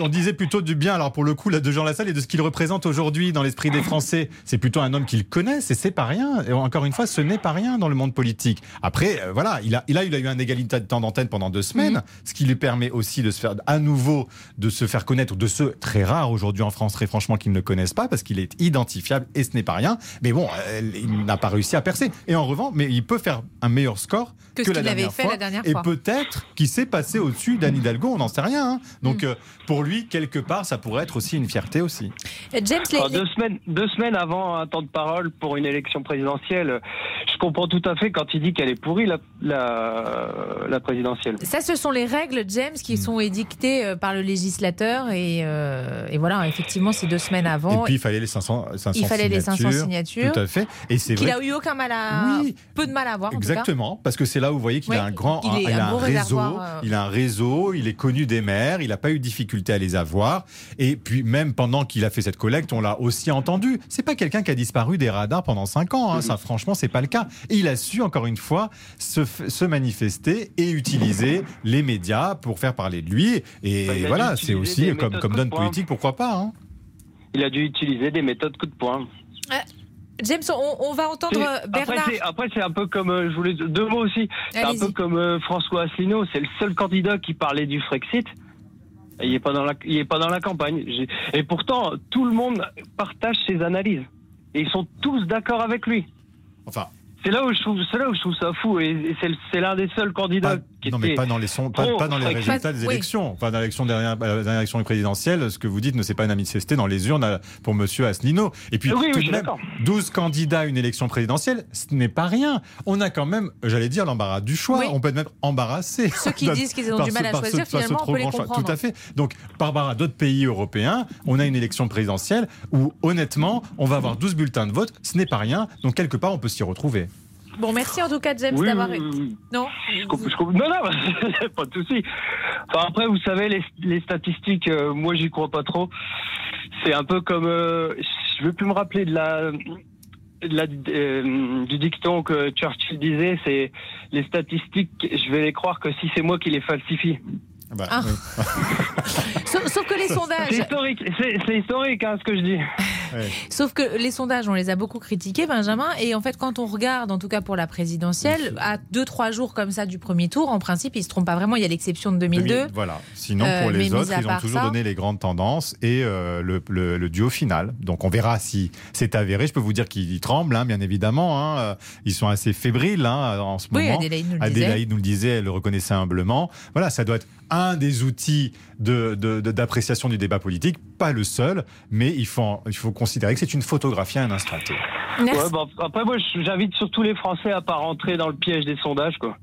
on 0.00 0.08
disait 0.08 0.32
plutôt 0.32 0.62
du 0.62 0.74
bien, 0.74 0.94
alors 0.94 1.12
pour 1.12 1.24
le 1.24 1.34
coup, 1.34 1.48
là, 1.48 1.60
de 1.60 1.70
Jean 1.70 1.84
Lassalle 1.84 2.08
et 2.08 2.12
de 2.12 2.20
ce 2.20 2.26
qu'il 2.26 2.40
représente 2.40 2.86
aujourd'hui 2.86 3.32
dans 3.32 3.42
l'esprit 3.42 3.70
des 3.70 3.82
Français. 3.82 4.30
C'est 4.44 4.58
plutôt 4.58 4.80
un 4.80 4.94
homme 4.94 5.06
qu'ils 5.06 5.26
connaissent 5.26 5.70
et 5.70 5.74
c'est 5.74 5.90
pas 5.90 6.04
rien. 6.04 6.42
Et 6.48 6.52
encore 6.52 6.84
une 6.84 6.92
fois, 6.92 7.06
ce 7.06 7.20
n'est 7.20 7.38
pas 7.38 7.52
rien 7.52 7.78
dans 7.78 7.88
le 7.88 7.94
monde 7.94 8.14
politique. 8.14 8.62
Après, 8.82 9.20
euh, 9.22 9.32
voilà, 9.32 9.60
il 9.62 9.74
a, 9.74 9.78
a, 9.78 10.04
il 10.04 10.14
a 10.14 10.18
eu 10.18 10.28
un 10.28 10.38
égalité 10.38 10.80
de 10.80 10.86
temps 10.86 11.00
d'antenne 11.00 11.28
pendant 11.28 11.50
deux 11.50 11.62
semaines, 11.62 11.94
mhm. 11.94 12.02
ce 12.24 12.34
qui 12.34 12.44
lui 12.44 12.56
permet 12.56 12.90
aussi 12.90 13.22
de 13.22 13.30
se 13.30 13.40
faire, 13.40 13.54
à 13.66 13.78
nouveau, 13.78 14.28
de 14.58 14.70
se 14.70 14.86
faire 14.86 15.04
connaître 15.04 15.36
de 15.36 15.46
ceux 15.46 15.72
très 15.80 16.04
rares 16.04 16.30
aujourd'hui 16.30 16.62
en 16.62 16.70
France, 16.70 16.92
très 16.92 17.06
franchement, 17.06 17.36
qui 17.36 17.48
ne 17.48 17.54
le 17.54 17.62
connaissent 17.62 17.94
pas 17.94 18.08
parce 18.08 18.22
qu'il 18.22 18.38
est 18.38 18.60
identifiable 18.60 19.26
et 19.34 19.44
ce 19.44 19.50
n'est 19.54 19.62
pas 19.62 19.74
rien. 19.74 19.98
Mais 20.22 20.32
bon, 20.32 20.48
euh, 20.68 20.80
il 20.94 21.24
n'a 21.24 21.36
pas 21.36 21.48
réussi 21.48 21.76
à 21.76 21.82
percer. 21.82 22.10
Et 22.28 22.34
en 22.34 22.46
revanche, 22.46 22.72
mais 22.74 22.86
il 22.90 23.04
peut 23.04 23.18
faire 23.18 23.42
un 23.62 23.68
meilleur 23.68 23.98
score 23.98 24.34
que, 24.54 24.62
que 24.62 24.70
la, 24.70 24.82
dernière 24.82 25.12
fait 25.12 25.22
fois, 25.22 25.32
la 25.32 25.38
dernière 25.38 25.62
et 25.64 25.72
fois. 25.72 25.80
Et 25.80 25.84
peut-être 25.84 26.46
qu'il 26.54 26.68
s'est 26.68 26.86
passé 26.86 27.18
au-dessus 27.18 27.58
d'Anne 27.58 27.76
Hidalgo, 27.76 28.08
on 28.08 28.18
n'en 28.18 28.28
sait 28.28 28.40
rien. 28.40 28.72
Hein. 28.72 28.80
Donc, 29.02 29.22
mm. 29.22 29.26
euh, 29.26 29.34
pour 29.66 29.82
lui, 29.82 30.06
quelque 30.06 30.38
part, 30.38 30.64
ça 30.64 30.78
pourrait 30.78 31.02
être 31.02 31.16
aussi 31.16 31.36
une 31.36 31.48
fierté 31.48 31.80
aussi. 31.80 32.12
James, 32.52 32.82
les... 32.92 33.00
deux, 33.10 33.26
semaines, 33.26 33.58
deux 33.66 33.88
semaines 33.88 34.16
avant 34.16 34.56
un 34.56 34.66
temps 34.66 34.82
de 34.82 34.88
parole 34.88 35.30
pour 35.30 35.56
une 35.56 35.66
élection 35.66 36.02
présidentielle, 36.02 36.80
je 37.32 37.38
comprends 37.38 37.66
tout 37.66 37.82
à 37.84 37.96
fait 37.96 38.10
quand 38.10 38.26
il 38.34 38.42
dit 38.42 38.52
qu'elle 38.52 38.68
est 38.68 38.80
pourrie, 38.80 39.06
la, 39.06 39.18
la, 39.42 40.66
la, 40.68 40.80
présidentielle. 40.80 41.36
Ça, 41.42 41.60
ce 41.60 41.74
sont 41.74 41.90
les 41.90 42.06
règles, 42.06 42.44
James, 42.48 42.74
qui 42.74 42.96
sont 42.96 43.20
édictées 43.20 43.84
euh, 43.84 43.96
par 43.96 44.14
le 44.14 44.22
législateur. 44.22 45.10
Et, 45.10 45.40
euh, 45.42 46.06
et, 46.10 46.18
voilà, 46.18 46.46
effectivement, 46.46 46.92
c'est 46.92 47.06
deux 47.06 47.18
semaines 47.18 47.46
avant. 47.46 47.82
Et 47.82 47.84
puis, 47.84 47.94
il 47.94 48.00
fallait 48.00 48.20
les 48.20 48.26
500, 48.26 48.68
500 48.76 48.92
il 48.94 49.06
fallait 49.06 49.24
signatures. 49.24 49.52
les 49.52 49.72
500 49.72 49.84
signatures. 49.84 50.32
Tout 50.32 50.40
à 50.40 50.46
fait. 50.46 50.68
Et 50.88 50.98
c'est 50.98 51.14
Qu'il 51.14 51.30
a 51.30 51.42
eu 51.42 51.52
aucun 51.52 51.74
mal 51.74 51.92
à. 51.92 52.40
Oui, 52.42 52.54
peu 52.74 52.86
de 52.86 52.92
mal 52.92 53.08
à 53.08 53.12
avoir. 53.12 53.32
Exactement. 53.34 54.00
Parce 54.02 54.16
que 54.16 54.24
c'est 54.24 54.40
là 54.40 54.52
où 54.52 54.54
vous 54.54 54.60
voyez 54.60 54.80
qu'il 54.80 54.92
oui, 54.92 54.98
a 54.98 55.04
un 55.04 55.10
grand 55.10 55.40
il, 55.44 55.50
un, 55.50 55.70
il 55.70 55.80
a 55.80 55.88
un, 55.88 55.94
un 55.94 55.98
réseau. 55.98 56.38
Euh... 56.38 56.80
Il 56.82 56.94
a 56.94 57.02
un 57.04 57.08
réseau. 57.08 57.74
Il 57.74 57.88
est 57.88 57.94
connu 57.94 58.26
des 58.26 58.40
maires. 58.40 58.80
Il 58.80 58.88
n'a 58.88 58.96
pas 58.96 59.10
eu 59.10 59.18
de 59.18 59.24
difficulté 59.56 59.72
à 59.72 59.78
les 59.78 59.96
avoir. 59.96 60.44
Et 60.78 60.96
puis, 60.96 61.22
même 61.22 61.54
pendant 61.54 61.84
qu'il 61.84 62.04
a 62.04 62.10
fait 62.10 62.22
cette 62.22 62.36
collecte, 62.36 62.72
on 62.72 62.80
l'a 62.80 63.00
aussi 63.00 63.30
entendu. 63.30 63.78
C'est 63.88 64.02
pas 64.04 64.14
quelqu'un 64.14 64.42
qui 64.42 64.50
a 64.50 64.54
disparu 64.54 64.98
des 64.98 65.10
radars 65.10 65.42
pendant 65.42 65.66
5 65.66 65.94
ans. 65.94 66.12
Hein. 66.12 66.20
Ça, 66.20 66.36
franchement, 66.36 66.74
c'est 66.74 66.88
pas 66.88 67.00
le 67.00 67.06
cas. 67.06 67.26
Et 67.50 67.56
il 67.56 67.68
a 67.68 67.76
su, 67.76 68.02
encore 68.02 68.26
une 68.26 68.36
fois, 68.36 68.70
se, 68.98 69.24
se 69.24 69.64
manifester 69.64 70.52
et 70.56 70.70
utiliser 70.70 71.42
les 71.64 71.82
médias 71.82 72.34
pour 72.34 72.58
faire 72.58 72.74
parler 72.74 73.02
de 73.02 73.10
lui. 73.10 73.42
Et 73.62 73.86
Bah, 73.86 73.92
voilà, 74.08 74.36
c'est 74.36 74.54
aussi 74.54 74.88
comme, 74.96 75.12
comme 75.18 75.20
coup 75.20 75.28
de 75.28 75.36
donne 75.36 75.50
politique, 75.50 75.86
pourquoi 75.86 76.16
pas. 76.16 76.34
hein. 76.34 76.52
Il 77.34 77.44
a 77.44 77.50
dû 77.50 77.64
utiliser 77.64 78.10
des 78.10 78.22
méthodes 78.22 78.56
coup 78.56 78.66
de 78.66 78.74
poing. 78.74 79.06
James, 80.22 80.40
on, 80.48 80.86
on 80.88 80.94
va 80.94 81.10
entendre 81.10 81.34
Et 81.38 81.68
Bernard. 81.68 82.08
Après, 82.22 82.46
c'est- 82.54 82.62
un 82.62 82.70
peu 82.70 82.86
comme, 82.86 83.10
euh, 83.10 83.30
je 83.30 83.36
voulais 83.36 83.52
deux 83.52 83.86
mots 83.86 84.02
aussi. 84.06 84.28
C'est 84.50 84.62
un 84.64 84.72
peu 84.74 84.90
comme 84.90 85.18
euh, 85.18 85.38
François 85.40 85.82
Asselineau, 85.82 86.24
c'est 86.32 86.40
le 86.40 86.46
seul 86.58 86.74
candidat 86.74 87.18
qui 87.18 87.34
parlait 87.34 87.66
du 87.66 87.82
Frexit. 87.82 88.26
Il 89.22 89.30
n'est 89.30 89.40
pas 89.40 89.52
dans 89.52 89.64
la, 89.64 89.74
il 89.84 89.96
est 89.96 90.04
pas 90.04 90.18
dans 90.18 90.28
la 90.28 90.40
campagne. 90.40 90.84
Et 91.32 91.42
pourtant, 91.42 91.92
tout 92.10 92.24
le 92.24 92.32
monde 92.32 92.64
partage 92.96 93.36
ses 93.46 93.62
analyses. 93.62 94.04
Et 94.54 94.60
ils 94.60 94.68
sont 94.68 94.86
tous 95.00 95.24
d'accord 95.26 95.62
avec 95.62 95.86
lui. 95.86 96.06
Enfin, 96.66 96.86
C'est 97.26 97.32
là 97.32 97.44
où 97.44 97.52
je 97.52 97.60
trouve, 97.60 97.76
c'est 97.90 97.98
là 97.98 98.08
où 98.08 98.14
je 98.14 98.20
trouve 98.20 98.34
ça 98.40 98.52
fou. 98.62 98.78
Et 98.78 99.16
c'est 99.52 99.58
l'un 99.60 99.74
des 99.74 99.88
seuls 99.96 100.12
candidats 100.12 100.58
qui 100.80 100.90
non, 100.92 100.98
était 100.98 101.08
mais 101.08 101.14
pas 101.16 101.26
dans 101.26 101.38
les, 101.38 101.48
sons, 101.48 101.72
pas, 101.72 101.84
pas 101.98 102.06
dans 102.06 102.18
les 102.18 102.26
résultats 102.26 102.72
des 102.72 102.86
Oui. 102.86 102.92
élections. 102.94 103.32
Enfin, 103.32 103.50
dans 103.50 103.58
l'élection 103.58 103.84
dernière, 103.84 104.12
euh, 104.22 104.36
la 104.36 104.42
dernière 104.44 104.60
élection 104.60 104.80
présidentielle, 104.84 105.50
ce 105.50 105.58
que 105.58 105.66
vous 105.66 105.80
dites 105.80 105.96
ne 105.96 106.04
s'est 106.04 106.14
pas 106.14 106.28
manifesté 106.28 106.76
dans 106.76 106.86
les 106.86 107.08
urnes 107.08 107.40
pour 107.64 107.74
Monsieur 107.74 108.06
Asselineau. 108.06 108.52
Et 108.70 108.78
puis, 108.78 108.92
Oui, 108.92 109.10
tout 109.12 109.18
de 109.18 109.24
même, 109.24 109.32
d'accord. 109.32 109.58
12 109.84 110.10
candidats 110.10 110.60
à 110.60 110.64
une 110.66 110.76
élection 110.76 111.08
présidentielle, 111.08 111.64
ce 111.72 111.92
n'est 111.92 112.06
pas 112.08 112.26
rien. 112.26 112.62
On 112.86 113.00
a 113.00 113.10
quand 113.10 113.26
même, 113.26 113.50
j'allais 113.64 113.88
dire, 113.88 114.04
l'embarras 114.04 114.40
du 114.40 114.54
choix. 114.54 114.78
Oui. 114.78 114.86
On 114.92 115.00
peut 115.00 115.08
être 115.08 115.16
même 115.16 115.26
embarrassé. 115.42 116.10
Ceux 116.10 116.30
qui 116.30 116.48
disent 116.52 116.74
qu'ils 116.74 116.92
ont 116.94 117.02
du 117.02 117.10
mal 117.10 117.24
ce- 117.24 117.28
à 117.28 117.40
choisir, 117.40 117.66
ce 117.66 117.70
finalement, 117.76 117.98
on 118.00 118.02
trop 118.04 118.12
peut 118.12 118.18
les 118.18 118.22
grand 118.22 118.30
choix. 118.30 118.44
comprendre. 118.44 118.66
Tout 118.66 118.72
à 118.72 118.76
fait. 118.76 118.94
Donc, 119.16 119.32
par 119.58 119.68
rapport 119.68 119.88
à 119.88 119.96
d'autres 119.96 120.14
pays 120.14 120.44
européens, 120.44 121.08
on 121.26 121.40
a 121.40 121.44
une 121.46 121.56
élection 121.56 121.88
présidentielle 121.88 122.46
où, 122.70 122.92
honnêtement, 123.02 123.64
on 123.78 123.86
va 123.86 123.96
avoir 123.96 124.14
12 124.16 124.36
bulletins 124.36 124.68
de 124.68 124.72
vote. 124.72 124.92
Ce 125.02 125.18
n'est 125.18 125.26
pas 125.26 125.38
rien. 125.38 125.66
Donc, 125.82 125.94
quelque 125.96 126.16
part, 126.16 126.32
on 126.32 126.38
peut 126.38 126.46
s'y 126.46 126.62
retrouver. 126.62 127.08
Bon, 127.58 127.72
merci 127.72 128.02
en 128.02 128.08
tout 128.08 128.20
cas, 128.20 128.34
James, 128.36 128.54
Oui, 128.58 128.66
d'avoir. 128.66 128.88
oui. 128.90 129.36
Non 129.52 129.66
Je 129.94 130.04
comprends- 130.06 130.28
je 130.28 130.36
comprends- 130.36 130.52
Non, 130.58 130.68
non, 130.68 131.48
pas 131.56 131.64
de 131.64 131.72
souci. 131.72 132.02
Enfin, 132.68 132.86
après, 132.88 133.06
vous 133.06 133.18
savez, 133.18 133.48
les, 133.48 133.64
les 133.78 134.00
statistiques, 134.00 134.68
euh, 134.68 134.92
moi, 134.92 135.14
j'y 135.14 135.30
crois 135.30 135.48
pas 135.50 135.62
trop. 135.62 135.88
C'est 136.84 136.92
un 136.94 137.04
peu 137.04 137.20
comme, 137.20 137.46
euh, 137.46 137.94
je 138.38 138.44
veux 138.44 138.52
plus 138.52 138.66
me 138.66 138.72
rappeler 138.72 139.04
de 139.06 139.14
la, 139.14 139.50
de 139.52 140.54
la- 140.56 140.66
euh, 140.88 141.64
du 141.66 141.78
dicton 141.78 142.22
que 142.22 142.50
Churchill 142.50 142.98
disait, 142.98 143.38
c'est 143.44 143.72
les 144.12 144.22
statistiques, 144.24 144.90
je 145.02 145.30
vais 145.30 145.42
les 145.42 145.52
croire 145.52 145.80
que 145.80 145.90
si 146.00 146.10
c'est 146.14 146.22
moi 146.22 146.38
qui 146.38 146.50
les 146.50 146.60
falsifie. 146.60 147.18
Bah, 147.74 147.84
Ah. 147.90 148.00
oui. 148.04 148.12
Sauf, 149.46 149.66
sauf 149.66 149.86
que 149.86 149.94
les 149.94 150.08
C'est 150.08 150.14
sondages. 150.14 150.50
historique, 150.52 151.02
c'est 151.18 151.38
c'est 151.46 151.58
historique, 151.58 152.02
hein, 152.04 152.16
ce 152.18 152.24
que 152.24 152.36
je 152.36 152.40
dis. 152.42 152.58
Ouais. 153.14 153.28
Sauf 153.50 153.72
que 153.72 153.96
les 153.98 154.10
sondages, 154.10 154.48
on 154.48 154.54
les 154.54 154.70
a 154.70 154.76
beaucoup 154.76 154.98
critiqués, 154.98 155.46
Benjamin. 155.46 155.88
Et 156.00 156.14
en 156.14 156.20
fait, 156.20 156.36
quand 156.36 156.58
on 156.58 156.66
regarde, 156.66 157.10
en 157.12 157.18
tout 157.18 157.28
cas 157.28 157.40
pour 157.40 157.56
la 157.56 157.66
présidentielle, 157.66 158.54
à 158.58 158.78
2-3 158.92 159.32
jours 159.32 159.54
comme 159.54 159.70
ça 159.70 159.86
du 159.86 159.98
premier 159.98 160.28
tour, 160.28 160.48
en 160.50 160.58
principe, 160.58 160.96
ils 160.96 161.02
se 161.04 161.08
trompent 161.08 161.26
pas 161.26 161.36
vraiment. 161.36 161.56
Il 161.56 161.62
y 161.62 161.64
a 161.64 161.68
l'exception 161.68 162.12
de 162.12 162.18
2002. 162.18 162.66
Voilà. 162.74 163.00
Sinon, 163.14 163.44
Euh, 163.46 163.62
pour 163.62 163.70
mais 163.72 163.78
les 163.78 163.94
autres, 163.94 164.10
ils 164.18 164.26
ont 164.26 164.36
toujours 164.40 164.60
ça- 164.60 164.66
donné 164.66 164.82
les 164.82 164.94
grandes 164.94 165.20
tendances 165.20 165.74
et 165.82 166.02
euh, 166.04 166.42
le, 166.42 166.62
le- 166.68 166.98
le 166.98 167.10
duo 167.10 167.30
final. 167.30 167.74
Donc, 167.80 168.04
on 168.04 168.08
verra 168.08 168.38
si 168.38 168.70
c'est 168.92 169.14
avéré. 169.14 169.46
Je 169.46 169.52
peux 169.52 169.60
vous 169.60 169.72
dire 169.72 169.86
qu'ils 169.88 170.20
tremblent, 170.20 170.56
hein, 170.56 170.64
bien 170.64 170.80
évidemment. 170.80 171.38
hein. 171.40 171.58
Euh, 171.58 171.74
Ils 172.04 172.14
sont 172.14 172.28
assez 172.28 172.52
fébriles 172.52 173.06
hein, 173.06 173.38
en 173.40 173.58
ce 173.58 173.68
Oui, 173.72 173.84
moment. 173.84 173.98
Adélaïde 173.98 174.26
nous 174.28 174.34
le 174.34 174.38
disait. 174.48 174.64
Adélaïde 174.64 174.90
nous 174.90 174.96
le 174.96 175.02
disait, 175.02 175.28
elle 175.28 175.44
le 175.44 175.50
reconnaissait 175.50 175.94
humblement. 175.94 176.50
Voilà, 176.74 176.90
ça 176.90 177.04
doit 177.04 177.16
être 177.16 177.26
un 177.50 177.76
des 177.76 178.02
outils 178.02 178.52
de- 178.80 179.14
de- 179.14 179.40
de- 179.40 179.52
d'appréciation 179.52 180.08
du 180.08 180.18
débat 180.18 180.38
politique, 180.40 180.76
pas 180.98 181.12
le 181.12 181.22
seul, 181.22 181.64
mais 181.90 182.12
il 182.12 182.26
faut, 182.26 182.60
il 182.66 182.76
faut 182.76 182.90
considérer 182.96 183.34
que 183.34 183.40
c'est 183.40 183.54
une 183.54 183.62
photographie 183.62 184.18
à 184.18 184.24
un 184.24 184.30
instant 184.30 184.56
T. 184.64 184.74
Merci. 185.24 185.40
Ouais, 185.40 185.50
bah, 185.52 185.64
après, 185.78 186.04
moi, 186.04 186.16
j'invite 186.42 186.74
surtout 186.74 187.02
les 187.02 187.14
Français 187.14 187.52
à 187.52 187.60
pas 187.60 187.76
rentrer 187.76 188.16
dans 188.16 188.28
le 188.28 188.34
piège 188.34 188.64
des 188.64 188.76
sondages, 188.82 189.16
quoi. 189.18 189.36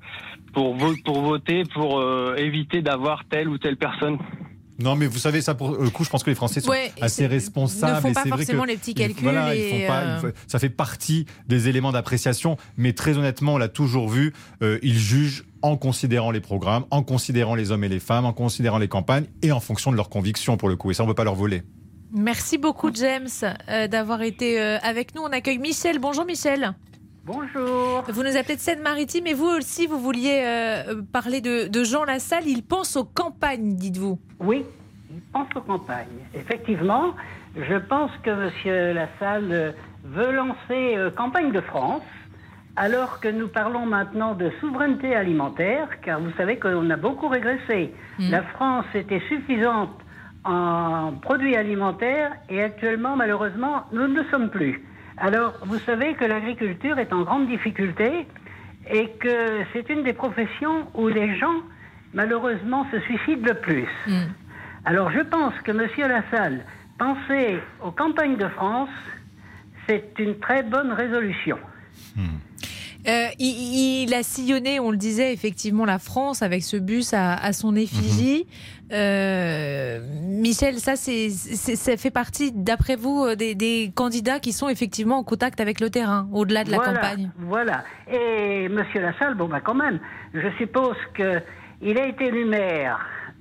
Pour, 0.53 0.75
vo- 0.75 0.95
pour 1.05 1.21
voter, 1.21 1.63
pour 1.73 1.99
euh, 1.99 2.35
éviter 2.37 2.81
d'avoir 2.81 3.23
telle 3.29 3.47
ou 3.49 3.57
telle 3.57 3.77
personne. 3.77 4.17
Non, 4.79 4.95
mais 4.95 5.05
vous 5.07 5.17
savez, 5.19 5.41
ça 5.41 5.53
pour 5.55 5.71
le 5.81 5.89
coup, 5.91 6.03
je 6.03 6.09
pense 6.09 6.23
que 6.23 6.29
les 6.31 6.35
Français 6.35 6.59
sont 6.59 6.69
Ouais, 6.71 6.91
assez 6.99 7.25
responsables. 7.27 7.95
ne 7.95 8.01
font 8.01 8.13
pas 8.13 8.21
vrai 8.21 8.29
forcément 8.29 8.63
que 8.63 8.67
les 8.69 8.77
petits 8.77 8.91
ils- 8.91 8.95
calculs 8.95 9.23
voilà, 9.23 9.55
ils 9.55 9.61
et, 9.61 9.69
font 9.81 9.87
pas- 9.87 10.01
euh, 10.01 10.19
ils 10.25 10.49
ça 10.51 10.59
fait 10.59 10.69
partie 10.69 11.25
des 11.47 11.69
éléments 11.69 11.91
d'appréciation, 11.91 12.57
mais 12.75 12.93
très 12.93 13.17
honnêtement, 13.17 13.53
on 13.53 13.57
l'a 13.57 13.67
toujours 13.67 14.09
vu, 14.09 14.33
euh, 14.63 14.79
ils 14.83 14.97
jugent 14.97 15.45
en 15.61 15.77
considérant 15.77 16.31
les 16.31 16.41
programmes, 16.41 16.85
en 16.91 17.03
considérant 17.03 17.53
les 17.55 17.71
hommes 17.71 17.83
et 17.83 17.89
les 17.89 17.99
femmes, 17.99 18.25
en 18.25 18.33
considérant 18.33 18.79
les 18.79 18.87
campagnes 18.87 19.25
et 19.43 19.51
en 19.51 19.59
fonction 19.59 19.91
de 19.91 19.95
leurs 19.95 20.09
convictions 20.09 20.57
pour 20.57 20.69
le 20.69 20.75
coup. 20.75 20.89
Et 20.91 20.93
ça, 20.95 21.03
on 21.03 21.07
ne 21.07 21.11
peut 21.11 21.15
pas 21.15 21.23
leur 21.23 21.35
voler. 21.35 21.61
Merci 22.15 22.59
beaucoup, 22.59 22.91
James, 22.93 23.27
euh, 23.69 23.87
d'avoir 23.87 24.21
été 24.21 24.61
euh, 24.61 24.77
avec 24.83 25.15
nous. 25.15 25.23
On 25.23 25.31
accueille 25.31 25.57
Michel. 25.57 25.97
Bonjour, 25.97 26.25
Michel. 26.25 26.73
Bonjour. 27.25 28.03
Vous 28.07 28.21
nous 28.21 28.37
appelez 28.37 28.55
de 28.55 28.61
Seine-Maritime 28.61 29.25
et 29.25 29.33
vous 29.33 29.47
aussi, 29.47 29.87
vous 29.87 29.97
vouliez 29.97 30.43
euh, 30.45 31.01
parler 31.11 31.41
de, 31.41 31.67
de 31.67 31.83
Jean 31.83 32.03
Lassalle. 32.03 32.45
Il 32.45 32.61
pense 32.61 32.97
aux 32.97 33.03
campagnes, 33.05 33.75
dites-vous. 33.75 34.19
Oui, 34.39 34.63
il 35.09 35.21
pense 35.31 35.47
aux 35.55 35.61
campagnes. 35.61 36.05
Effectivement, 36.35 37.15
je 37.55 37.77
pense 37.77 38.11
que 38.23 38.29
M. 38.29 38.95
Lassalle 38.95 39.73
veut 40.03 40.31
lancer 40.33 40.95
euh, 40.97 41.09
campagne 41.09 41.51
de 41.51 41.61
France, 41.61 42.03
alors 42.75 43.21
que 43.21 43.27
nous 43.27 43.47
parlons 43.47 43.87
maintenant 43.87 44.35
de 44.35 44.51
souveraineté 44.59 45.15
alimentaire, 45.15 45.87
car 46.01 46.19
vous 46.19 46.31
savez 46.37 46.59
qu'on 46.59 46.89
a 46.91 46.95
beaucoup 46.95 47.27
régressé. 47.27 47.91
La 48.19 48.43
France 48.43 48.85
était 48.93 49.21
suffisante 49.29 50.02
en 50.45 51.13
produits 51.21 51.55
alimentaires 51.55 52.33
et 52.49 52.61
actuellement, 52.61 53.15
malheureusement, 53.15 53.83
nous 53.91 54.07
ne 54.07 54.15
le 54.21 54.25
sommes 54.29 54.49
plus. 54.49 54.83
Alors, 55.17 55.53
vous 55.63 55.79
savez 55.79 56.15
que 56.15 56.25
l'agriculture 56.25 56.99
est 56.99 57.13
en 57.13 57.21
grande 57.21 57.47
difficulté 57.47 58.27
et 58.89 59.09
que 59.19 59.61
c'est 59.71 59.89
une 59.89 60.03
des 60.03 60.13
professions 60.13 60.87
où 60.95 61.07
les 61.07 61.37
gens, 61.37 61.61
malheureusement, 62.13 62.85
se 62.91 62.99
suicident 63.01 63.47
le 63.47 63.53
plus. 63.53 63.87
Hmm. 64.07 64.31
Alors, 64.85 65.11
je 65.11 65.21
pense 65.21 65.53
que 65.63 65.71
M. 65.71 65.87
Lassalle, 65.97 66.65
penser 66.97 67.59
aux 67.81 67.91
campagnes 67.91 68.37
de 68.37 68.47
France, 68.49 68.89
c'est 69.87 70.13
une 70.19 70.39
très 70.39 70.63
bonne 70.63 70.91
résolution. 70.91 71.57
Hmm. 72.15 72.37
Euh, 73.07 73.27
il, 73.39 74.13
a 74.13 74.23
sillonné, 74.23 74.79
on 74.79 74.91
le 74.91 74.97
disait, 74.97 75.33
effectivement, 75.33 75.85
la 75.85 75.99
France 75.99 76.41
avec 76.41 76.63
ce 76.63 76.77
bus 76.77 77.13
à, 77.13 77.51
son 77.51 77.75
effigie. 77.75 78.45
Mhm. 78.45 78.89
Euh, 78.93 79.99
Michel, 80.21 80.75
ça, 80.75 80.95
c'est, 80.95 81.29
ça 81.29 81.97
fait 81.97 82.11
partie, 82.11 82.51
d'après 82.53 82.95
vous, 82.95 83.25
euh, 83.25 83.35
des, 83.35 83.91
candidats 83.95 84.39
qui 84.39 84.53
sont 84.53 84.69
effectivement 84.69 85.17
en 85.17 85.23
contact 85.23 85.59
avec 85.59 85.79
le 85.79 85.89
terrain, 85.89 86.27
au-delà 86.31 86.63
de 86.63 86.71
la 86.71 86.77
campagne. 86.77 87.31
Voilà. 87.39 87.83
Et 88.11 88.69
Monsieur 88.69 89.01
Lassalle, 89.01 89.35
bon, 89.35 89.47
bah, 89.47 89.59
quand 89.61 89.75
même, 89.75 89.99
je 90.33 90.47
suppose 90.57 90.97
qu'il 91.15 91.97
a 91.97 92.07
été 92.07 92.27
élu 92.27 92.45
maire 92.45 92.99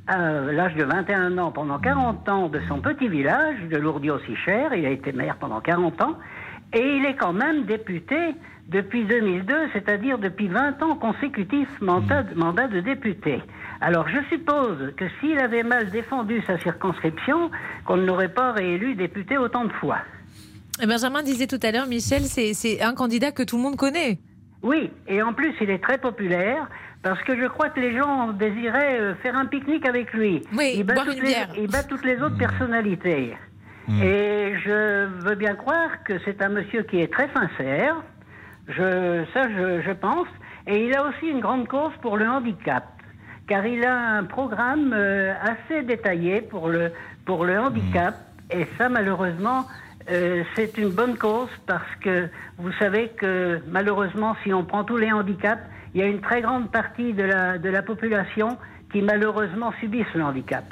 à 0.09 0.41
l'âge 0.41 0.75
de 0.75 0.85
21 0.85 1.39
ans 1.39 1.53
pendant 1.53 1.79
40 1.79 2.29
ans 2.29 2.49
de 2.49 2.61
son 2.69 2.81
petit 2.81 3.09
village 3.09 3.61
de 3.71 3.77
Lourdes-aussi-Cher. 3.77 4.75
Il 4.75 4.85
a 4.85 4.91
été 4.91 5.13
maire 5.13 5.37
pendant 5.39 5.61
40 5.61 6.03
ans. 6.03 6.17
Et 6.75 6.97
il 6.97 7.05
est 7.05 7.17
quand 7.17 7.33
même 7.33 7.65
député 7.65 8.35
depuis 8.69 9.05
2002, 9.05 9.55
c'est-à-dire 9.73 10.19
depuis 10.19 10.49
20 10.49 10.83
ans 10.83 10.97
consécutifs 10.97 11.81
mandat, 11.81 12.23
hmm. 12.23 12.39
mandat 12.39 12.69
de 12.69 12.81
député. 12.81 13.43
Alors 13.81 14.09
je 14.09 14.19
suppose 14.31 14.95
que 14.97 15.05
s'il 15.21 15.39
avait 15.39 15.63
mal 15.63 15.91
défendu 15.91 16.43
sa 16.47 16.59
circonscription, 16.59 17.51
qu'on 17.85 17.97
ne 17.97 18.07
l'aurait 18.07 18.33
pas 18.33 18.53
réélu 18.53 18.95
député 18.95 19.37
autant 19.37 19.65
de 19.65 19.73
fois. 19.75 19.99
Eh 20.81 20.87
Benjamin 20.87 21.23
disait 21.23 21.47
tout 21.47 21.61
à 21.63 21.71
l'heure, 21.71 21.87
Michel, 21.87 22.23
c'est 22.23 22.81
un 22.81 22.95
candidat 22.95 23.33
que 23.33 23.43
tout 23.43 23.57
le 23.57 23.63
monde 23.63 23.77
connaît. 23.77 24.19
Oui, 24.63 24.91
et 25.09 25.23
en 25.23 25.35
plus 25.35 25.55
il 25.61 25.69
est 25.71 25.83
très 25.83 25.99
populaire 25.99 26.69
parce 27.03 27.21
que 27.25 27.37
je 27.37 27.47
crois 27.47 27.69
que 27.69 27.81
les 27.81 27.97
gens 27.97 28.33
désiraient 28.33 29.01
euh, 29.01 29.15
faire 29.17 29.37
un 29.37 29.47
pique-nique 29.47 29.87
avec 29.87 30.13
lui. 30.13 30.41
Oui, 30.57 30.75
il 30.77 30.85
bat, 30.85 30.95
toutes, 31.05 31.21
les, 31.21 31.35
il 31.59 31.67
bat 31.67 31.83
toutes 31.83 32.05
les 32.05 32.23
autres 32.23 32.37
hmm. 32.37 32.47
personnalités. 32.47 33.35
Hmm. 33.89 34.03
Et 34.03 34.55
je 34.65 35.07
veux 35.25 35.35
bien 35.35 35.55
croire 35.55 36.03
que 36.05 36.15
c'est 36.25 36.41
un 36.43 36.49
monsieur 36.49 36.83
qui 36.83 37.01
est 37.01 37.13
très 37.13 37.29
sincère, 37.33 37.97
je, 38.69 39.25
ça, 39.35 39.49
je, 39.49 39.93
pense. 39.93 40.29
Et 40.67 40.87
il 40.87 40.95
a 40.95 41.05
aussi 41.09 41.27
une 41.27 41.41
grande 41.41 41.67
cause 41.67 41.93
pour 42.01 42.17
le 42.17 42.29
handicap, 42.29 42.85
car 43.49 43.67
il 43.67 43.85
a 43.85 43.95
un 43.95 44.25
programme 44.25 44.93
euh, 44.95 45.35
assez 45.43 45.83
détaillé 45.83 46.43
pour 46.43 46.69
le, 46.69 46.93
pour 47.25 47.45
le 47.45 47.59
handicap. 47.59 48.15
Mm. 48.15 48.61
Et 48.61 48.67
ça, 48.79 48.89
malheureusement, 48.89 49.67
euh, 50.11 50.45
c'est 50.55 50.79
une 50.79 50.91
bonne 50.91 51.17
cause 51.17 51.51
parce 51.67 51.95
que 52.01 52.29
vous 52.59 52.73
savez 52.79 53.09
que 53.09 53.61
malheureusement, 53.69 54.37
si 54.45 54.53
on 54.53 54.65
prend 54.65 54.85
tous 54.85 54.97
les 54.97 55.11
handicaps, 55.11 55.63
il 55.95 56.01
y 56.01 56.05
a 56.05 56.07
une 56.07 56.21
très 56.21 56.41
grande 56.41 56.71
partie 56.71 57.13
de 57.13 57.25
la, 57.25 57.59
de 57.59 57.69
la 57.69 57.83
population 57.83 58.59
qui 58.93 59.03
malheureusement 59.03 59.73
subissent 59.81 60.15
le 60.15 60.23
handicap. 60.23 60.65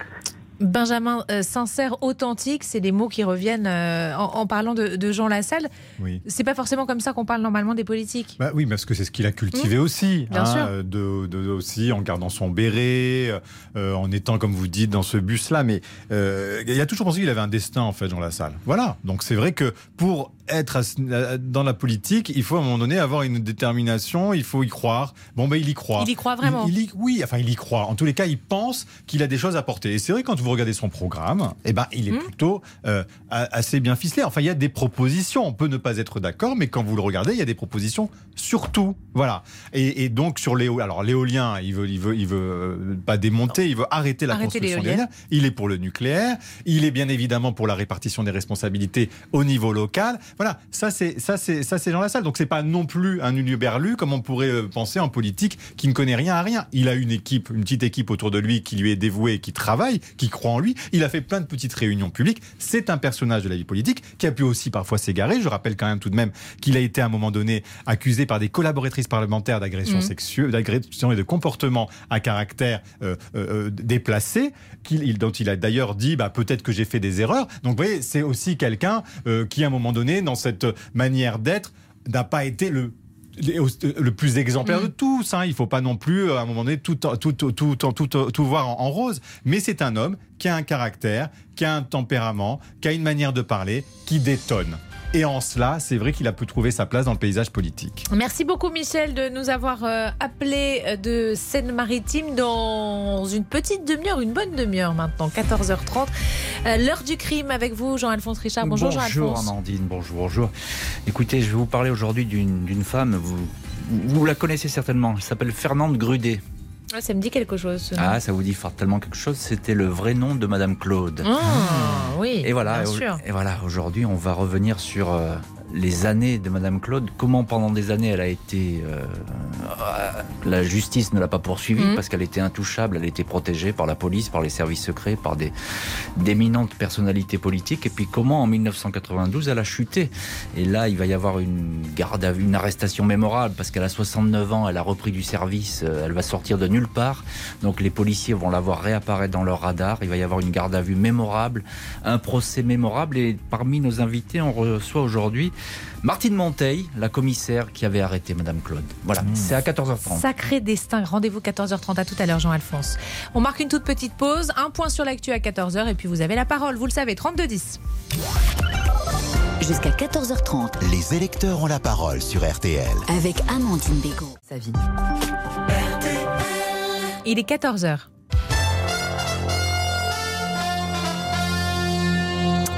Benjamin, 0.60 1.24
euh, 1.30 1.42
sincère, 1.42 2.02
authentique, 2.02 2.64
c'est 2.64 2.80
des 2.80 2.92
mots 2.92 3.08
qui 3.08 3.24
reviennent 3.24 3.66
euh, 3.66 4.14
en, 4.16 4.46
parlant 4.46 4.74
de, 4.74 5.12
Jean 5.12 5.26
Lassalle. 5.28 5.68
Oui. 6.00 6.20
C'est 6.26 6.44
pas 6.44 6.54
forcément 6.54 6.86
comme 6.86 7.00
ça 7.00 7.12
qu'on 7.12 7.24
parle 7.24 7.40
normalement 7.40 7.74
des 7.74 7.84
politiques. 7.84 8.36
Bah 8.38 8.50
oui, 8.54 8.66
parce 8.66 8.84
que 8.84 8.94
c'est 8.94 9.04
ce 9.04 9.10
qu'il 9.10 9.26
a 9.26 9.32
cultivé 9.32 9.76
mmh. 9.76 9.80
aussi. 9.80 10.28
Bien 10.30 10.42
hein, 10.42 10.46
sûr. 10.46 10.84
De, 10.84 11.48
aussi 11.48 11.92
en 11.92 12.02
gardant 12.02 12.28
son 12.28 12.50
béret, 12.50 13.40
euh, 13.76 13.94
en 13.94 14.10
étant, 14.12 14.38
comme 14.38 14.52
vous 14.52 14.68
dites, 14.68 14.90
dans 14.90 15.02
ce 15.02 15.16
bus-là. 15.16 15.64
Mais 15.64 15.80
il 16.10 16.80
a 16.80 16.86
toujours 16.86 17.06
pensé 17.06 17.20
qu'il 17.20 17.28
avait 17.30 17.40
un 17.40 17.48
destin, 17.48 17.82
en 17.82 17.92
fait, 17.92 18.08
Jean 18.08 18.20
Lassalle. 18.20 18.52
Voilà. 18.66 18.96
Donc 19.04 19.22
c'est 19.22 19.34
vrai 19.34 19.52
que 19.52 19.72
pour 19.96 20.32
être 20.50 20.80
dans 21.38 21.62
la 21.62 21.74
politique, 21.74 22.30
il 22.34 22.42
faut 22.42 22.56
à 22.56 22.60
un 22.60 22.62
moment 22.62 22.78
donné 22.78 22.98
avoir 22.98 23.22
une 23.22 23.38
détermination, 23.38 24.34
il 24.34 24.44
faut 24.44 24.62
y 24.62 24.68
croire. 24.68 25.14
Bon, 25.36 25.48
ben 25.48 25.56
il 25.56 25.68
y 25.68 25.74
croit. 25.74 26.02
Il 26.06 26.10
y 26.10 26.16
croit 26.16 26.36
vraiment. 26.36 26.66
oui, 26.96 27.20
enfin 27.22 27.38
il 27.38 27.48
y 27.48 27.54
croit. 27.54 27.86
En 27.86 27.94
tous 27.94 28.04
les 28.04 28.14
cas, 28.14 28.26
il 28.26 28.38
pense 28.38 28.86
qu'il 29.06 29.22
a 29.22 29.26
des 29.26 29.38
choses 29.38 29.56
à 29.56 29.62
porter. 29.62 29.94
Et 29.94 29.98
c'est 29.98 30.12
vrai 30.12 30.22
quand 30.22 30.38
vous 30.38 30.49
regardez 30.50 30.72
son 30.72 30.88
programme, 30.88 31.52
eh 31.64 31.72
ben 31.72 31.86
il 31.92 32.08
est 32.08 32.12
hmm. 32.12 32.18
plutôt 32.18 32.62
euh, 32.86 33.04
assez 33.30 33.80
bien 33.80 33.96
ficelé. 33.96 34.22
Enfin, 34.22 34.40
il 34.40 34.46
y 34.46 34.50
a 34.50 34.54
des 34.54 34.68
propositions. 34.68 35.46
On 35.46 35.52
peut 35.52 35.68
ne 35.68 35.76
pas 35.76 35.98
être 35.98 36.20
d'accord, 36.20 36.56
mais 36.56 36.68
quand 36.68 36.82
vous 36.82 36.96
le 36.96 37.02
regardez, 37.02 37.32
il 37.32 37.38
y 37.38 37.42
a 37.42 37.46
des 37.46 37.54
propositions 37.54 38.10
surtout. 38.36 38.96
Voilà. 39.14 39.42
Et, 39.72 40.08
donc 40.08 40.38
sur 40.38 40.56
l'éolien, 40.56 40.84
alors 40.84 41.02
l'éolien, 41.02 41.60
il 41.60 41.74
veut, 41.74 41.88
il 41.88 42.00
veut, 42.00 42.16
il 42.16 42.26
veut 42.26 42.38
euh, 42.38 42.96
pas 43.04 43.16
démonter, 43.16 43.68
il 43.68 43.76
veut 43.76 43.86
arrêter 43.90 44.26
la 44.26 44.36
construction 44.36 44.82
d'éolien. 44.82 45.08
Il 45.30 45.44
est 45.44 45.50
pour 45.50 45.68
le 45.68 45.76
nucléaire. 45.76 46.36
Il 46.66 46.84
est 46.84 46.90
bien 46.90 47.08
évidemment 47.08 47.52
pour 47.52 47.66
la 47.66 47.74
répartition 47.74 48.22
des 48.22 48.30
responsabilités 48.30 49.10
au 49.32 49.44
niveau 49.44 49.72
local. 49.72 50.18
Voilà, 50.36 50.60
ça 50.70 50.90
c'est 50.90 51.20
ça 51.20 51.36
c'est 51.36 51.62
ça 51.62 51.78
c'est 51.78 51.92
dans 51.92 52.00
la 52.00 52.08
salle. 52.08 52.22
Donc 52.22 52.36
c'est 52.36 52.46
pas 52.46 52.62
non 52.62 52.86
plus 52.86 53.20
un 53.20 53.32
berlu 53.56 53.96
comme 53.96 54.12
on 54.12 54.20
pourrait 54.20 54.48
euh, 54.48 54.68
penser 54.68 55.00
en 55.00 55.08
politique 55.08 55.58
qui 55.76 55.88
ne 55.88 55.92
connaît 55.92 56.16
rien 56.16 56.34
à 56.34 56.42
rien. 56.42 56.66
Il 56.72 56.88
a 56.88 56.94
une 56.94 57.10
équipe, 57.10 57.50
une 57.50 57.62
petite 57.62 57.82
équipe 57.82 58.10
autour 58.10 58.30
de 58.30 58.38
lui 58.38 58.62
qui 58.62 58.76
lui 58.76 58.90
est 58.90 58.96
dévouée, 58.96 59.40
qui 59.40 59.52
travaille, 59.52 60.00
qui 60.16 60.28
croit 60.28 60.39
en 60.48 60.58
lui. 60.58 60.74
Il 60.92 61.04
a 61.04 61.08
fait 61.08 61.20
plein 61.20 61.40
de 61.40 61.46
petites 61.46 61.74
réunions 61.74 62.10
publiques. 62.10 62.42
C'est 62.58 62.90
un 62.90 62.98
personnage 62.98 63.42
de 63.42 63.48
la 63.48 63.56
vie 63.56 63.64
politique 63.64 64.02
qui 64.18 64.26
a 64.26 64.32
pu 64.32 64.42
aussi 64.42 64.70
parfois 64.70 64.98
s'égarer. 64.98 65.40
Je 65.40 65.48
rappelle 65.48 65.76
quand 65.76 65.86
même 65.86 65.98
tout 65.98 66.10
de 66.10 66.16
même 66.16 66.30
qu'il 66.60 66.76
a 66.76 66.80
été 66.80 67.00
à 67.00 67.06
un 67.06 67.08
moment 67.08 67.30
donné 67.30 67.62
accusé 67.86 68.26
par 68.26 68.38
des 68.38 68.48
collaboratrices 68.48 69.08
parlementaires 69.08 69.60
d'agression 69.60 69.98
mmh. 69.98 70.02
sexuelle, 70.02 70.50
d'agression 70.50 71.12
et 71.12 71.16
de 71.16 71.22
comportement 71.22 71.88
à 72.10 72.20
caractère 72.20 72.82
euh, 73.02 73.16
euh, 73.34 73.70
déplacé, 73.70 74.52
dont 75.18 75.30
il 75.30 75.48
a 75.48 75.56
d'ailleurs 75.56 75.94
dit 75.94 76.16
bah, 76.16 76.30
peut-être 76.30 76.62
que 76.62 76.72
j'ai 76.72 76.84
fait 76.84 77.00
des 77.00 77.20
erreurs. 77.20 77.46
Donc 77.62 77.78
vous 77.78 77.84
voyez, 77.84 78.02
c'est 78.02 78.22
aussi 78.22 78.56
quelqu'un 78.56 79.02
qui 79.48 79.64
à 79.64 79.66
un 79.66 79.70
moment 79.70 79.92
donné 79.92 80.22
dans 80.22 80.34
cette 80.34 80.66
manière 80.94 81.38
d'être 81.38 81.72
n'a 82.08 82.24
pas 82.24 82.44
été 82.44 82.70
le 82.70 82.92
le 83.40 84.10
plus 84.10 84.38
exemplaire 84.38 84.80
de 84.80 84.86
mm. 84.86 84.92
tous. 84.92 85.34
Hein. 85.34 85.44
Il 85.44 85.50
ne 85.50 85.54
faut 85.54 85.66
pas 85.66 85.80
non 85.80 85.96
plus, 85.96 86.32
à 86.32 86.40
un 86.40 86.46
moment 86.46 86.64
donné, 86.64 86.78
tout, 86.78 86.96
tout, 86.96 87.32
tout, 87.32 87.52
tout 87.52 88.44
voir 88.44 88.68
en, 88.68 88.90
rose. 88.90 89.20
Mais 89.44 89.60
c'est 89.60 89.82
un 89.82 89.96
homme 89.96 90.16
qui 90.38 90.48
a 90.48 90.54
un 90.54 90.62
caractère, 90.62 91.30
qui 91.56 91.64
a 91.64 91.74
un 91.74 91.82
tempérament, 91.82 92.60
qui 92.80 92.88
a 92.88 92.92
une 92.92 93.02
manière 93.02 93.32
de 93.32 93.42
parler, 93.42 93.84
qui 94.06 94.20
détonne. 94.20 94.76
Et 95.12 95.24
en 95.24 95.40
cela, 95.40 95.80
c'est 95.80 95.96
vrai 95.96 96.12
qu'il 96.12 96.28
a 96.28 96.32
pu 96.32 96.46
trouver 96.46 96.70
sa 96.70 96.86
place 96.86 97.06
dans 97.06 97.12
le 97.12 97.18
paysage 97.18 97.50
politique. 97.50 98.04
Merci 98.12 98.44
beaucoup 98.44 98.70
Michel 98.70 99.12
de 99.12 99.28
nous 99.28 99.50
avoir 99.50 99.82
euh, 99.82 100.08
appelé 100.20 100.82
euh, 100.86 100.96
de 100.96 101.32
Seine-Maritime 101.34 102.36
dans 102.36 103.24
une 103.24 103.42
petite 103.44 103.84
demi-heure, 103.84 104.20
une 104.20 104.32
bonne 104.32 104.54
demi-heure 104.54 104.94
maintenant, 104.94 105.28
14h30. 105.28 106.06
Euh, 106.66 106.76
l'heure 106.76 107.02
du 107.02 107.16
crime 107.16 107.50
avec 107.50 107.72
vous, 107.72 107.98
Jean-Alphonse 107.98 108.38
Richard. 108.38 108.68
Bonjour, 108.68 108.92
Jean-Alphonse. 108.92 109.16
Bonjour 109.16 109.38
Amandine, 109.38 109.86
bonjour, 109.88 110.16
bonjour. 110.16 110.50
Écoutez, 111.08 111.40
je 111.40 111.46
vais 111.46 111.56
vous 111.56 111.66
parler 111.66 111.90
aujourd'hui 111.90 112.24
d'une 112.24 112.84
femme, 112.84 113.16
vous, 113.16 113.48
vous 113.90 114.24
la 114.24 114.36
connaissez 114.36 114.68
certainement, 114.68 115.14
elle 115.16 115.22
s'appelle 115.22 115.50
Fernande 115.50 115.96
Grudet. 115.98 116.40
Ah, 116.92 117.00
ça 117.00 117.14
me 117.14 117.20
dit 117.20 117.30
quelque 117.30 117.56
chose. 117.56 117.92
Ah, 117.98 118.18
ça 118.18 118.32
vous 118.32 118.42
dit 118.42 118.56
tellement 118.76 118.98
quelque 118.98 119.16
chose. 119.16 119.36
C'était 119.36 119.74
le 119.74 119.86
vrai 119.86 120.12
nom 120.14 120.34
de 120.34 120.46
Madame 120.46 120.76
Claude. 120.76 121.22
Ah, 121.24 121.38
oui. 122.18 122.42
Et 122.44 122.52
voilà. 122.52 122.82
Bien 122.82 122.92
sûr. 122.92 123.18
Et 123.24 123.30
voilà. 123.30 123.58
Aujourd'hui, 123.64 124.04
on 124.04 124.16
va 124.16 124.32
revenir 124.32 124.80
sur 124.80 125.12
euh, 125.12 125.36
les 125.72 126.06
années 126.06 126.38
de 126.38 126.50
Madame 126.50 126.80
Claude, 126.80 127.10
comment 127.16 127.44
pendant 127.44 127.70
des 127.70 127.90
années 127.90 128.08
elle 128.08 128.20
a 128.20 128.26
été, 128.26 128.82
euh, 128.84 129.04
la 130.44 130.62
justice 130.62 131.12
ne 131.12 131.20
l'a 131.20 131.28
pas 131.28 131.38
poursuivie 131.38 131.84
mhm. 131.84 131.94
parce 131.94 132.08
qu'elle 132.08 132.22
était 132.22 132.40
intouchable, 132.40 132.96
elle 132.96 133.04
était 133.04 133.24
protégée 133.24 133.72
par 133.72 133.86
la 133.86 133.94
police, 133.94 134.28
par 134.28 134.40
les 134.40 134.48
services 134.48 134.82
secrets, 134.82 135.16
par 135.16 135.36
des 135.36 135.52
d'éminentes 136.16 136.74
personnalités 136.74 137.38
politiques. 137.38 137.86
Et 137.86 137.90
puis 137.90 138.06
comment 138.10 138.42
en 138.42 138.46
1992 138.46 139.48
elle 139.48 139.58
a 139.58 139.64
chuté? 139.64 140.10
Et 140.56 140.64
là, 140.64 140.88
il 140.88 140.96
va 140.96 141.06
y 141.06 141.12
avoir 141.12 141.38
une 141.38 141.82
garde 141.94 142.24
à 142.24 142.32
vue, 142.32 142.42
une 142.42 142.54
arrestation 142.54 143.04
mémorable 143.04 143.54
parce 143.56 143.70
qu'elle 143.70 143.84
a 143.84 143.88
69 143.88 144.52
ans, 144.52 144.68
elle 144.68 144.76
a 144.76 144.82
repris 144.82 145.12
du 145.12 145.22
service, 145.22 145.82
euh, 145.84 146.06
elle 146.06 146.12
va 146.12 146.22
sortir 146.22 146.58
de 146.58 146.66
nulle 146.66 146.88
part. 146.88 147.24
Donc 147.62 147.80
les 147.80 147.90
policiers 147.90 148.34
vont 148.34 148.50
la 148.50 148.60
voir 148.60 148.80
réapparaître 148.80 149.32
dans 149.32 149.44
leur 149.44 149.60
radar. 149.60 149.98
Il 150.02 150.08
va 150.08 150.16
y 150.16 150.22
avoir 150.22 150.40
une 150.40 150.50
garde 150.50 150.74
à 150.74 150.82
vue 150.82 150.96
mémorable, 150.96 151.62
un 152.04 152.18
procès 152.18 152.62
mémorable. 152.62 153.18
Et 153.18 153.36
parmi 153.50 153.80
nos 153.80 154.00
invités, 154.00 154.40
on 154.40 154.52
reçoit 154.52 155.02
aujourd'hui 155.02 155.52
Martine 156.02 156.34
Monteil, 156.34 156.88
la 156.96 157.08
commissaire 157.08 157.72
qui 157.72 157.84
avait 157.84 158.00
arrêté 158.00 158.34
Madame 158.34 158.60
Claude. 158.62 158.84
Voilà, 159.04 159.22
mmh. 159.22 159.34
c'est 159.34 159.54
à 159.54 159.60
14h30. 159.60 160.18
Sacré 160.20 160.60
destin. 160.60 161.04
Rendez-vous 161.04 161.40
14h30 161.40 161.98
à 161.98 162.04
tout 162.04 162.14
à 162.18 162.26
l'heure, 162.26 162.38
Jean-Alphonse. 162.38 162.96
On 163.34 163.40
marque 163.40 163.60
une 163.60 163.68
toute 163.68 163.84
petite 163.84 164.14
pause, 164.14 164.50
un 164.56 164.70
point 164.70 164.88
sur 164.88 165.04
l'actu 165.04 165.30
à 165.30 165.38
14h 165.38 165.88
et 165.88 165.94
puis 165.94 166.08
vous 166.08 166.22
avez 166.22 166.34
la 166.34 166.46
parole. 166.46 166.76
Vous 166.76 166.86
le 166.86 166.92
savez, 166.92 167.14
32-10. 167.14 167.78
Jusqu'à 169.60 169.90
14h30, 169.90 170.90
les 170.90 171.14
électeurs 171.14 171.62
ont 171.62 171.66
la 171.66 171.78
parole 171.78 172.22
sur 172.22 172.50
RTL. 172.50 172.88
Avec 173.08 173.36
Amandine 173.48 174.00
Bégaud. 174.00 174.34
Sa 174.48 174.56
vie. 174.56 174.72
Il 177.26 177.38
est 177.38 177.48
14h. 177.48 177.98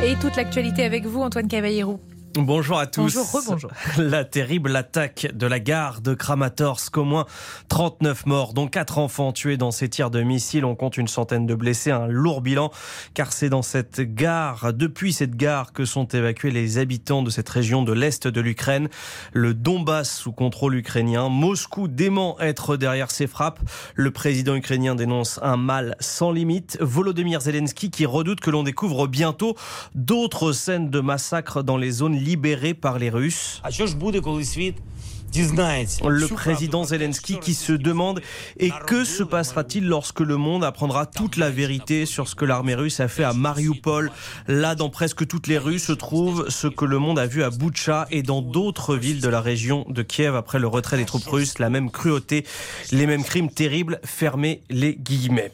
Et 0.05 0.17
toute 0.17 0.35
l'actualité 0.35 0.85
avec 0.85 1.07
vous, 1.07 1.23
Antoine 1.23 1.47
Cavallero. 1.47 2.01
Bonjour 2.35 2.79
à 2.79 2.87
tous. 2.87 3.15
Bonjour, 3.15 3.31
rebonjour. 3.31 3.71
La 3.99 4.25
terrible 4.25 4.75
attaque 4.75 5.29
de 5.35 5.47
la 5.47 5.61
gare 5.61 6.01
de 6.01 6.15
Kramatorsk, 6.15 6.97
au 6.97 7.05
moins 7.05 7.27
39 7.69 8.27
morts, 8.27 8.55
dont 8.55 8.69
4 8.69 8.99
enfants 8.99 9.33
tués 9.33 9.59
dans 9.59 9.71
ces 9.71 9.89
tirs 9.91 10.11
de 10.11 10.23
missiles. 10.23 10.65
On 10.65 10.75
compte 10.75 10.97
une 10.97 11.09
centaine 11.09 11.47
de 11.47 11.55
blessés, 11.55 11.91
un 11.91 12.07
lourd 12.07 12.41
bilan, 12.41 12.71
car 13.13 13.33
c'est 13.33 13.51
dans 13.51 13.61
cette 13.61 14.01
gare, 14.01 14.73
depuis 14.73 15.13
cette 15.13 15.37
gare, 15.37 15.73
que 15.73 15.85
sont 15.85 16.07
évacués 16.07 16.51
les 16.51 16.79
habitants 16.79 17.23
de 17.23 17.29
cette 17.29 17.49
région 17.49 17.83
de 17.83 17.93
l'Est 17.93 18.27
de 18.27 18.41
l'Ukraine, 18.41 18.89
le 19.33 19.53
Donbass 19.53 20.11
sous 20.11 20.33
contrôle 20.33 20.77
ukrainien. 20.77 21.29
Moscou 21.29 21.87
dément 21.87 22.41
être 22.41 22.77
derrière 22.77 23.11
ces 23.11 23.27
frappes. 23.27 23.61
Le 23.95 24.11
président 24.11 24.55
ukrainien 24.55 24.95
dénonce 24.95 25.39
un 25.43 25.59
mal 25.59 25.97
sans 26.01 26.31
limite. 26.31 26.79
Volodymyr 26.81 27.43
Zelensky 27.43 27.91
qui 27.91 28.07
redoute 28.07 28.41
que 28.41 28.51
l'on 28.51 28.63
découvre 28.63 29.07
bientôt 29.07 29.55
d'autres 29.95 30.53
scènes 30.53 30.89
de 30.89 31.01
massacres 31.01 31.63
dans 31.63 31.77
les 31.77 31.91
zones 31.91 32.22
libéré 32.23 32.75
par 32.75 32.99
les 32.99 33.11
Russes. 33.11 33.61
Le 35.35 36.27
président 36.27 36.85
Zelensky 36.85 37.39
qui 37.39 37.55
se 37.55 37.73
demande 37.73 38.21
et 38.59 38.71
que 38.87 39.03
se 39.05 39.23
passera-t-il 39.23 39.87
lorsque 39.87 40.21
le 40.21 40.37
monde 40.37 40.63
apprendra 40.63 41.07
toute 41.07 41.39
la 41.39 41.49
vérité 41.49 42.05
sur 42.05 42.29
ce 42.29 42.35
que 42.35 42.45
l'armée 42.45 42.75
russe 42.75 43.01
a 43.01 43.09
fait 43.09 43.25
à 43.25 43.33
Mariupol? 43.33 44.13
Là, 44.47 44.75
dans 44.75 44.91
presque 44.91 45.27
toutes 45.27 45.47
les 45.47 45.57
rues 45.57 45.79
se 45.79 45.93
trouve 45.93 46.51
ce 46.51 46.67
que 46.67 46.85
le 46.85 46.99
monde 46.99 47.19
a 47.19 47.27
vu 47.27 47.43
à 47.43 47.49
Boutcha 47.49 48.07
et 48.11 48.23
dans 48.23 48.43
d'autres 48.43 48.95
villes 48.97 49.23
de 49.23 49.29
la 49.29 49.41
région 49.41 49.87
de 49.89 50.03
Kiev 50.03 50.37
après 50.37 50.59
le 50.59 50.67
retrait 50.67 50.99
des 50.99 51.07
troupes 51.07 51.27
russes. 51.27 51.59
La 51.59 51.71
même 51.71 51.91
cruauté, 51.91 52.45
les 52.91 53.07
mêmes 53.07 53.25
crimes 53.25 53.51
terribles, 53.51 54.01
fermez 54.05 54.61
les 54.69 54.95
guillemets. 54.97 55.53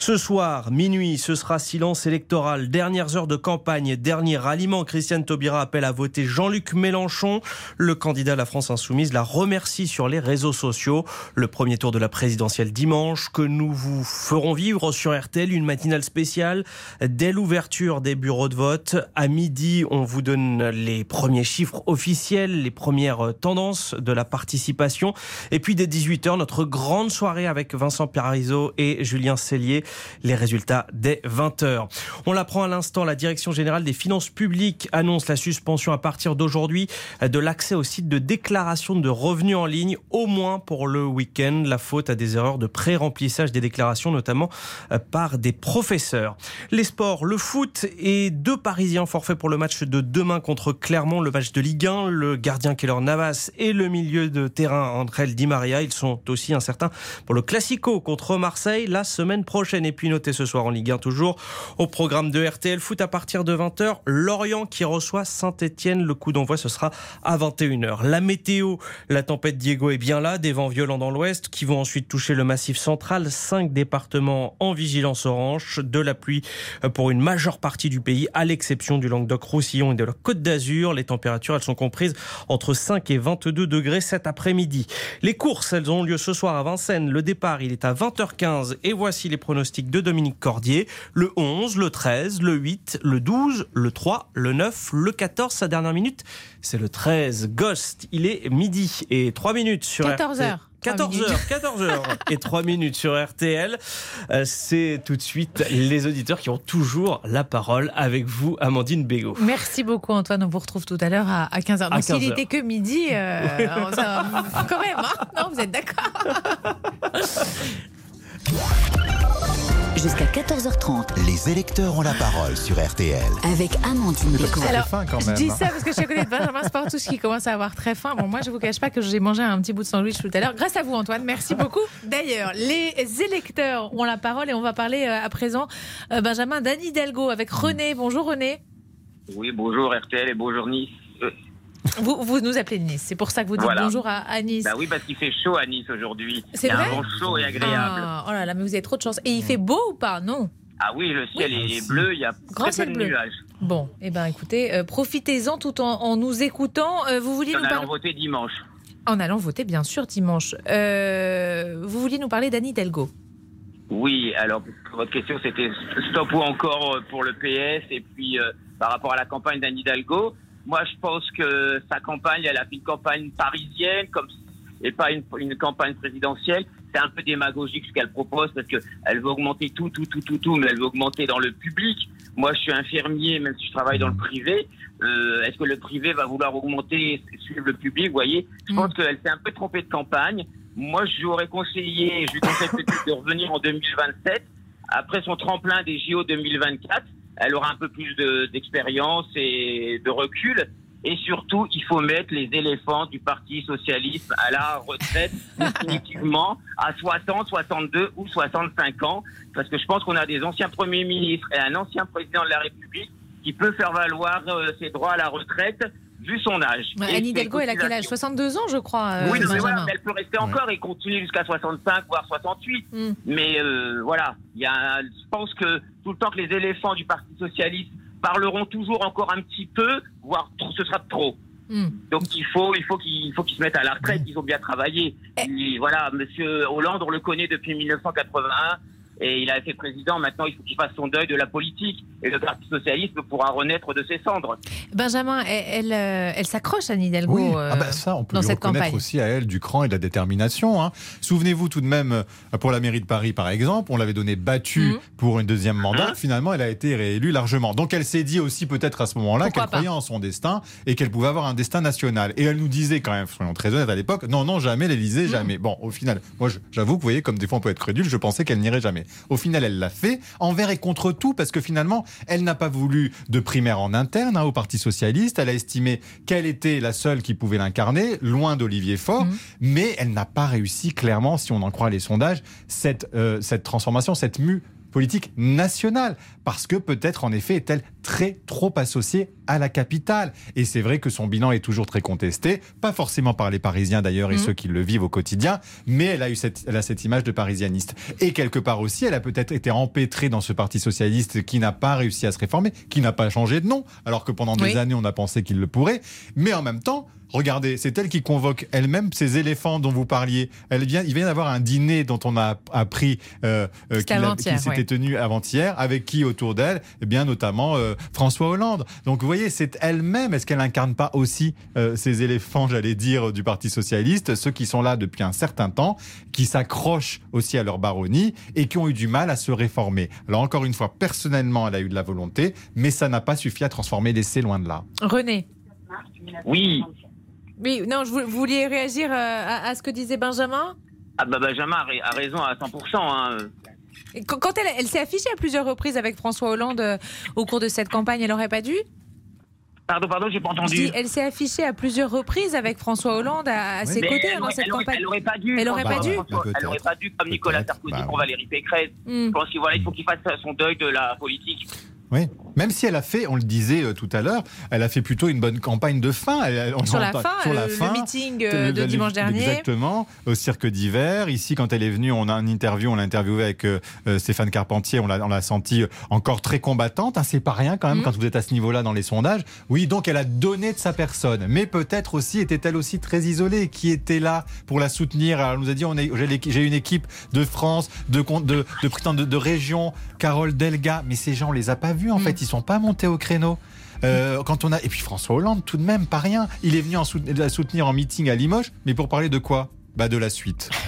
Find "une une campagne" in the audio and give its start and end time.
175.10-175.94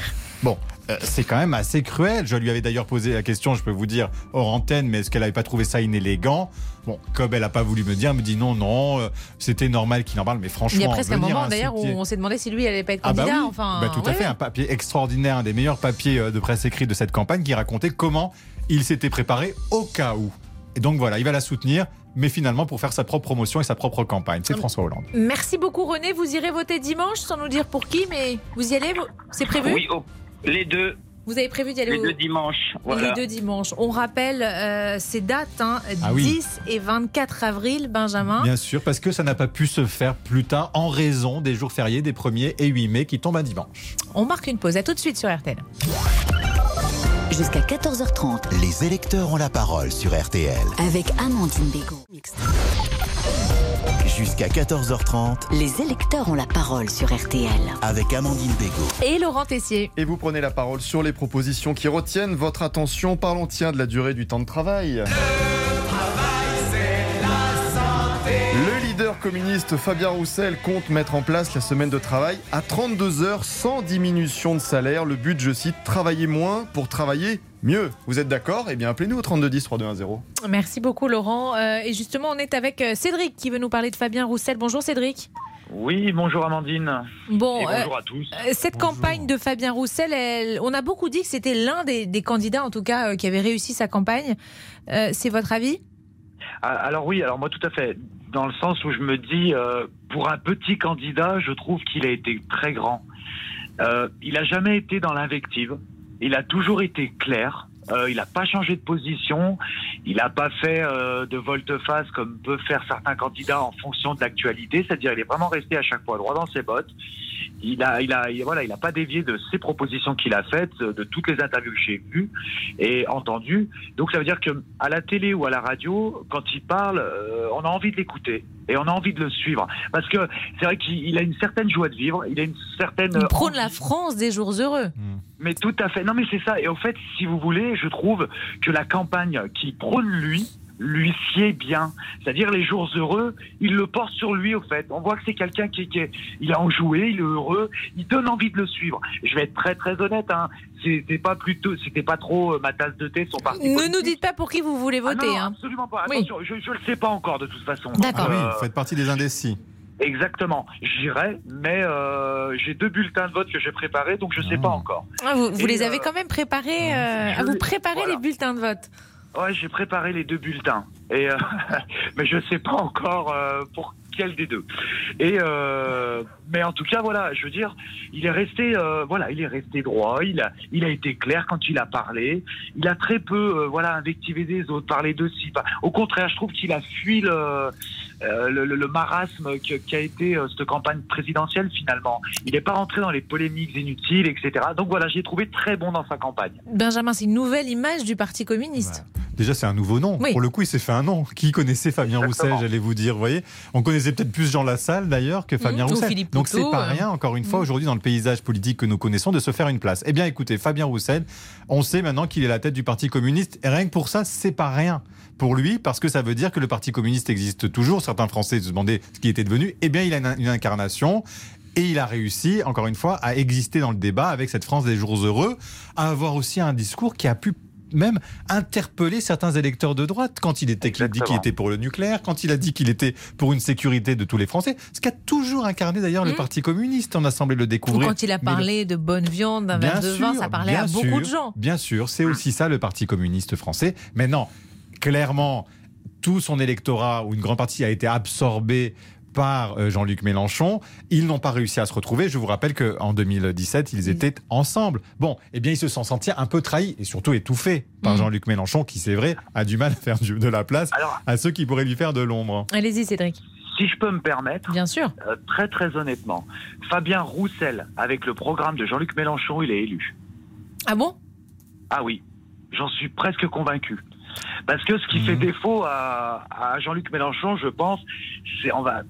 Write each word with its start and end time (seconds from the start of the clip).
Bon, 0.42 0.59
euh, 0.90 0.98
c'est 1.00 1.24
quand 1.24 1.38
même 1.38 1.54
assez 1.54 1.82
cruel. 1.82 2.26
Je 2.26 2.36
lui 2.36 2.50
avais 2.50 2.61
d'ailleurs 2.61 2.84
posé 2.84 3.14
la 3.14 3.22
question, 3.22 3.54
je 3.54 3.62
peux 3.62 3.70
vous 3.70 3.86
dire 3.86 4.11
hors 4.34 4.52
antenne, 4.52 4.86
mais 4.86 4.98
est-ce 4.98 5.11
qu'elle 5.11 5.22
n'avait 5.22 5.32
pas 5.32 5.42
trouvé 5.42 5.64
ça 5.64 5.80
inélégant? 5.80 6.50
Bon, 6.86 6.98
comme 7.14 7.32
elle 7.32 7.40
n'a 7.40 7.48
pas 7.48 7.62
voulu 7.62 7.84
me 7.84 7.94
dire, 7.94 8.11
elle 8.11 8.16
me 8.16 8.22
dit 8.22 8.36
non, 8.36 8.54
non, 8.54 9.00
euh, 9.00 9.09
c'était 9.38 9.70
normal 9.70 10.04
qu'il 10.04 10.20
en 10.20 10.26
parle, 10.26 10.38
mais 10.38 10.50
franchement. 10.50 10.78
Il 10.78 10.82
y 10.82 10.86
a 10.86 10.90
presque 10.90 11.11
un 11.11 11.16
moment 11.16 11.48
d'ailleurs 11.48 11.74
où 11.74 11.86
on 11.86 12.04
s'est 12.04 12.18
demandé 12.18 12.36
si 12.36 12.50
lui 12.50 12.64
n'allait 12.64 12.84
pas 12.84 12.92
être 12.92 13.00
candidat. 13.00 13.24
Ah 13.26 13.40
bah 13.40 13.46
enfin, 13.48 13.78
bah, 13.80 13.90
tout 13.92 14.09
à 14.09 14.12
fait, 14.12 14.26
un 14.26 14.34
papier 14.34 14.70
extraordinaire, 14.70 15.38
un 15.38 15.42
des 15.42 15.54
meilleurs 15.54 15.78
papiers 15.78 16.30
de 16.30 16.38
presse 16.38 16.66
écrite 16.66 16.90
de 16.90 16.94
cette 16.94 17.12
campagne 17.12 17.42
qui 17.42 17.54
racontait 17.54 17.90
comment 17.90 18.34
il 18.68 18.84
s'était 18.84 19.11
préparé 19.11 19.54
au 19.70 19.84
cas 19.84 20.14
où. 20.14 20.30
Et 20.77 20.81
donc 20.81 20.99
voilà, 20.99 21.18
il 21.18 21.24
va 21.24 21.33
la 21.33 21.41
soutenir, 21.41 21.87
mais 22.14 22.29
finalement 22.29 22.66
pour 22.66 22.81
faire 22.81 22.93
sa 22.93 23.03
propre 23.03 23.24
promotion 23.24 23.61
et 23.61 23.64
sa 23.64 23.74
propre 23.74 24.05
campagne. 24.05 24.43
C'est 24.45 24.57
François 24.57 24.85
Hollande. 24.85 25.05
Merci 25.14 25.59
beaucoup 25.59 25.85
René. 25.85 26.12
Vous 26.12 26.37
irez 26.37 26.51
voter 26.51 26.79
dimanche 26.79 27.18
sans 27.18 27.39
nous 27.39 27.49
dire 27.49 27.64
pour 27.64 27.87
qui, 27.87 28.07
mais 28.11 28.39
vous 28.55 28.72
y 28.72 28.77
allez 28.77 28.93
C'est 29.33 29.47
prévu 29.47 29.72
Oui, 29.72 29.87
oh, 29.91 30.05
les 30.45 30.64
deux. 30.66 30.97
Vous 31.24 31.39
avez 31.39 31.49
prévu 31.49 31.72
d'y 31.72 31.81
aller 31.81 31.93
Les 31.97 32.03
deux 32.03 32.12
dimanches. 32.12 32.77
Les 32.87 33.12
deux 33.16 33.27
dimanches. 33.27 33.74
On 33.79 33.89
rappelle 33.89 34.43
euh, 34.43 34.99
ces 35.01 35.20
dates, 35.20 35.49
10 35.57 35.61
hein, 35.61 35.81
ah 36.05 36.12
et 36.68 36.79
24 36.79 37.43
avril, 37.43 37.89
Benjamin. 37.89 38.43
Bien 38.45 38.55
sûr, 38.55 38.81
parce 38.81 39.01
que 39.01 39.11
ça 39.11 39.24
n'a 39.24 39.35
pas 39.35 39.49
pu 39.49 39.66
se 39.66 39.87
faire 39.87 40.14
plus 40.14 40.45
tard 40.45 40.70
en 40.74 40.89
raison 40.89 41.41
des 41.41 41.57
jours 41.57 41.72
fériés 41.72 42.01
des 42.01 42.12
1er 42.12 42.55
et 42.59 42.66
8 42.66 42.89
mai 42.89 43.07
qui 43.07 43.18
tombent 43.18 43.39
à 43.39 43.43
dimanche. 43.43 43.97
On 44.14 44.24
marque 44.24 44.47
une 44.47 44.59
pause. 44.59 44.77
À 44.77 44.85
tout 44.85 44.95
de 44.95 45.01
suite 45.01 45.16
sur 45.16 45.29
RTL. 45.29 45.57
Jusqu'à 47.37 47.61
14h30, 47.61 48.61
les 48.62 48.87
électeurs 48.87 49.30
ont 49.30 49.37
la 49.37 49.51
parole 49.51 49.93
sur 49.93 50.18
RTL. 50.18 50.57
Avec 50.78 51.11
Amandine 51.18 51.68
Bégaud. 51.68 52.03
Jusqu'à 54.07 54.49
14h30, 54.49 55.53
les 55.53 55.82
électeurs 55.82 56.30
ont 56.30 56.34
la 56.34 56.47
parole 56.47 56.89
sur 56.89 57.14
RTL. 57.14 57.51
Avec 57.82 58.11
Amandine 58.14 58.55
Bégaud. 58.59 58.89
Et 59.05 59.18
Laurent 59.18 59.45
Tessier. 59.45 59.91
Et 59.99 60.07
vous 60.07 60.16
prenez 60.16 60.41
la 60.41 60.51
parole 60.51 60.80
sur 60.80 61.03
les 61.03 61.12
propositions 61.12 61.74
qui 61.74 61.89
retiennent 61.89 62.34
votre 62.34 62.62
attention. 62.62 63.18
Parlons 63.18 63.47
tiens 63.47 63.70
de 63.70 63.76
la 63.76 63.84
durée 63.84 64.14
du 64.14 64.26
temps 64.26 64.41
de 64.41 64.47
travail. 64.47 65.05
Communiste 69.27 69.77
Fabien 69.77 70.11
Roussel 70.11 70.57
compte 70.62 70.89
mettre 70.89 71.16
en 71.16 71.22
place 71.22 71.53
la 71.53 71.61
semaine 71.61 71.91
de 71.91 71.99
travail 71.99 72.39
à 72.53 72.62
32 72.62 73.24
heures 73.24 73.43
sans 73.43 73.83
diminution 73.83 74.55
de 74.55 74.61
salaire. 74.61 75.05
Le 75.05 75.16
but, 75.16 75.41
je 75.41 75.51
cite, 75.51 75.74
travailler 75.85 76.29
moins 76.29 76.64
pour 76.72 76.87
travailler 76.87 77.41
mieux. 77.64 77.91
Vous 78.07 78.20
êtes 78.20 78.29
d'accord? 78.29 78.66
Eh 78.70 78.77
bien, 78.77 78.89
appelez-nous 78.89 79.18
au 79.18 79.22
3210 79.22 79.64
3210. 79.64 80.49
Merci 80.49 80.81
beaucoup, 80.81 81.09
Laurent. 81.09 81.57
Euh, 81.57 81.81
et 81.85 81.93
justement, 81.93 82.29
on 82.31 82.37
est 82.37 82.55
avec 82.55 82.81
euh, 82.81 82.95
Cédric 82.95 83.35
qui 83.35 83.51
veut 83.51 83.59
nous 83.59 83.68
parler 83.68 83.91
de 83.91 83.97
Fabien 83.97 84.24
Roussel. 84.27 84.59
Bonjour, 84.59 84.81
Cédric. 84.81 85.29
Oui, 85.72 86.12
bonjour 86.12 86.45
Amandine. 86.45 87.03
Bon, 87.29 87.64
bonjour 87.64 87.99
à 87.99 88.03
tous. 88.03 88.31
Euh, 88.33 88.51
cette 88.53 88.79
campagne 88.79 89.27
de 89.27 89.37
Fabien 89.37 89.72
Roussel, 89.72 90.61
on 90.62 90.72
a 90.72 90.83
beaucoup 90.83 91.09
dit 91.09 91.22
que 91.22 91.27
c'était 91.27 91.55
l'un 91.55 91.83
des, 91.83 92.22
candidats, 92.22 92.64
en 92.64 92.70
tout 92.70 92.85
cas, 92.85 93.16
qui 93.16 93.27
avait 93.27 93.41
réussi 93.41 93.72
sa 93.72 93.89
campagne. 93.89 94.37
C'est 94.87 95.31
votre 95.31 95.53
avis? 95.53 95.81
Ah, 96.62 96.77
alors 96.77 97.07
oui, 97.07 97.24
alors 97.24 97.41
moi 97.41 97.49
tout 97.49 97.66
à 97.66 97.70
fait 97.70 97.97
dans 98.37 98.47
le 98.47 98.53
sens 98.61 98.84
où 98.84 98.93
je 98.93 98.99
me 98.99 99.16
dis, 99.16 99.55
euh, 99.55 99.87
pour 100.11 100.30
un 100.30 100.37
petit 100.37 100.76
candidat, 100.76 101.41
je 101.41 101.53
trouve 101.53 101.82
qu'il 101.84 102.05
a 102.05 102.11
été 102.11 102.39
très 102.51 102.74
grand. 102.74 103.03
Euh, 103.80 104.11
il 104.20 104.34
n'a 104.34 104.45
jamais 104.45 104.76
été 104.76 105.01
dans 105.01 105.14
l'invective. 105.14 105.78
Il 106.20 106.34
a 106.34 106.43
toujours 106.43 106.82
été 106.82 107.14
clair. 107.18 107.68
Euh, 107.91 108.11
il 108.11 108.16
n'a 108.16 108.26
pas 108.26 108.45
changé 108.45 108.76
de 108.76 108.82
position. 108.82 109.57
Il 110.05 110.16
n'a 110.16 110.28
pas 110.28 110.51
fait 110.51 110.82
de 110.82 111.37
volte-face 111.39 112.11
comme 112.11 112.37
peuvent 112.39 112.61
faire 112.68 112.84
certains 112.87 113.16
candidats 113.16 113.62
en 113.62 113.72
fonction 113.72 114.14
de 114.14 114.20
l'actualité. 114.20 114.84
C'est-à-dire, 114.87 115.14
il 115.14 115.20
est 115.20 115.28
vraiment 115.28 115.49
resté 115.49 115.78
à 115.78 115.82
chaque 115.82 116.05
fois 116.05 116.18
droit 116.18 116.34
dans 116.34 116.47
ses 116.47 116.61
bottes. 116.61 116.91
Il 117.62 117.82
a, 117.82 118.01
il 118.01 118.12
a, 118.12 118.28
voilà, 118.44 118.64
il 118.64 118.72
a 118.72 118.76
pas 118.76 118.92
dévié 118.92 119.22
de 119.22 119.38
ses 119.51 119.59
propositions 119.59 120.14
qu'il 120.14 120.34
a 120.34 120.42
faites, 120.42 120.76
de 120.78 121.05
toutes 121.05 121.28
les 121.28 121.42
interviews 121.42 121.72
que 121.72 121.78
j'ai 121.78 122.03
vues 122.11 122.30
et 122.78 123.07
entendues. 123.09 123.68
Donc 123.97 124.12
ça 124.12 124.18
veut 124.18 124.24
dire 124.24 124.40
que 124.40 124.62
à 124.78 124.88
la 124.88 125.01
télé 125.01 125.34
ou 125.34 125.47
à 125.47 125.51
la 125.51 125.61
radio, 125.61 126.24
quand 126.30 126.42
il 126.55 126.62
parle, 126.62 126.99
euh, 126.99 127.49
on 127.53 127.61
a 127.61 127.68
envie 127.68 127.90
de 127.90 127.97
l'écouter 127.97 128.44
et 128.68 128.76
on 128.76 128.82
a 128.82 128.90
envie 128.90 129.12
de 129.12 129.20
le 129.20 129.30
suivre 129.30 129.66
parce 129.92 130.09
que 130.09 130.28
c'est 130.59 130.66
vrai 130.66 130.76
qu'il 130.76 131.16
a 131.18 131.22
une 131.22 131.34
certaine 131.34 131.70
joie 131.70 131.88
de 131.88 131.94
vivre, 131.94 132.24
il 132.28 132.38
a 132.40 132.44
une 132.44 132.57
certaine. 132.78 133.12
Il 133.14 133.26
prône 133.28 133.55
la 133.55 133.68
France 133.68 134.16
des 134.16 134.30
jours 134.30 134.53
heureux. 134.61 134.86
Hmm. 134.97 135.18
Mais 135.38 135.55
tout 135.55 135.74
à 135.78 135.88
fait. 135.88 136.03
Non, 136.03 136.14
mais 136.14 136.24
c'est 136.30 136.42
ça. 136.44 136.61
Et 136.61 136.68
au 136.68 136.76
fait, 136.76 136.97
si 137.18 137.26
vous 137.26 137.38
voulez, 137.38 137.76
je 137.76 137.88
trouve 137.88 138.28
que 138.62 138.70
la 138.70 138.84
campagne 138.84 139.40
qui 139.55 139.72
prône 139.72 140.09
lui 140.09 140.47
lui 140.79 141.14
sied 141.33 141.53
bien. 141.53 141.93
C'est-à-dire 142.22 142.51
les 142.51 142.64
jours 142.64 142.91
heureux, 142.95 143.35
il 143.61 143.74
le 143.74 143.87
porte 143.87 144.12
sur 144.12 144.35
lui 144.35 144.55
au 144.55 144.61
fait. 144.61 144.87
On 144.91 145.01
voit 145.01 145.16
que 145.16 145.22
c'est 145.24 145.35
quelqu'un 145.35 145.68
qui, 145.68 145.89
qui 145.89 145.99
est, 146.01 146.11
il 146.41 146.53
a 146.53 146.61
enjoué, 146.61 147.11
il 147.11 147.18
est 147.18 147.22
heureux, 147.22 147.70
il 147.97 148.07
donne 148.07 148.29
envie 148.29 148.51
de 148.51 148.59
le 148.59 148.66
suivre. 148.66 149.01
Je 149.22 149.35
vais 149.35 149.45
être 149.45 149.55
très 149.55 149.74
très 149.74 150.01
honnête, 150.01 150.27
hein. 150.31 150.49
C'était 150.85 151.18
pas 151.18 151.35
plutôt, 151.35 151.77
c'était 151.83 152.03
pas 152.03 152.16
trop 152.16 152.55
euh, 152.55 152.61
ma 152.62 152.72
tasse 152.72 152.97
de 152.97 153.09
thé, 153.09 153.27
son 153.31 153.39
parti. 153.39 153.74
Ne 153.74 153.93
nous 153.93 154.03
dites 154.03 154.20
pas 154.20 154.33
pour 154.33 154.51
qui 154.51 154.61
vous 154.61 154.79
voulez 154.79 155.01
ah 155.05 155.14
voter. 155.14 155.27
non, 155.27 155.37
hein. 155.39 155.53
Absolument 155.55 155.89
pas. 155.89 156.05
Attention, 156.05 156.37
je, 156.43 156.55
ne 156.55 156.74
le 156.74 156.81
sais 156.85 156.97
pas 156.97 157.09
encore 157.09 157.39
de 157.39 157.47
toute 157.47 157.64
façon. 157.64 157.91
D'accord. 157.93 158.29
Ah 158.29 158.31
oui, 158.31 158.53
vous 158.53 158.61
faites 158.61 158.74
partie 158.74 158.95
des 158.95 159.09
indécis. 159.09 159.57
Exactement, 159.99 160.66
j'irai, 160.83 161.39
mais 161.47 161.83
euh, 161.83 162.55
j'ai 162.59 162.74
deux 162.74 162.91
bulletins 162.91 163.29
de 163.29 163.33
vote 163.33 163.51
que 163.51 163.59
j'ai 163.59 163.72
préparés, 163.72 164.18
donc 164.18 164.35
je 164.35 164.43
ne 164.43 164.51
sais 164.51 164.59
pas 164.59 164.68
encore. 164.68 165.07
Ah, 165.24 165.33
vous, 165.35 165.51
vous 165.51 165.66
les 165.66 165.83
avez 165.83 166.01
quand 166.01 166.12
même 166.12 166.29
préparés, 166.29 166.95
euh, 166.95 167.33
à 167.35 167.43
vous 167.43 167.57
préparer 167.57 168.07
les 168.07 168.18
bulletins 168.18 168.53
de 168.53 168.61
vote. 168.61 168.91
Ouais, 169.37 169.53
j'ai 169.53 169.68
préparé 169.68 170.12
les 170.12 170.24
deux 170.24 170.39
bulletins. 170.39 170.84
Et 171.11 171.30
euh, 171.30 171.37
mais 172.16 172.26
je 172.26 172.41
sais 172.49 172.59
pas 172.59 172.72
encore 172.72 173.32
euh, 173.32 173.62
pour 173.74 173.95
quel 174.16 174.34
des 174.34 174.47
deux. 174.47 174.64
Et 175.20 175.39
euh, 175.41 176.22
mais 176.53 176.62
en 176.62 176.72
tout 176.72 176.84
cas, 176.84 177.03
voilà, 177.03 177.34
je 177.34 177.45
veux 177.45 177.51
dire, 177.51 177.76
il 178.14 178.24
est 178.24 178.30
resté, 178.30 178.72
voilà, 179.07 179.30
il 179.30 179.41
est 179.41 179.47
resté 179.47 179.82
droit. 179.82 180.20
Il 180.24 180.41
a, 180.41 180.53
il 180.72 180.84
a 180.84 180.89
été 180.89 181.16
clair 181.16 181.47
quand 181.47 181.68
il 181.68 181.78
a 181.78 181.84
parlé. 181.84 182.43
Il 182.76 182.89
a 182.89 182.95
très 182.95 183.18
peu, 183.18 183.66
voilà, 183.66 183.95
invectivé 183.95 184.45
des 184.45 184.70
autres, 184.70 184.87
parlé 184.87 185.12
de 185.12 185.28
si. 185.28 185.53
Au 185.82 185.91
contraire, 185.91 186.30
je 186.30 186.37
trouve 186.37 186.53
qu'il 186.53 186.72
a 186.72 186.80
fui 186.80 187.20
le, 187.20 187.70
le, 188.23 188.64
le, 188.64 188.89
marasme 188.89 189.59
qui 189.59 189.95
a 189.95 190.01
été 190.01 190.39
cette 190.57 190.67
campagne 190.67 191.01
présidentielle 191.09 191.71
finalement. 191.71 192.21
Il 192.47 192.53
n'est 192.53 192.61
pas 192.61 192.73
rentré 192.73 193.01
dans 193.01 193.11
les 193.11 193.21
polémiques 193.21 193.75
inutiles, 193.77 194.27
etc. 194.27 194.67
Donc 194.77 194.89
voilà, 194.89 195.09
j'ai 195.09 195.23
trouvé 195.23 195.49
très 195.49 195.77
bon 195.77 195.93
dans 195.93 196.07
sa 196.07 196.17
campagne. 196.17 196.53
Benjamin, 196.73 197.12
c'est 197.12 197.25
une 197.25 197.35
nouvelle 197.35 197.69
image 197.69 198.05
du 198.05 198.17
Parti 198.17 198.45
communiste. 198.45 199.05
Déjà, 199.37 199.53
c'est 199.53 199.67
un 199.67 199.75
nouveau 199.75 200.01
nom. 200.01 200.19
Pour 200.19 200.41
le 200.41 200.49
coup, 200.49 200.62
il 200.62 200.67
s'est 200.67 200.79
fait 200.79 200.93
un 200.93 201.03
nom. 201.03 201.25
Qui 201.37 201.53
connaissait 201.53 201.91
Fabien 201.91 202.25
Roussel, 202.25 202.55
j'allais 202.59 202.79
vous 202.79 202.95
dire. 202.95 203.14
Vous 203.14 203.19
voyez, 203.21 203.45
on 203.75 203.83
connaissait 203.83 204.12
peut-être 204.12 204.33
plus 204.33 204.51
Jean 204.51 204.62
Lassalle 204.62 205.09
d'ailleurs 205.09 205.47
que 205.47 205.59
Fabien 205.59 205.85
Mmh, 205.85 205.89
ou 205.89 205.91
Roussel. 205.91 206.09
Philippe 206.09 206.33
Donc 206.33 206.49
c'est 206.49 206.62
pas 206.71 206.89
euh. 206.89 206.93
rien, 206.93 207.09
encore 207.11 207.37
une 207.37 207.45
fois, 207.45 207.59
Mmh. 207.59 207.62
aujourd'hui 207.62 207.87
dans 207.87 207.95
le 207.95 208.01
paysage 208.01 208.43
politique 208.43 208.79
que 208.79 208.87
nous 208.87 208.99
connaissons, 208.99 209.33
de 209.33 209.41
se 209.41 209.51
faire 209.51 209.69
une 209.69 209.79
place. 209.79 210.03
Eh 210.07 210.12
bien, 210.12 210.25
écoutez, 210.25 210.57
Fabien 210.57 210.87
Roussel, 210.87 211.25
on 211.69 211.83
sait 211.83 212.01
maintenant 212.01 212.27
qu'il 212.27 212.45
est 212.45 212.49
la 212.49 212.59
tête 212.59 212.73
du 212.73 212.83
Parti 212.83 213.09
communiste. 213.09 213.59
Et 213.62 213.69
rien 213.69 213.85
que 213.85 213.91
pour 213.91 214.09
ça, 214.09 214.25
c'est 214.25 214.53
pas 214.53 214.71
rien 214.71 215.03
pour 215.39 215.55
lui, 215.55 215.78
parce 215.78 216.01
que 216.01 216.09
ça 216.09 216.22
veut 216.22 216.34
dire 216.34 216.51
que 216.51 216.61
le 216.61 216.66
Parti 216.68 216.93
communiste 216.93 217.28
existe 217.30 217.70
toujours. 217.72 218.03
Certains 218.03 218.28
Français 218.28 218.61
se 218.61 218.68
demandaient 218.68 219.01
ce 219.14 219.20
qu'il 219.20 219.30
était 219.30 219.45
devenu. 219.45 219.74
Eh 219.82 219.89
bien, 219.89 220.03
il 220.03 220.14
a 220.14 220.18
une, 220.18 220.34
une 220.39 220.49
incarnation. 220.49 221.24
Et 221.78 221.82
il 221.91 221.99
a 221.99 222.07
réussi, 222.07 222.62
encore 222.64 222.87
une 222.87 222.95
fois, 222.95 223.16
à 223.16 223.34
exister 223.37 223.80
dans 223.80 223.91
le 223.91 223.99
débat 223.99 224.28
avec 224.28 224.49
cette 224.49 224.64
France 224.64 224.84
des 224.87 224.97
jours 224.97 225.14
heureux, 225.26 225.59
à 225.95 226.09
avoir 226.09 226.34
aussi 226.34 226.59
un 226.61 226.72
discours 226.72 227.14
qui 227.14 227.28
a 227.28 227.34
pu 227.34 227.53
même 227.93 228.18
interpeller 228.49 229.20
certains 229.20 229.53
électeurs 229.53 229.95
de 229.95 230.07
droite 230.07 230.39
quand 230.41 230.62
il 230.62 230.70
était 230.70 230.91
qu'il 230.91 231.07
dit 231.09 231.20
qu'il 231.20 231.37
était 231.37 231.53
pour 231.53 231.68
le 231.68 231.76
nucléaire, 231.76 232.22
quand 232.22 232.45
il 232.45 232.51
a 232.51 232.57
dit 232.57 232.72
qu'il 232.72 232.89
était 232.89 233.14
pour 233.37 233.53
une 233.53 233.61
sécurité 233.61 234.16
de 234.16 234.24
tous 234.24 234.39
les 234.39 234.47
Français, 234.47 234.76
ce 234.93 235.01
qu'a 235.01 235.12
toujours 235.12 235.66
incarné 235.66 236.01
d'ailleurs 236.01 236.24
le 236.24 236.30
Mhm. 236.30 236.37
Parti 236.37 236.62
communiste. 236.62 237.14
On 237.14 237.24
a 237.26 237.30
semblé 237.30 237.55
le 237.57 237.64
Ou 237.64 237.66
découvrir. 237.66 238.09
quand 238.09 238.22
il 238.22 238.32
a 238.32 238.39
Mais 238.39 238.51
le- 238.51 238.57
parlé 238.57 238.84
de 238.87 238.97
bonne 238.97 239.28
viande, 239.28 239.66
d'un 239.66 239.78
verre 239.78 240.01
de 240.01 240.09
vin, 240.09 240.34
ça 240.34 240.49
parlait 240.49 240.74
à 240.74 240.87
beaucoup 240.87 241.20
de 241.20 241.26
gens. 241.26 241.53
Bien 241.57 241.76
sûr, 241.76 242.09
c'est 242.09 242.24
aussi 242.24 242.53
ça 242.53 242.68
le 242.68 242.78
Parti 242.78 243.07
communiste 243.07 243.55
français. 243.55 243.95
Maintenant, 244.14 244.49
clairement, 245.01 245.66
tout 246.22 246.40
son 246.40 246.59
électorat 246.59 247.24
ou 247.24 247.34
une 247.34 247.40
grande 247.40 247.59
partie 247.59 247.84
a 247.84 247.88
été 247.90 248.07
absorbé 248.07 248.94
par 249.34 249.76
euh, 249.78 249.90
Jean-Luc 249.90 250.22
Mélenchon. 250.22 250.80
Ils 251.11 251.26
n'ont 251.26 251.38
pas 251.38 251.51
réussi 251.51 251.78
à 251.78 251.84
se 251.86 251.92
retrouver. 251.92 252.28
Je 252.30 252.38
vous 252.38 252.47
rappelle 252.47 252.72
qu'en 252.72 253.12
2017, 253.12 253.92
ils 253.92 254.09
étaient 254.09 254.34
ensemble. 254.49 255.03
Bon, 255.20 255.36
eh 255.53 255.61
bien, 255.61 255.72
ils 255.72 255.76
se 255.76 255.88
sont 255.88 256.05
sentis 256.05 256.30
un 256.36 256.47
peu 256.47 256.62
trahis 256.62 256.97
et 256.99 257.05
surtout 257.05 257.34
étouffés 257.34 257.86
par 258.03 258.12
Mhm. 258.14 258.18
Jean-Luc 258.18 258.47
Mélenchon, 258.47 258.82
qui, 258.84 258.99
c'est 258.99 259.14
vrai, 259.14 259.36
a 259.55 259.64
du 259.66 259.76
mal 259.76 259.92
à 259.92 259.94
faire 259.94 260.18
du- 260.18 260.38
de 260.38 260.49
la 260.49 260.64
place 260.64 260.90
à 261.26 261.36
ceux 261.36 261.51
qui 261.51 261.66
pourraient 261.66 261.84
lui 261.84 261.97
faire 261.97 262.14
de 262.14 262.22
l'ombre. 262.22 262.66
Allez-y, 262.72 263.05
Cédric. 263.05 263.42
Si 263.76 263.86
je 263.88 263.99
peux 263.99 264.11
me 264.11 264.20
permettre, 264.20 264.72
Bien 264.72 264.86
sûr. 264.86 265.12
euh, 265.28 265.36
très 265.47 265.68
très 265.68 265.94
honnêtement, 265.97 266.47
Fabien 266.88 267.20
Roussel, 267.20 267.88
avec 267.99 268.24
le 268.24 268.32
programme 268.32 268.76
de 268.76 268.86
Jean-Luc 268.86 269.14
Mélenchon, 269.16 269.61
il 269.61 269.70
est 269.70 269.82
élu. 269.82 270.16
Ah 270.86 270.94
bon? 270.94 271.14
Ah 271.90 272.03
oui, 272.03 272.22
j'en 272.72 272.88
suis 272.88 273.11
presque 273.11 273.47
convaincu. 273.49 273.99
Parce 274.66 274.82
que 274.84 274.99
ce 274.99 275.07
qui 275.09 275.20
fait 275.20 275.37
défaut 275.37 275.84
à, 275.84 276.45
à 276.51 276.78
Jean-Luc 276.80 277.11
Mélenchon, 277.12 277.57
je 277.57 277.68
pense, 277.68 278.01
c'est 278.62 278.72
on 278.72 278.82
va, 278.82 279.03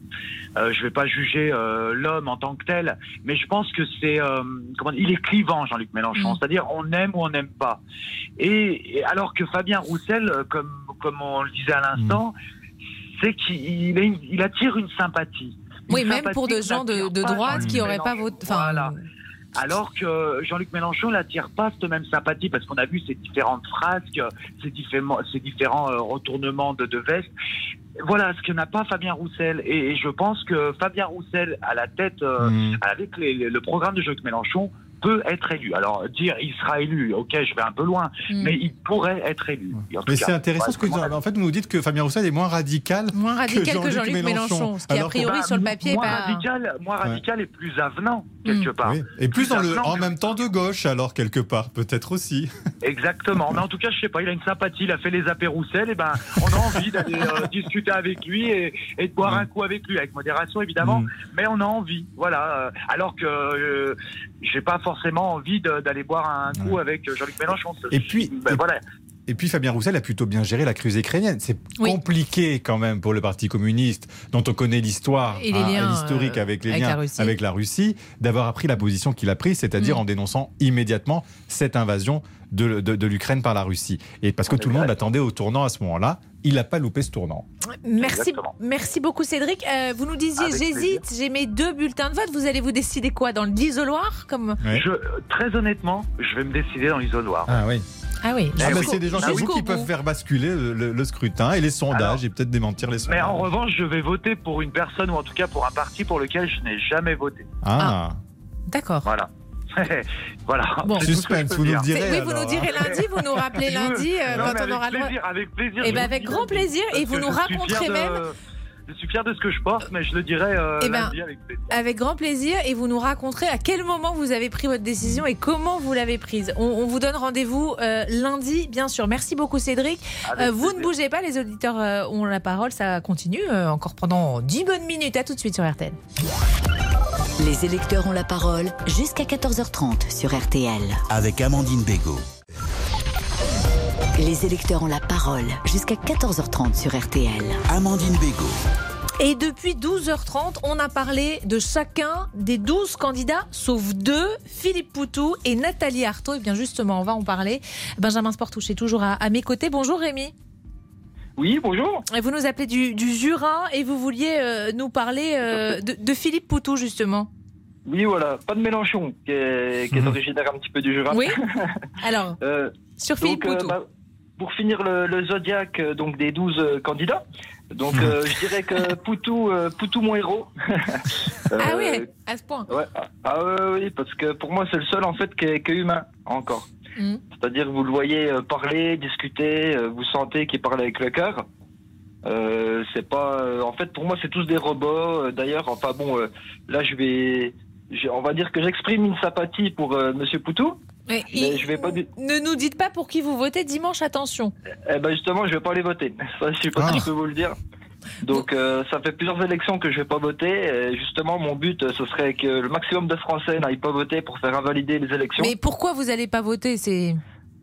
euh, 0.56 0.72
je 0.72 0.82
vais 0.82 0.90
pas 0.90 1.06
juger 1.06 1.50
euh, 1.52 1.92
l'homme 1.94 2.28
en 2.28 2.36
tant 2.36 2.54
que 2.56 2.64
tel, 2.64 2.98
mais 3.24 3.36
je 3.36 3.46
pense 3.46 3.70
que 3.72 3.82
c'est, 4.00 4.20
euh, 4.20 4.42
comment, 4.78 4.90
il 4.92 5.10
est 5.10 5.22
clivant 5.22 5.66
Jean-Luc 5.66 5.92
Mélenchon, 5.94 6.32
Mm. 6.32 6.36
c'est-à-dire 6.38 6.66
on 6.70 6.90
aime 6.92 7.10
ou 7.14 7.24
on 7.24 7.30
n'aime 7.30 7.48
pas. 7.48 7.80
Et, 8.38 8.98
et 8.98 9.04
alors 9.04 9.34
que 9.34 9.44
Fabien 9.46 9.80
Roussel, 9.80 10.30
comme 10.48 10.70
comme 11.00 11.20
on 11.20 11.42
le 11.42 11.50
disait 11.50 11.72
à 11.72 11.80
l'instant, 11.96 12.34
c'est 13.22 13.34
qu'il 13.34 13.98
il 13.98 14.42
attire 14.42 14.76
une 14.76 14.88
sympathie. 14.98 15.56
Une 15.88 15.94
Oui, 15.94 16.04
même 16.04 16.24
pour 16.32 16.48
de 16.48 16.54
que 16.54 16.62
gens 16.62 16.84
de, 16.84 17.22
droite 17.22 17.66
qui 17.66 17.78
n'auraient 17.78 17.98
pas 17.98 18.14
voté. 18.14 18.38
Enfin, 18.42 18.54
Voilà. 18.64 18.92
Alors 19.62 19.92
que 19.94 20.40
Jean-Luc 20.44 20.72
Mélenchon 20.72 21.10
n'attire 21.10 21.48
pas 21.54 21.70
cette 21.78 21.88
même 21.90 22.04
sympathie 22.06 22.48
parce 22.48 22.64
qu'on 22.66 22.74
a 22.76 22.86
vu 22.86 23.00
ces 23.06 23.14
différentes 23.14 23.66
frasques, 23.68 24.20
ces 24.62 24.70
différents, 24.70 25.90
euh, 25.90 26.00
retournements 26.00 26.74
de, 26.74 26.86
de 26.86 26.98
veste. 26.98 27.30
Voilà 28.06 28.34
ce 28.34 28.42
que 28.42 28.52
n'a 28.52 28.66
pas 28.66 28.84
Fabien 28.84 29.14
Roussel. 29.14 29.62
Et, 29.64 29.92
et 29.92 29.96
je 29.96 30.08
pense 30.08 30.42
que 30.44 30.72
Fabien 30.78 31.06
Roussel, 31.06 31.58
à 31.62 31.74
la 31.74 31.86
tête, 31.88 32.22
euh, 32.22 32.50
Mm. 32.50 32.76
avec 32.82 33.16
les- 33.16 33.48
le 33.48 33.60
programme 33.60 33.94
de 33.94 34.02
Jean-Luc 34.02 34.22
Mélenchon, 34.24 34.70
peut 35.02 35.22
être 35.26 35.52
élu. 35.52 35.74
Alors 35.74 36.08
dire 36.08 36.34
il 36.40 36.52
sera 36.54 36.80
élu, 36.80 37.12
ok, 37.14 37.30
je 37.32 37.54
vais 37.54 37.62
un 37.62 37.72
peu 37.72 37.84
loin, 37.84 38.10
Mm. 38.30 38.42
mais 38.42 38.54
il 38.60 38.72
pourrait 38.84 39.22
être 39.24 39.48
élu. 39.50 39.74
En 39.96 40.00
Mais 40.08 40.16
c'est 40.16 40.32
intéressant 40.32 40.72
ce 40.72 40.78
que 40.78 40.86
vous 40.86 40.98
en 40.98 41.20
fait, 41.20 41.34
vous 41.34 41.40
nous 41.40 41.50
dites 41.50 41.68
que 41.68 41.80
Fabien 41.82 42.02
Roussel 42.02 42.24
est 42.26 42.30
moins 42.30 42.48
radical, 42.48 43.06
Moins 43.14 43.34
radical 43.36 43.80
que 43.80 43.90
Jean-Luc 43.90 44.22
Mélenchon, 44.24 44.78
ce 44.78 44.86
qui, 44.86 44.98
a 44.98 45.04
priori, 45.06 45.42
sur 45.44 45.56
le 45.56 45.62
papier, 45.62 45.94
moins 45.94 46.04
pas. 46.04 46.16
radical, 46.26 46.74
moins 46.80 46.96
Ouais. 46.96 47.02
radical 47.10 47.40
et 47.40 47.46
plus 47.46 47.78
avenant 47.78 48.24
quelque 48.44 48.70
part. 48.70 48.90
Oui. 48.92 49.02
Et 49.18 49.28
plus 49.28 49.48
dans 49.48 49.58
le, 49.60 49.78
en 49.80 49.96
même 49.96 50.18
temps 50.18 50.34
de 50.34 50.46
gauche, 50.46 50.86
alors 50.86 51.14
quelque 51.14 51.40
part, 51.40 51.70
peut-être 51.70 52.12
aussi. 52.12 52.50
Exactement. 52.82 53.52
Mais 53.52 53.58
en 53.60 53.68
tout 53.68 53.78
cas, 53.78 53.90
je 53.90 54.00
sais 54.00 54.08
pas, 54.08 54.22
il 54.22 54.28
a 54.28 54.32
une 54.32 54.42
sympathie, 54.42 54.84
il 54.84 54.92
a 54.92 54.98
fait 54.98 55.10
les 55.10 55.26
apéroussels, 55.28 55.90
et 55.90 55.94
ben, 55.94 56.12
on 56.42 56.46
a 56.46 56.56
envie 56.58 56.90
d'aller 56.90 57.14
euh, 57.14 57.46
discuter 57.52 57.90
avec 57.90 58.24
lui 58.24 58.48
et, 58.50 58.72
et 58.98 59.08
de 59.08 59.12
boire 59.14 59.34
un 59.34 59.46
coup 59.46 59.62
avec 59.62 59.86
lui, 59.86 59.98
avec 59.98 60.14
modération 60.14 60.62
évidemment, 60.62 61.00
Mm. 61.00 61.08
mais 61.36 61.44
on 61.48 61.60
a 61.60 61.64
envie, 61.64 62.06
voilà. 62.16 62.70
Alors 62.88 63.14
que 63.16 63.26
euh, 63.26 63.94
j'ai 64.42 64.60
pas 64.60 64.78
forcément 64.78 65.34
envie 65.34 65.60
d'aller 65.60 66.02
boire 66.02 66.28
un 66.28 66.52
coup 66.64 66.78
avec 66.78 67.08
Jean-Luc 67.10 67.38
Mélenchon. 67.40 67.74
Et 67.90 68.00
puis, 68.00 68.30
Ben, 68.44 68.54
voilà. 68.56 68.80
Et 69.28 69.34
puis 69.34 69.48
Fabien 69.48 69.72
Roussel 69.72 69.96
a 69.96 70.00
plutôt 70.00 70.24
bien 70.26 70.44
géré 70.44 70.64
la 70.64 70.72
crise 70.74 70.94
ukrainienne. 70.96 71.38
C'est 71.40 71.58
Oui. 71.80 71.90
compliqué 71.90 72.60
quand 72.60 72.78
même 72.78 73.00
pour 73.00 73.12
le 73.12 73.20
Parti 73.20 73.48
communiste, 73.48 74.06
dont 74.30 74.44
on 74.46 74.54
connaît 74.54 74.80
l'histoire, 74.80 75.38
Et 75.42 75.52
hein, 75.52 75.88
l'historique 75.90 76.38
euh, 76.38 76.42
avec 76.42 76.64
les 76.64 76.70
avec 76.70 76.82
liens 76.82 76.88
la 76.90 76.96
Russie. 76.96 77.20
avec 77.22 77.40
la 77.40 77.50
Russie, 77.50 77.96
d'avoir 78.20 78.46
appris 78.46 78.68
la 78.68 78.76
position 78.76 79.12
qu'il 79.12 79.28
a 79.30 79.34
prise, 79.36 79.58
c'est-à-dire 79.58 79.96
Mm. 79.96 80.00
en 80.00 80.04
dénonçant 80.04 80.50
immédiatement 80.60 81.24
cette 81.48 81.74
invasion 81.76 82.22
de, 82.52 82.80
de- 82.80 82.94
de 82.94 83.06
l'Ukraine 83.08 83.42
par 83.42 83.54
la 83.54 83.64
Russie. 83.64 83.98
Et 84.22 84.32
parce 84.32 84.48
que 84.48 84.54
tout 84.54 84.68
le 84.68 84.74
monde 84.76 84.86
l'attendait 84.86 85.18
au 85.18 85.32
tournant 85.32 85.64
à 85.64 85.68
ce 85.68 85.82
moment-là, 85.82 86.20
il 86.44 86.54
n'a 86.54 86.62
pas 86.62 86.78
loupé 86.78 87.02
ce 87.02 87.10
tournant. 87.10 87.44
Merci, 87.84 88.32
merci 88.60 89.00
beaucoup, 89.00 89.24
Cédric. 89.24 89.64
Euh, 89.66 89.92
vous 89.96 90.06
nous 90.06 90.14
disiez, 90.14 90.46
j'hésite, 90.56 91.12
j'ai 91.18 91.28
mes 91.28 91.46
deux 91.46 91.72
bulletins 91.72 92.10
de 92.10 92.14
vote. 92.14 92.30
Vous 92.32 92.46
allez 92.46 92.60
vous 92.60 92.70
décider 92.70 93.10
quoi 93.10 93.32
Dans 93.32 93.44
l'isoloir 93.44 94.26
comme... 94.28 94.54
Je, 94.64 94.90
très 95.28 95.56
honnêtement, 95.56 96.04
je 96.20 96.36
vais 96.36 96.44
me 96.44 96.52
décider 96.52 96.86
dans 96.88 96.98
l'isoloir. 96.98 97.46
Ah 97.48 97.64
oui. 97.66 97.80
Ah 98.28 98.32
oui. 98.34 98.50
Ah, 98.60 98.70
jusqu'au- 98.72 98.90
c'est 98.90 98.98
des 98.98 99.08
gens 99.08 99.20
comme 99.20 99.34
vous 99.36 99.46
qui 99.46 99.62
peuvent 99.62 99.84
faire 99.86 100.02
basculer 100.02 100.48
le, 100.48 100.72
le- 100.72 100.92
le 100.92 101.04
scrutin 101.04 101.52
et 101.52 101.60
les 101.60 101.70
sondages 101.70 102.24
et 102.24 102.28
peut-être 102.30 102.50
démentir 102.50 102.90
les 102.90 102.98
sondages. 102.98 103.16
Mais 103.20 103.22
en 103.22 103.36
revanche, 103.36 103.70
je 103.78 103.84
vais 103.84 104.00
voter 104.00 104.34
pour 104.34 104.62
une 104.62 104.72
personne 104.72 105.10
ou 105.10 105.14
en 105.14 105.22
tout 105.22 105.34
cas 105.34 105.46
pour 105.46 105.64
un 105.66 105.70
parti 105.70 106.04
pour 106.04 106.18
lequel 106.18 106.48
je 106.48 106.60
n'ai 106.62 106.78
jamais 106.80 107.14
voté. 107.14 107.46
Ah, 107.64 108.10
D'accord. 108.68 109.02
Voilà. 109.04 109.28
voilà. 110.46 110.64
Bon. 110.86 110.98
Suspense, 111.00 111.54
vous 111.54 111.64
nous 111.64 111.70
dire. 111.80 111.80
le 111.80 111.84
direz. 111.84 112.10
Oui, 112.12 112.20
vous 112.24 112.30
alors, 112.30 112.42
nous 112.44 112.48
direz 112.48 112.68
hein. 112.68 112.82
lundi, 112.88 113.02
vous 113.10 113.22
nous 113.22 113.34
rappelez 113.34 113.70
lundi 113.74 114.12
euh, 114.18 114.36
Non, 114.38 114.44
quand 114.56 114.64
on 114.68 114.72
aura 114.72 114.90
le 114.90 114.98
plaisir, 115.00 115.24
Avec 115.24 115.50
plaisir. 115.54 115.82
Eh 115.84 115.88
je 115.90 115.94
ben, 115.94 116.02
avec 116.04 116.24
le 116.24 116.30
grand 116.30 116.46
plaisir, 116.46 116.82
et 116.94 117.04
vous 117.04 117.18
nous 117.18 117.28
raconterez 117.28 117.88
de- 117.88 117.92
même- 117.92 118.22
Je 118.88 118.94
suis 118.94 119.08
fier 119.08 119.24
de 119.24 119.34
ce 119.34 119.40
que 119.40 119.50
je 119.50 119.60
porte, 119.62 119.88
mais 119.90 120.04
je 120.04 120.14
le 120.14 120.22
dirai 120.22 120.54
euh, 120.56 120.78
Eh 120.82 120.88
ben, 120.88 121.00
lundi 121.02 121.20
avec 121.20 121.38
plaisir. 121.44 121.64
Avec 121.70 121.96
grand 121.96 122.14
plaisir 122.14 122.56
et 122.66 122.74
vous 122.74 122.86
nous 122.86 123.00
raconterez 123.00 123.46
à 123.48 123.58
quel 123.58 123.82
moment 123.82 124.14
vous 124.14 124.30
avez 124.30 124.48
pris 124.48 124.68
votre 124.68 124.84
décision 124.84 125.26
et 125.26 125.34
comment 125.34 125.80
vous 125.80 125.92
l'avez 125.92 126.18
prise. 126.18 126.52
On, 126.56 126.64
on 126.64 126.86
vous 126.86 127.00
donne 127.00 127.16
rendez-vous 127.16 127.74
euh, 127.80 128.04
lundi, 128.08 128.68
bien 128.68 128.86
sûr. 128.86 129.08
Merci 129.08 129.34
beaucoup 129.34 129.58
Cédric. 129.58 129.98
Euh, 130.38 130.52
vous 130.52 130.72
ne 130.72 130.80
bougez 130.80 131.08
pas, 131.08 131.20
les 131.20 131.36
auditeurs 131.36 131.80
euh, 131.80 132.06
ont 132.06 132.24
la 132.26 132.38
parole, 132.38 132.70
ça 132.70 133.00
continue 133.00 133.40
euh, 133.50 133.68
encore 133.68 133.94
pendant 133.96 134.40
10 134.40 134.64
bonnes 134.64 134.86
minutes. 134.86 135.16
À 135.16 135.24
tout 135.24 135.34
de 135.34 135.40
suite 135.40 135.54
sur 135.56 135.68
RTL. 135.68 135.92
Les 137.44 137.64
électeurs 137.64 138.06
ont 138.06 138.12
la 138.12 138.24
parole 138.24 138.66
jusqu'à 138.86 139.24
14h30 139.24 140.10
sur 140.16 140.32
RTL. 140.32 140.80
Avec 141.10 141.40
Amandine 141.40 141.82
Bégaud. 141.82 142.20
Les 144.18 144.46
électeurs 144.46 144.82
ont 144.82 144.86
la 144.86 144.98
parole 144.98 145.44
jusqu'à 145.66 145.94
14h30 145.94 146.74
sur 146.74 146.98
RTL. 146.98 147.44
Amandine 147.68 148.16
Bégaud. 148.18 148.48
Et 149.20 149.34
depuis 149.34 149.74
12h30, 149.74 150.56
on 150.62 150.78
a 150.78 150.88
parlé 150.88 151.38
de 151.44 151.58
chacun 151.58 152.28
des 152.34 152.56
12 152.56 152.96
candidats, 152.96 153.46
sauf 153.50 153.94
deux, 153.94 154.26
Philippe 154.46 154.90
Poutou 154.94 155.36
et 155.44 155.54
Nathalie 155.54 156.06
Arthaud. 156.06 156.32
Et 156.32 156.40
bien 156.40 156.54
justement, 156.54 156.98
on 157.02 157.04
va 157.04 157.12
en 157.12 157.24
parler. 157.24 157.60
Benjamin 157.98 158.32
Sportouche 158.32 158.70
est 158.70 158.74
toujours 158.74 159.02
à, 159.02 159.28
mes 159.28 159.42
côtés. 159.42 159.68
Bonjour 159.68 160.00
Rémi. 160.00 160.32
Oui, 161.36 161.60
bonjour. 161.62 162.02
Vous 162.22 162.30
nous 162.30 162.46
appelez 162.46 162.66
du, 162.66 163.12
Jura 163.12 163.64
et 163.74 163.84
vous 163.84 163.98
vouliez 163.98 164.38
euh, 164.38 164.72
nous 164.72 164.88
parler 164.88 165.34
euh, 165.34 165.82
de, 165.82 166.14
Philippe 166.14 166.48
Poutou, 166.48 166.76
justement. 166.76 167.28
Oui, 167.86 168.06
voilà, 168.06 168.38
pas 168.46 168.54
de 168.54 168.60
Mélenchon, 168.60 169.12
qui 169.26 169.32
est, 169.32 169.90
qui 169.90 169.98
est 169.98 170.00
mhm. 170.00 170.08
originaire 170.08 170.54
un 170.54 170.58
petit 170.58 170.70
peu 170.70 170.80
du 170.80 170.94
Jura. 170.94 171.14
Oui. 171.14 171.26
Alors, 172.02 172.36
euh, 172.42 172.70
sur 172.96 173.18
Philippe 173.18 173.42
Poutou. 173.42 173.68
Bah, 173.68 173.84
pour 174.38 174.52
finir 174.52 174.82
le, 174.82 175.06
le 175.06 175.24
zodiaque 175.26 175.80
donc 175.80 176.16
des 176.16 176.32
12 176.32 176.80
candidats, 176.82 177.24
donc 177.74 177.94
euh, 178.00 178.24
je 178.24 178.40
dirais 178.40 178.62
que 178.62 178.94
Poutou, 179.04 179.50
euh, 179.50 179.70
Poutou 179.70 180.00
mon 180.00 180.14
héros. 180.14 180.46
ah 181.50 181.74
oui, 181.76 182.06
à 182.26 182.36
ce 182.36 182.44
point. 182.44 182.64
Ouais. 182.70 182.84
Ah 183.24 183.38
oui, 183.72 183.90
parce 183.90 184.12
que 184.14 184.32
pour 184.32 184.52
moi 184.52 184.66
c'est 184.70 184.78
le 184.78 184.84
seul 184.84 185.04
en 185.04 185.14
fait 185.14 185.34
qui 185.34 185.46
est, 185.46 185.68
humain 185.68 186.04
encore. 186.24 186.68
Mm. 186.98 187.16
C'est-à-dire 187.32 187.70
vous 187.70 187.82
le 187.82 187.90
voyez 187.90 188.30
euh, 188.30 188.40
parler, 188.40 188.96
discuter, 188.96 189.76
vous 189.76 190.04
sentez 190.04 190.46
qu'il 190.46 190.62
parle 190.62 190.80
avec 190.80 191.00
le 191.00 191.10
cœur. 191.10 191.46
c'est 192.94 193.08
pas, 193.08 193.62
en 193.62 193.72
fait 193.72 193.92
pour 193.92 194.04
moi 194.04 194.16
c'est 194.22 194.30
tous 194.30 194.44
des 194.44 194.56
robots. 194.56 195.30
D'ailleurs, 195.32 195.68
enfin 195.68 195.90
bon, 195.92 196.18
là 196.68 196.84
je 196.84 196.94
vais, 196.94 197.52
on 198.10 198.22
va 198.22 198.32
dire 198.32 198.52
que 198.52 198.62
j'exprime 198.62 199.06
une 199.06 199.16
sympathie 199.18 199.70
pour 199.70 199.98
Monsieur 200.14 200.38
Poutou. 200.38 200.78
Mais, 201.08 201.24
je 201.32 201.66
vais 201.66 201.76
pas 201.76 201.90
Ne 201.92 202.44
nous 202.44 202.56
dites 202.56 202.76
pas 202.76 202.90
pour 202.90 203.08
qui 203.08 203.20
vous 203.20 203.36
votez 203.36 203.64
dimanche, 203.64 204.02
attention. 204.02 204.52
Eh 204.88 204.98
ben 204.98 205.10
justement, 205.12 205.46
je 205.46 205.54
vais 205.54 205.60
pas 205.60 205.70
aller 205.70 205.82
voter. 205.82 206.14
Ça, 206.40 206.52
je 206.52 206.62
sais 206.62 206.70
pas 206.70 206.92
si 206.92 206.98
je 206.98 207.04
peux 207.04 207.10
vous 207.10 207.26
le 207.26 207.34
dire. 207.34 207.54
Donc 208.22 208.52
euh, 208.52 208.84
ça 208.90 209.00
fait 209.00 209.10
plusieurs 209.10 209.42
élections 209.42 209.80
que 209.80 209.90
je 209.90 209.96
vais 209.98 210.04
pas 210.04 210.18
voter. 210.18 210.46
Et 210.46 210.96
justement, 210.96 211.38
mon 211.38 211.56
but, 211.56 211.90
ce 211.92 212.06
serait 212.06 212.34
que 212.34 212.46
le 212.46 212.68
maximum 212.68 213.08
de 213.08 213.16
Français 213.16 213.58
n'aillent 213.58 213.78
pas 213.78 213.90
voter 213.90 214.22
pour 214.22 214.38
faire 214.38 214.56
invalider 214.56 214.98
les 214.98 215.12
élections. 215.12 215.42
Mais 215.44 215.56
pourquoi 215.56 215.92
vous 215.92 216.08
allez 216.08 216.28
pas 216.28 216.40
voter? 216.40 216.76
C'est 216.76 217.16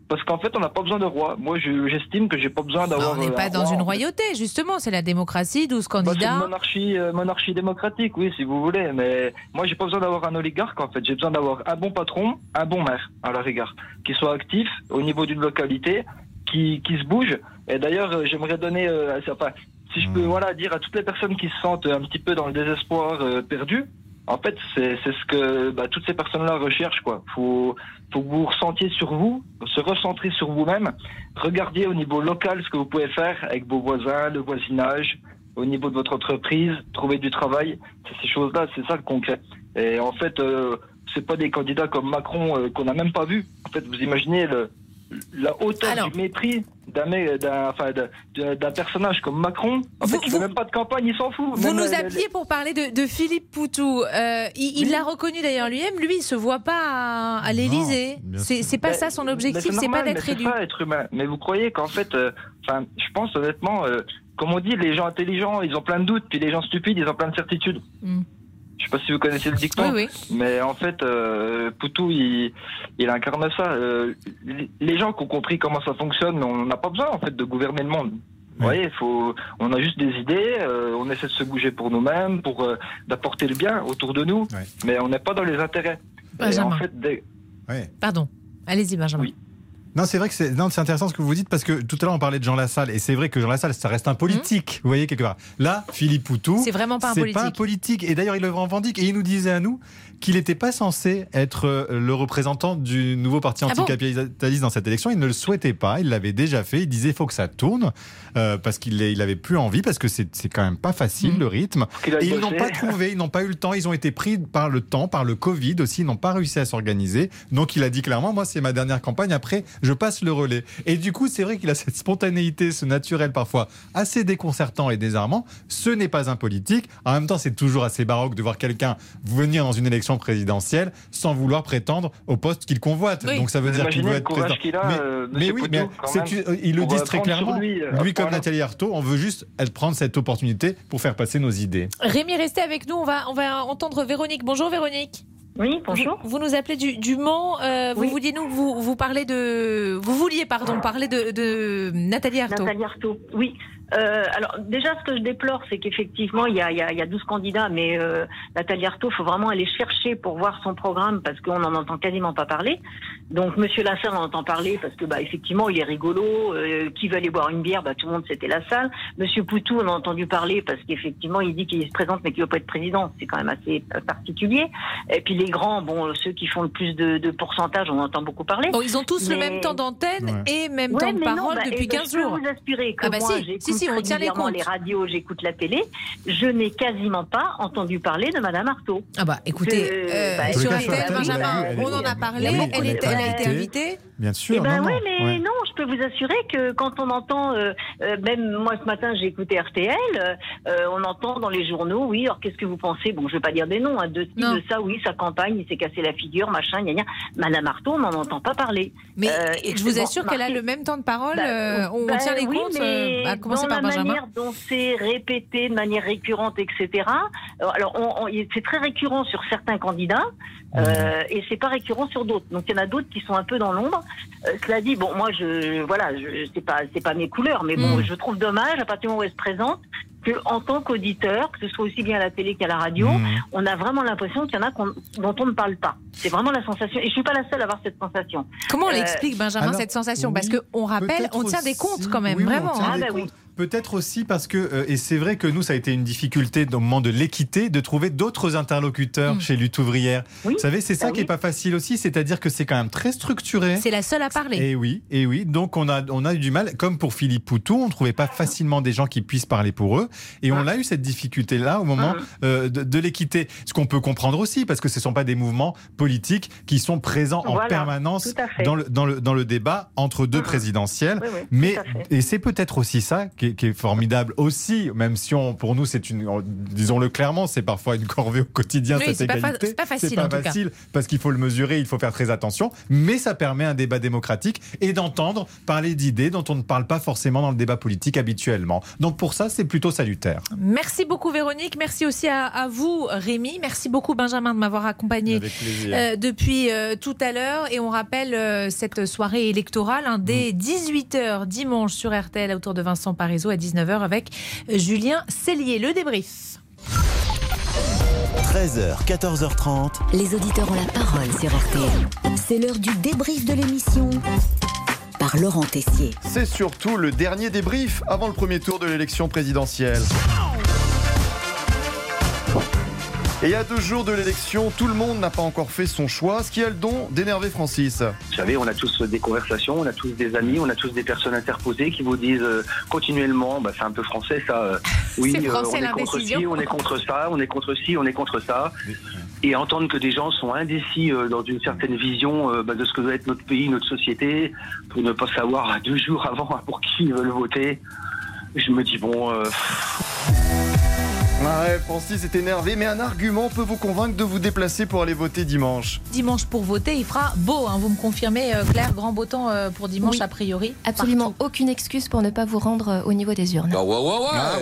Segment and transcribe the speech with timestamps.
[0.08, 1.36] parce qu'en fait, on n'a pas besoin de roi.
[1.40, 3.14] Moi, j'estime que j'ai pas besoin d'avoir.
[3.14, 4.80] On n'est pas dans une royauté, justement.
[4.80, 6.14] C'est la démocratie, 12 candidats.
[6.14, 8.92] Bah, c'est une monarchie, euh, monarchie démocratique, oui, si vous voulez.
[8.94, 11.04] Mais moi, j'ai pas besoin d'avoir un oligarque, en fait.
[11.06, 13.76] J'ai besoin d'avoir un bon patron, un bon maire, à la rigueur,
[14.06, 16.04] qui soit actif au niveau d'une localité,
[16.52, 17.38] qui, qui se bouge.
[17.68, 19.52] Et d'ailleurs, euh, j'aimerais donner, euh, enfin,
[19.94, 20.28] si je peux, hmm.
[20.28, 23.20] voilà, dire à toutes les personnes qui se sentent un petit peu dans le désespoir
[23.48, 23.86] perdu,
[24.26, 27.02] en fait, c'est ce que bah, toutes ces personnes-là recherchent.
[27.02, 27.24] Quoi.
[27.36, 27.76] Faut,
[28.12, 30.92] faut que vous ressentiez sur vous, se recentrer sur vous-même,
[31.36, 35.20] regardiez au niveau local ce que vous pouvez faire avec vos voisins, le voisinage,
[35.56, 37.78] au niveau de votre entreprise, trouver du travail.
[38.08, 39.42] C'est ces choses-là, c'est ça le concret.
[39.76, 40.78] Et en fait, euh,
[41.14, 43.46] c'est pas des candidats comme Macron euh, qu'on n'a même pas vu.
[43.68, 44.70] En fait, vous imaginez le,
[45.34, 49.82] la hauteur du mépris d'un personnage comme Macron.
[50.00, 51.46] En fait, il ne même pas de campagne, il s'en fout.
[51.56, 54.04] Vous nous appuyez pour parler de, Philippe Poutou.
[54.04, 56.00] Euh, il l'a reconnu d'ailleurs lui-même.
[56.00, 58.18] Lui, il se voit pas à, l'Élysée.
[58.38, 60.44] C'est pas ça son objectif, c'est pas d'être élu.
[60.44, 61.06] Pas être humain.
[61.12, 62.32] Mais vous croyez qu'en fait, euh,
[62.68, 64.02] enfin, je pense honnêtement, euh,
[64.38, 66.98] comme on dit, les gens intelligents, ils ont plein de doutes, puis les gens stupides,
[66.98, 67.82] ils ont plein de certitudes.
[68.02, 68.22] Hmm.
[68.84, 69.94] Je sais pas si vous connaissez le dicton,
[70.30, 72.52] mais en fait, euh, Poutou, il,
[73.00, 73.72] il, incarne ça.
[73.72, 74.14] Euh,
[74.82, 77.44] les gens qui ont compris comment ça fonctionne, on n'a pas besoin en fait de
[77.46, 78.12] gouverner le monde.
[78.58, 81.90] Vous voyez, faut, on a juste des idées, euh, on essaie de se bouger pour
[81.92, 82.68] nous-mêmes, pour
[83.08, 84.48] d'apporter le bien autour de nous,
[84.86, 86.00] mais on n'est pas dans les intérêts.
[86.40, 87.24] en fait, des...
[88.02, 88.28] Pardon,
[88.68, 89.24] allez-y Benjamin.
[89.24, 89.36] Oui.
[89.96, 92.16] Non, c'est vrai que c'est intéressant ce que vous dites parce que tout à l'heure
[92.16, 94.80] on parlait de Jean Lassalle et c'est vrai que Jean Lassalle ça reste un politique,
[94.84, 95.38] vous voyez quelque part.
[95.60, 97.34] Là, Philippe Poutou, c'est vraiment pas un politique.
[97.34, 99.80] pas un politique et d'ailleurs il le revendique et il nous disait à nous
[100.24, 104.88] qu'il n'était pas censé être euh, le représentant du nouveau parti ah anticapitaliste dans cette
[104.88, 105.12] élection.
[105.12, 106.84] Il ne le souhaitait pas, il l'avait déjà fait.
[106.84, 107.92] Il disait il faut que ça tourne
[108.38, 111.40] euh, parce qu'il il avait plus envie, parce que c'est quand même pas facile mmh.
[111.40, 111.86] le rythme.
[112.22, 114.38] Et ils n'ont pas trouvé, ils n'ont pas eu le temps, ils ont été pris
[114.38, 117.30] par le temps, par le Covid aussi, ils n'ont pas réussi à s'organiser.
[117.52, 120.64] Donc il a dit clairement moi c'est ma dernière campagne, après je passe le relais.
[120.86, 124.96] Et du coup c'est vrai qu'il a cette spontanéité, ce naturel parfois assez déconcertant et
[124.96, 125.46] désarmant.
[125.68, 126.88] Ce n'est pas un politique.
[127.04, 128.96] En même temps c'est toujours assez baroque de voir quelqu'un
[129.26, 133.26] venir dans une élection présidentielle sans vouloir prétendre au poste qu'il convoite.
[133.26, 134.80] Donc ça veut dire qu'il veut être président.
[134.86, 137.58] mais, euh, oui, mais euh, ils le disent très clairement.
[137.58, 141.52] Lui, euh, comme Nathalie Arthaud, on veut juste prendre cette opportunité pour faire passer nos
[141.52, 141.90] idées.
[142.00, 142.96] Rémi, restez avec nous.
[142.96, 144.44] On va, on va entendre Véronique.
[144.44, 145.26] Bonjour Véronique.
[145.60, 146.20] Oui, bonjour.
[146.24, 147.58] Vous, nous appelez du, Mans.
[147.96, 152.64] vous vouliez nous vous, vous parler de vous vouliez pardon parler de, de Nathalie Arthaud.
[152.64, 153.20] Nathalie Arthaud.
[153.34, 153.54] Oui.
[153.94, 156.92] Euh, alors déjà, ce que je déplore, c'est qu'effectivement, il y a, il, y, a,
[156.92, 158.26] il y a 12 candidats, mais euh,
[158.56, 162.34] Nathalie Arthaud, faut vraiment aller chercher pour voir son programme parce qu'on n'en entend quasiment
[162.34, 162.80] pas parler.
[163.30, 166.54] Donc Monsieur Lassalle en entend parler parce que bah effectivement, il est rigolo.
[166.54, 168.92] Euh, qui veut aller boire une bière Bah tout le monde c'était Lassalle.
[169.18, 172.44] Monsieur Poutou, on a entendu parler parce qu'effectivement, il dit qu'il se présente mais qu'il
[172.44, 173.12] veut pas être président.
[173.20, 174.66] C'est quand même assez euh, particulier.
[175.10, 178.22] Et puis les grands, bon, ceux qui font le plus de, de pourcentage, on entend
[178.22, 178.70] beaucoup parler.
[178.72, 181.88] Bon, ils ont tous le même temps d'antenne et même temps de parole bah, depuis
[181.88, 182.22] 15 jours.
[182.24, 184.54] Je peux vous aspirer que ah bah moi, si, si, on tient les comptes.
[184.54, 185.84] les radios, j'écoute la télé.
[186.26, 189.04] Je n'ai quasiment pas entendu parler de Madame Artaud.
[189.18, 192.48] Ah bah écoutez, euh, bah, sur RTL, Benjamin, on en a parlé.
[192.74, 194.00] Elle, était, elle a été invitée.
[194.20, 194.58] Bien sûr.
[194.58, 198.16] Eh ben oui, mais non, je peux vous assurer que quand on entend, euh, euh,
[198.22, 200.38] même moi ce matin j'ai écouté RTL,
[200.92, 203.12] on entend dans les journaux, oui, alors qu'est-ce que vous pensez?
[203.12, 205.68] Bon, je vais pas dire des noms, hein, de, de ça, oui, sa campagne, il
[205.68, 207.04] s'est cassé la figure, machin, gna gna.
[207.36, 208.94] Madame Artaud, on n'en entend pas parler.
[209.18, 209.30] Mais
[209.76, 212.46] je vous assure qu'elle a le même temps de parole, bah, on bah tient les
[212.46, 212.80] oui, comptes,
[213.26, 214.04] à commencer par la Benjamin.
[214.06, 217.04] manière dont c'est répété de manière récurrente, etc.
[217.60, 220.26] Alors, on, c'est très récurrent sur certains candidats.
[220.76, 222.46] Euh, et c'est pas récurrent sur d'autres.
[222.50, 224.02] Donc il y en a d'autres qui sont un peu dans l'ombre.
[224.48, 227.76] Euh, cela dit, bon, moi je voilà, je, c'est pas c'est pas mes couleurs, mais
[227.76, 228.04] bon, Mm.
[228.04, 229.80] je trouve dommage à partir du moment où elle se présente
[230.26, 233.08] que en tant qu'auditeur, que ce soit aussi bien à la télé qu'à la radio,
[233.08, 233.28] Mm.
[233.52, 235.96] on a vraiment l'impression qu'il y en a qu'on- dont on ne parle pas.
[236.12, 237.00] C'est vraiment la sensation.
[237.00, 238.48] Et je suis pas la seule à avoir cette sensation.
[238.72, 240.34] Comment on Euh, l'explique, Benjamin, alors, cette sensation?
[240.34, 242.82] Parce oui, qu'on rappelle, on tient des comptes quand même, oui, oui, on vraiment.
[242.82, 242.98] hein.
[242.98, 243.34] des comptes.
[243.56, 246.66] Peut-être aussi parce que, euh, et c'est vrai que nous, ça a été une difficulté
[246.72, 250.24] au moment de l'équité, de trouver d'autres interlocuteurs chez Lutte ouvrière.
[250.44, 251.28] Vous savez, c'est ça bah qui est oui.
[251.28, 253.78] pas facile aussi, c'est-à-dire que c'est quand même très structuré.
[253.78, 254.58] C'est la seule à parler.
[254.58, 255.46] Et oui, et oui.
[255.46, 258.28] Donc on a, on a eu du mal, comme pour Philippe Poutou, on trouvait pas
[258.28, 260.10] facilement des gens qui puissent parler pour eux.
[260.42, 263.48] Et on a eu cette difficulté-là au moment euh, de, de l'équité.
[263.66, 267.00] Ce qu'on peut comprendre aussi, parce que ce sont pas des mouvements politiques qui sont
[267.00, 268.34] présents en permanence
[268.66, 271.20] dans le, dans, le, dans le débat entre deux présidentielles.
[271.22, 271.76] Oui, oui, tout Mais,
[272.10, 275.76] et c'est peut-être aussi ça qui est, qui est formidable aussi, même si on, pour
[275.76, 279.34] nous, c'est une, disons-le clairement, c'est parfois une corvée au quotidien, Oui, cette c'est pas
[279.34, 279.68] fa- égalité.
[279.68, 280.44] c'est pas facile, C'est pas en tout cas.
[280.44, 283.74] facile parce qu'il faut le mesurer, il faut faire très attention, mais ça permet un
[283.74, 287.76] débat démocratique et d'entendre parler d'idées dont on ne parle pas forcément dans le débat
[287.78, 288.82] politique habituellement.
[289.00, 290.42] Donc pour ça, c'est plutôt salutaire.
[290.58, 295.40] Merci beaucoup Véronique, merci aussi à, à vous Rémi, merci beaucoup Benjamin de m'avoir accompagné
[295.88, 300.52] euh, depuis euh, tout à l'heure et on rappelle euh, cette soirée électorale hein, dès
[300.52, 304.30] 18h dimanche sur RTL autour de Vincent Parisot à 19h avec
[304.70, 305.80] Julien Cellier.
[305.80, 306.60] Le débrief.
[308.54, 309.94] 13h, 14h30.
[310.14, 312.36] Les auditeurs ont la parole sur RTL.
[312.36, 314.12] C'est l'heure du débrief de l'émission
[315.18, 316.12] par Laurent Tessier.
[316.22, 320.04] C'est surtout le dernier débrief avant le premier tour de l'élection présidentielle.
[323.46, 326.44] Et a deux jours de l'élection, tout le monde n'a pas encore fait son choix,
[326.44, 328.02] ce qui a le don d'énerver Francis.
[328.02, 330.92] Vous savez, on a tous des conversations, on a tous des amis, on a tous
[330.92, 334.80] des personnes interposées qui vous disent euh, continuellement, bah, c'est un peu français ça, euh,
[335.18, 337.98] oui, euh, français, on est contre ci, on est contre ça, on est contre ci,
[337.98, 338.72] on est contre ça.
[339.44, 343.02] Et entendre que des gens sont indécis dans une certaine vision bah, de ce que
[343.02, 344.54] doit être notre pays, notre société,
[344.90, 347.82] pour ne pas savoir à deux jours avant pour qui ils veulent voter,
[348.56, 349.34] je me dis bon...
[351.44, 355.14] Ouais, Francis est énervé, mais un argument peut vous convaincre de vous déplacer pour aller
[355.14, 356.00] voter dimanche.
[356.14, 357.68] Dimanche pour voter, il fera beau.
[357.68, 357.78] hein.
[357.80, 360.22] Vous me confirmez euh, Claire, grand beau temps euh, pour dimanche Oui.
[360.22, 360.74] a priori.
[360.86, 363.72] Absolument aucune excuse pour ne pas vous rendre euh, au niveau des urnes.
[363.76, 363.84] Ah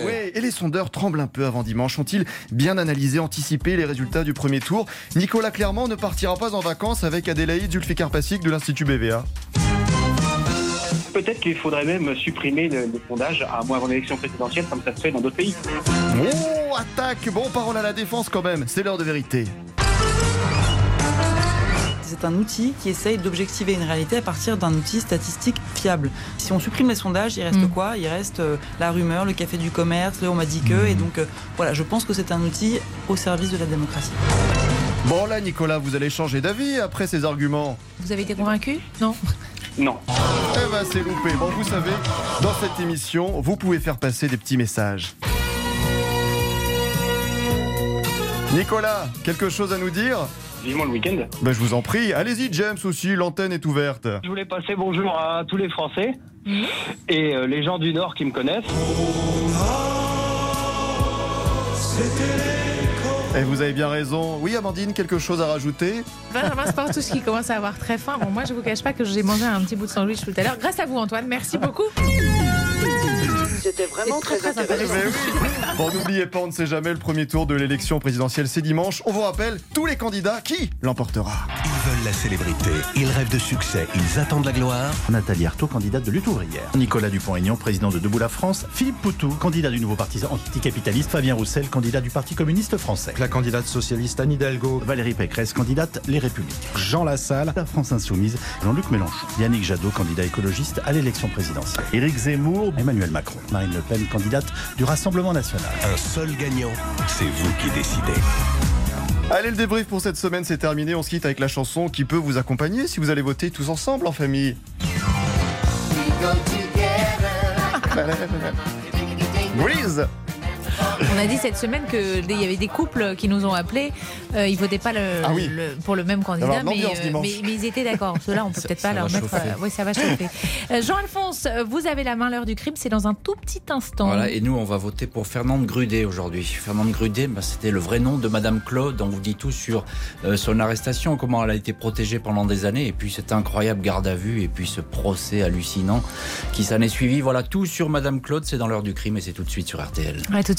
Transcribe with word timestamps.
ouais, 0.04 0.32
et 0.34 0.40
les 0.40 0.50
sondeurs 0.50 0.90
tremblent 0.90 1.20
un 1.20 1.28
peu 1.28 1.46
avant 1.46 1.62
dimanche. 1.62 1.98
Ont-ils 2.00 2.24
bien 2.50 2.76
analysé, 2.78 3.20
anticipé 3.20 3.76
les 3.76 3.84
résultats 3.84 4.24
du 4.24 4.34
premier 4.34 4.58
tour? 4.58 4.86
Nicolas 5.14 5.52
Clermont 5.52 5.86
ne 5.86 5.94
partira 5.94 6.34
pas 6.36 6.54
en 6.54 6.60
vacances 6.60 7.04
avec 7.04 7.28
Adélaïde 7.28 7.70
Zulfikar-Passik 7.70 8.42
de 8.42 8.50
l'Institut 8.50 8.84
BVA. 8.84 9.24
Peut-être 11.12 11.40
qu'il 11.40 11.56
faudrait 11.56 11.84
même 11.84 12.14
supprimer 12.16 12.68
le, 12.68 12.86
le 12.86 13.00
sondage 13.08 13.42
à 13.42 13.62
moins 13.64 13.76
avant 13.76 13.86
l'élection 13.86 14.16
présidentielle, 14.16 14.64
comme 14.70 14.80
ça 14.84 14.94
se 14.96 15.00
fait 15.02 15.10
dans 15.10 15.20
d'autres 15.20 15.36
pays. 15.36 15.54
Oh, 16.18 16.74
attaque 16.76 17.28
Bon, 17.32 17.48
parole 17.52 17.76
à 17.76 17.82
la 17.82 17.92
défense 17.92 18.28
quand 18.28 18.42
même, 18.42 18.64
c'est 18.66 18.82
l'heure 18.82 18.98
de 18.98 19.04
vérité. 19.04 19.44
C'est 22.02 22.24
un 22.26 22.34
outil 22.34 22.74
qui 22.82 22.90
essaye 22.90 23.16
d'objectiver 23.16 23.72
une 23.72 23.82
réalité 23.84 24.18
à 24.18 24.22
partir 24.22 24.56
d'un 24.58 24.72
outil 24.74 25.00
statistique 25.00 25.56
fiable. 25.74 26.10
Si 26.36 26.52
on 26.52 26.60
supprime 26.60 26.88
les 26.90 26.94
sondages, 26.94 27.36
il 27.38 27.42
reste 27.42 27.58
Mm. 27.58 27.68
quoi? 27.70 27.96
Il 27.96 28.06
reste 28.06 28.40
euh, 28.40 28.56
la 28.80 28.90
rumeur, 28.90 29.24
le 29.24 29.32
café 29.32 29.56
du 29.56 29.70
commerce, 29.70 30.20
le 30.20 30.28
on 30.28 30.34
m'a 30.34 30.44
dit 30.44 30.60
que. 30.60 30.74
Mm. 30.74 30.86
Et 30.88 30.94
donc, 30.94 31.16
euh, 31.18 31.24
voilà, 31.56 31.72
je 31.72 31.82
pense 31.82 32.04
que 32.04 32.12
c'est 32.12 32.30
un 32.30 32.40
outil 32.42 32.78
au 33.08 33.16
service 33.16 33.50
de 33.50 33.56
la 33.56 33.64
démocratie. 33.66 34.10
Bon 35.06 35.26
là, 35.26 35.40
Nicolas, 35.40 35.78
vous 35.78 35.96
allez 35.96 36.10
changer 36.10 36.40
d'avis 36.42 36.78
après 36.78 37.06
ces 37.06 37.24
arguments. 37.24 37.76
Vous 38.00 38.12
avez 38.12 38.22
été 38.22 38.34
convaincu? 38.34 38.78
Non 39.00 39.14
Non. 39.78 39.96
Eh 40.08 40.70
ben, 40.70 40.84
c'est 40.84 40.98
loupé. 40.98 41.32
Bon, 41.38 41.46
vous 41.46 41.64
savez, 41.64 41.92
dans 42.42 42.52
cette 42.54 42.78
émission, 42.80 43.40
vous 43.40 43.56
pouvez 43.56 43.78
faire 43.78 43.96
passer 43.96 44.28
des 44.28 44.36
petits 44.36 44.56
messages. 44.56 45.14
Nicolas, 48.52 49.06
quelque 49.24 49.48
chose 49.48 49.72
à 49.72 49.78
nous 49.78 49.90
dire? 49.90 50.18
Vivement 50.62 50.84
le 50.84 50.90
week-end. 50.90 51.16
Ben, 51.40 51.52
je 51.52 51.58
vous 51.58 51.72
en 51.74 51.80
prie. 51.80 52.12
Allez-y, 52.12 52.52
James 52.52 52.76
aussi, 52.84 53.16
l'antenne 53.16 53.52
est 53.52 53.64
ouverte. 53.64 54.06
Je 54.22 54.28
voulais 54.28 54.44
passer 54.44 54.74
bonjour 54.76 55.18
à 55.18 55.44
tous 55.48 55.56
les 55.56 55.70
Français 55.70 56.12
et 57.08 57.34
euh, 57.34 57.46
les 57.46 57.64
gens 57.64 57.78
du 57.78 57.94
Nord 57.94 58.14
qui 58.14 58.24
me 58.24 58.30
connaissent. 58.30 58.64
Et 63.34 63.38
Eh, 63.38 63.44
vous 63.44 63.62
avez 63.62 63.72
bien 63.72 63.88
raison. 63.88 64.38
Oui, 64.42 64.56
Amandine, 64.56 64.92
quelque 64.92 65.18
chose 65.18 65.40
à 65.40 65.46
rajouter 65.46 66.04
Benjamin 66.34 66.66
Sportouche 66.66 67.06
qui 67.06 67.22
commence 67.22 67.48
à 67.48 67.56
avoir 67.56 67.78
très 67.78 67.96
faim. 67.96 68.18
Bon, 68.20 68.28
moi, 68.28 68.44
je 68.44 68.52
vous 68.52 68.60
cache 68.60 68.82
pas 68.82 68.92
que 68.92 69.04
j'ai 69.04 69.22
mangé 69.22 69.44
un 69.44 69.60
petit 69.62 69.74
bout 69.74 69.86
de 69.86 69.90
sandwich 69.90 70.20
tout 70.20 70.34
à 70.36 70.42
l'heure. 70.42 70.58
Grâce 70.58 70.78
à 70.78 70.84
vous, 70.84 70.98
Antoine. 70.98 71.26
Merci 71.26 71.56
beaucoup. 71.56 71.84
C'était 73.62 73.86
vraiment 73.86 74.20
très, 74.20 74.36
très, 74.36 74.58
intéressant. 74.58 74.94
Oui. 74.94 75.48
Bon, 75.78 75.90
n'oubliez 75.90 76.26
pas, 76.26 76.40
on 76.40 76.48
ne 76.48 76.52
sait 76.52 76.66
jamais, 76.66 76.90
le 76.92 76.98
premier 76.98 77.26
tour 77.26 77.46
de 77.46 77.54
l'élection 77.54 78.00
présidentielle, 78.00 78.48
c'est 78.48 78.60
dimanche. 78.60 79.02
On 79.06 79.12
vous 79.12 79.22
rappelle, 79.22 79.60
tous 79.72 79.86
les 79.86 79.96
candidats, 79.96 80.40
qui 80.42 80.68
l'emportera 80.82 81.46
veulent 81.92 82.04
la 82.04 82.12
célébrité, 82.12 82.70
ils 82.96 83.08
rêvent 83.08 83.30
de 83.30 83.38
succès, 83.38 83.86
ils 83.94 84.18
attendent 84.18 84.44
la 84.44 84.52
gloire. 84.52 84.92
Nathalie 85.10 85.46
Arthaud, 85.46 85.66
candidate 85.66 86.04
de 86.04 86.10
lutte 86.10 86.26
ouvrière. 86.26 86.70
Nicolas 86.74 87.10
Dupont-Aignan, 87.10 87.56
président 87.56 87.90
de 87.90 87.98
Debout 87.98 88.18
la 88.18 88.28
France. 88.28 88.66
Philippe 88.72 89.00
Poutou, 89.02 89.28
candidat 89.28 89.70
du 89.70 89.80
nouveau 89.80 89.96
parti 89.96 90.20
anticapitaliste. 90.24 91.10
Fabien 91.10 91.34
Roussel, 91.34 91.68
candidat 91.68 92.00
du 92.00 92.10
Parti 92.10 92.34
communiste 92.34 92.76
français. 92.76 93.14
La 93.18 93.28
candidate 93.28 93.66
socialiste 93.66 94.20
Anne 94.20 94.32
Hidalgo. 94.32 94.80
Valérie 94.84 95.14
Pécresse, 95.14 95.52
candidate 95.52 96.02
Les 96.06 96.18
Républicains. 96.18 96.56
Jean 96.76 97.04
Lassalle, 97.04 97.52
la 97.54 97.64
France 97.66 97.92
Insoumise. 97.92 98.36
Jean-Luc 98.62 98.90
Mélenchon. 98.90 99.26
Yannick 99.40 99.64
Jadot, 99.64 99.90
candidat 99.90 100.24
écologiste 100.24 100.80
à 100.84 100.92
l'élection 100.92 101.28
présidentielle. 101.28 101.84
Éric 101.92 102.16
Zemmour, 102.16 102.72
Emmanuel 102.78 103.10
Macron. 103.10 103.38
Marine 103.50 103.72
Le 103.72 103.80
Pen, 103.80 104.04
candidate 104.06 104.46
du 104.76 104.84
Rassemblement 104.84 105.32
national. 105.32 105.70
Un 105.84 105.96
seul 105.96 106.34
gagnant, 106.36 106.72
c'est 107.06 107.24
vous 107.24 107.52
qui 107.60 107.70
décidez. 107.70 108.81
Allez, 109.30 109.50
le 109.50 109.56
débrief 109.56 109.86
pour 109.86 110.00
cette 110.00 110.16
semaine, 110.16 110.44
c'est 110.44 110.58
terminé. 110.58 110.94
On 110.94 111.02
se 111.02 111.10
quitte 111.10 111.24
avec 111.24 111.38
la 111.38 111.48
chanson 111.48 111.88
qui 111.88 112.04
peut 112.04 112.16
vous 112.16 112.38
accompagner 112.38 112.86
si 112.86 113.00
vous 113.00 113.10
allez 113.10 113.22
voter 113.22 113.50
tous 113.50 113.70
ensemble 113.70 114.06
en 114.06 114.12
famille. 114.12 114.56
Breeze 119.56 120.06
On 121.14 121.18
a 121.18 121.26
dit 121.26 121.36
cette 121.36 121.56
semaine 121.56 121.82
qu'il 121.90 122.40
y 122.40 122.44
avait 122.44 122.56
des 122.56 122.68
couples 122.68 123.14
qui 123.16 123.28
nous 123.28 123.44
ont 123.44 123.52
appelés. 123.52 123.92
Euh, 124.34 124.46
ils 124.46 124.56
votaient 124.56 124.78
pas 124.78 124.92
le, 124.92 125.00
Ah 125.24 125.30
oui. 125.34 125.48
le- 125.48 125.76
pour 125.84 125.96
le 125.96 126.04
même 126.04 126.22
candidat, 126.24 126.62
mais, 126.64 126.84
euh, 126.84 126.88
mais, 127.20 127.30
mais 127.42 127.52
ils 127.54 127.64
étaient 127.64 127.84
d'accord. 127.84 128.16
Ceux-là, 128.24 128.44
on 128.46 128.50
peut 128.50 128.60
peut-être 128.62 128.82
pas 128.82 128.92
leur 128.92 129.04
mettre. 129.10 129.20
chauffer. 129.28 129.48
oui, 129.60 129.70
ça 129.70 129.84
va 129.84 129.92
chauffer. 129.92 130.28
Euh, 130.70 130.80
Jean-Alphonse, 130.82 131.46
euh, 131.46 131.64
vous 131.64 131.86
avez 131.86 132.04
la 132.04 132.16
main 132.16 132.30
l'heure 132.30 132.46
du 132.46 132.54
crime. 132.54 132.74
C'est 132.76 132.88
dans 132.88 133.06
un 133.06 133.14
tout 133.14 133.34
petit 133.40 133.60
instant. 133.70 134.06
Voilà, 134.06 134.30
et 134.30 134.40
nous, 134.40 134.54
on 134.56 134.64
va 134.64 134.76
voter 134.76 135.06
pour 135.06 135.26
Fernande 135.26 135.66
Grudet 135.66 136.04
aujourd'hui. 136.04 136.44
Fernande 136.44 136.90
Grudet, 136.92 137.26
bah, 137.26 137.42
c'était 137.42 137.70
le 137.70 137.80
vrai 137.80 137.98
nom 137.98 138.16
de 138.16 138.28
Madame 138.28 138.60
Claude. 138.64 139.00
On 139.02 139.08
vous 139.08 139.20
dit 139.20 139.34
tout 139.34 139.50
sur 139.52 139.84
euh, 140.24 140.36
son 140.36 140.58
arrestation, 140.60 141.16
comment 141.16 141.44
elle 141.44 141.50
a 141.50 141.54
été 141.54 141.72
protégée 141.72 142.18
pendant 142.18 142.44
des 142.46 142.64
années, 142.64 142.86
et 142.86 142.92
puis 142.92 143.10
cette 143.10 143.32
incroyable 143.32 143.80
garde 143.82 144.06
à 144.06 144.14
vue, 144.14 144.42
et 144.42 144.48
puis 144.48 144.66
ce 144.66 144.80
procès 144.80 145.42
hallucinant 145.42 146.02
qui 146.52 146.64
s'en 146.64 146.80
est 146.80 146.88
suivi. 146.88 147.20
Voilà, 147.20 147.42
tout 147.42 147.66
sur 147.66 147.88
Madame 147.88 148.20
Claude, 148.20 148.44
c'est 148.44 148.58
dans 148.58 148.66
l'heure 148.68 148.82
du 148.82 148.94
crime, 148.94 149.16
et 149.16 149.20
c'est 149.20 149.32
tout 149.32 149.44
de 149.44 149.50
suite 149.50 149.68
sur 149.68 149.82
RTL. 149.82 150.16
Ouais, 150.32 150.42
tout 150.42 150.54
de 150.54 150.58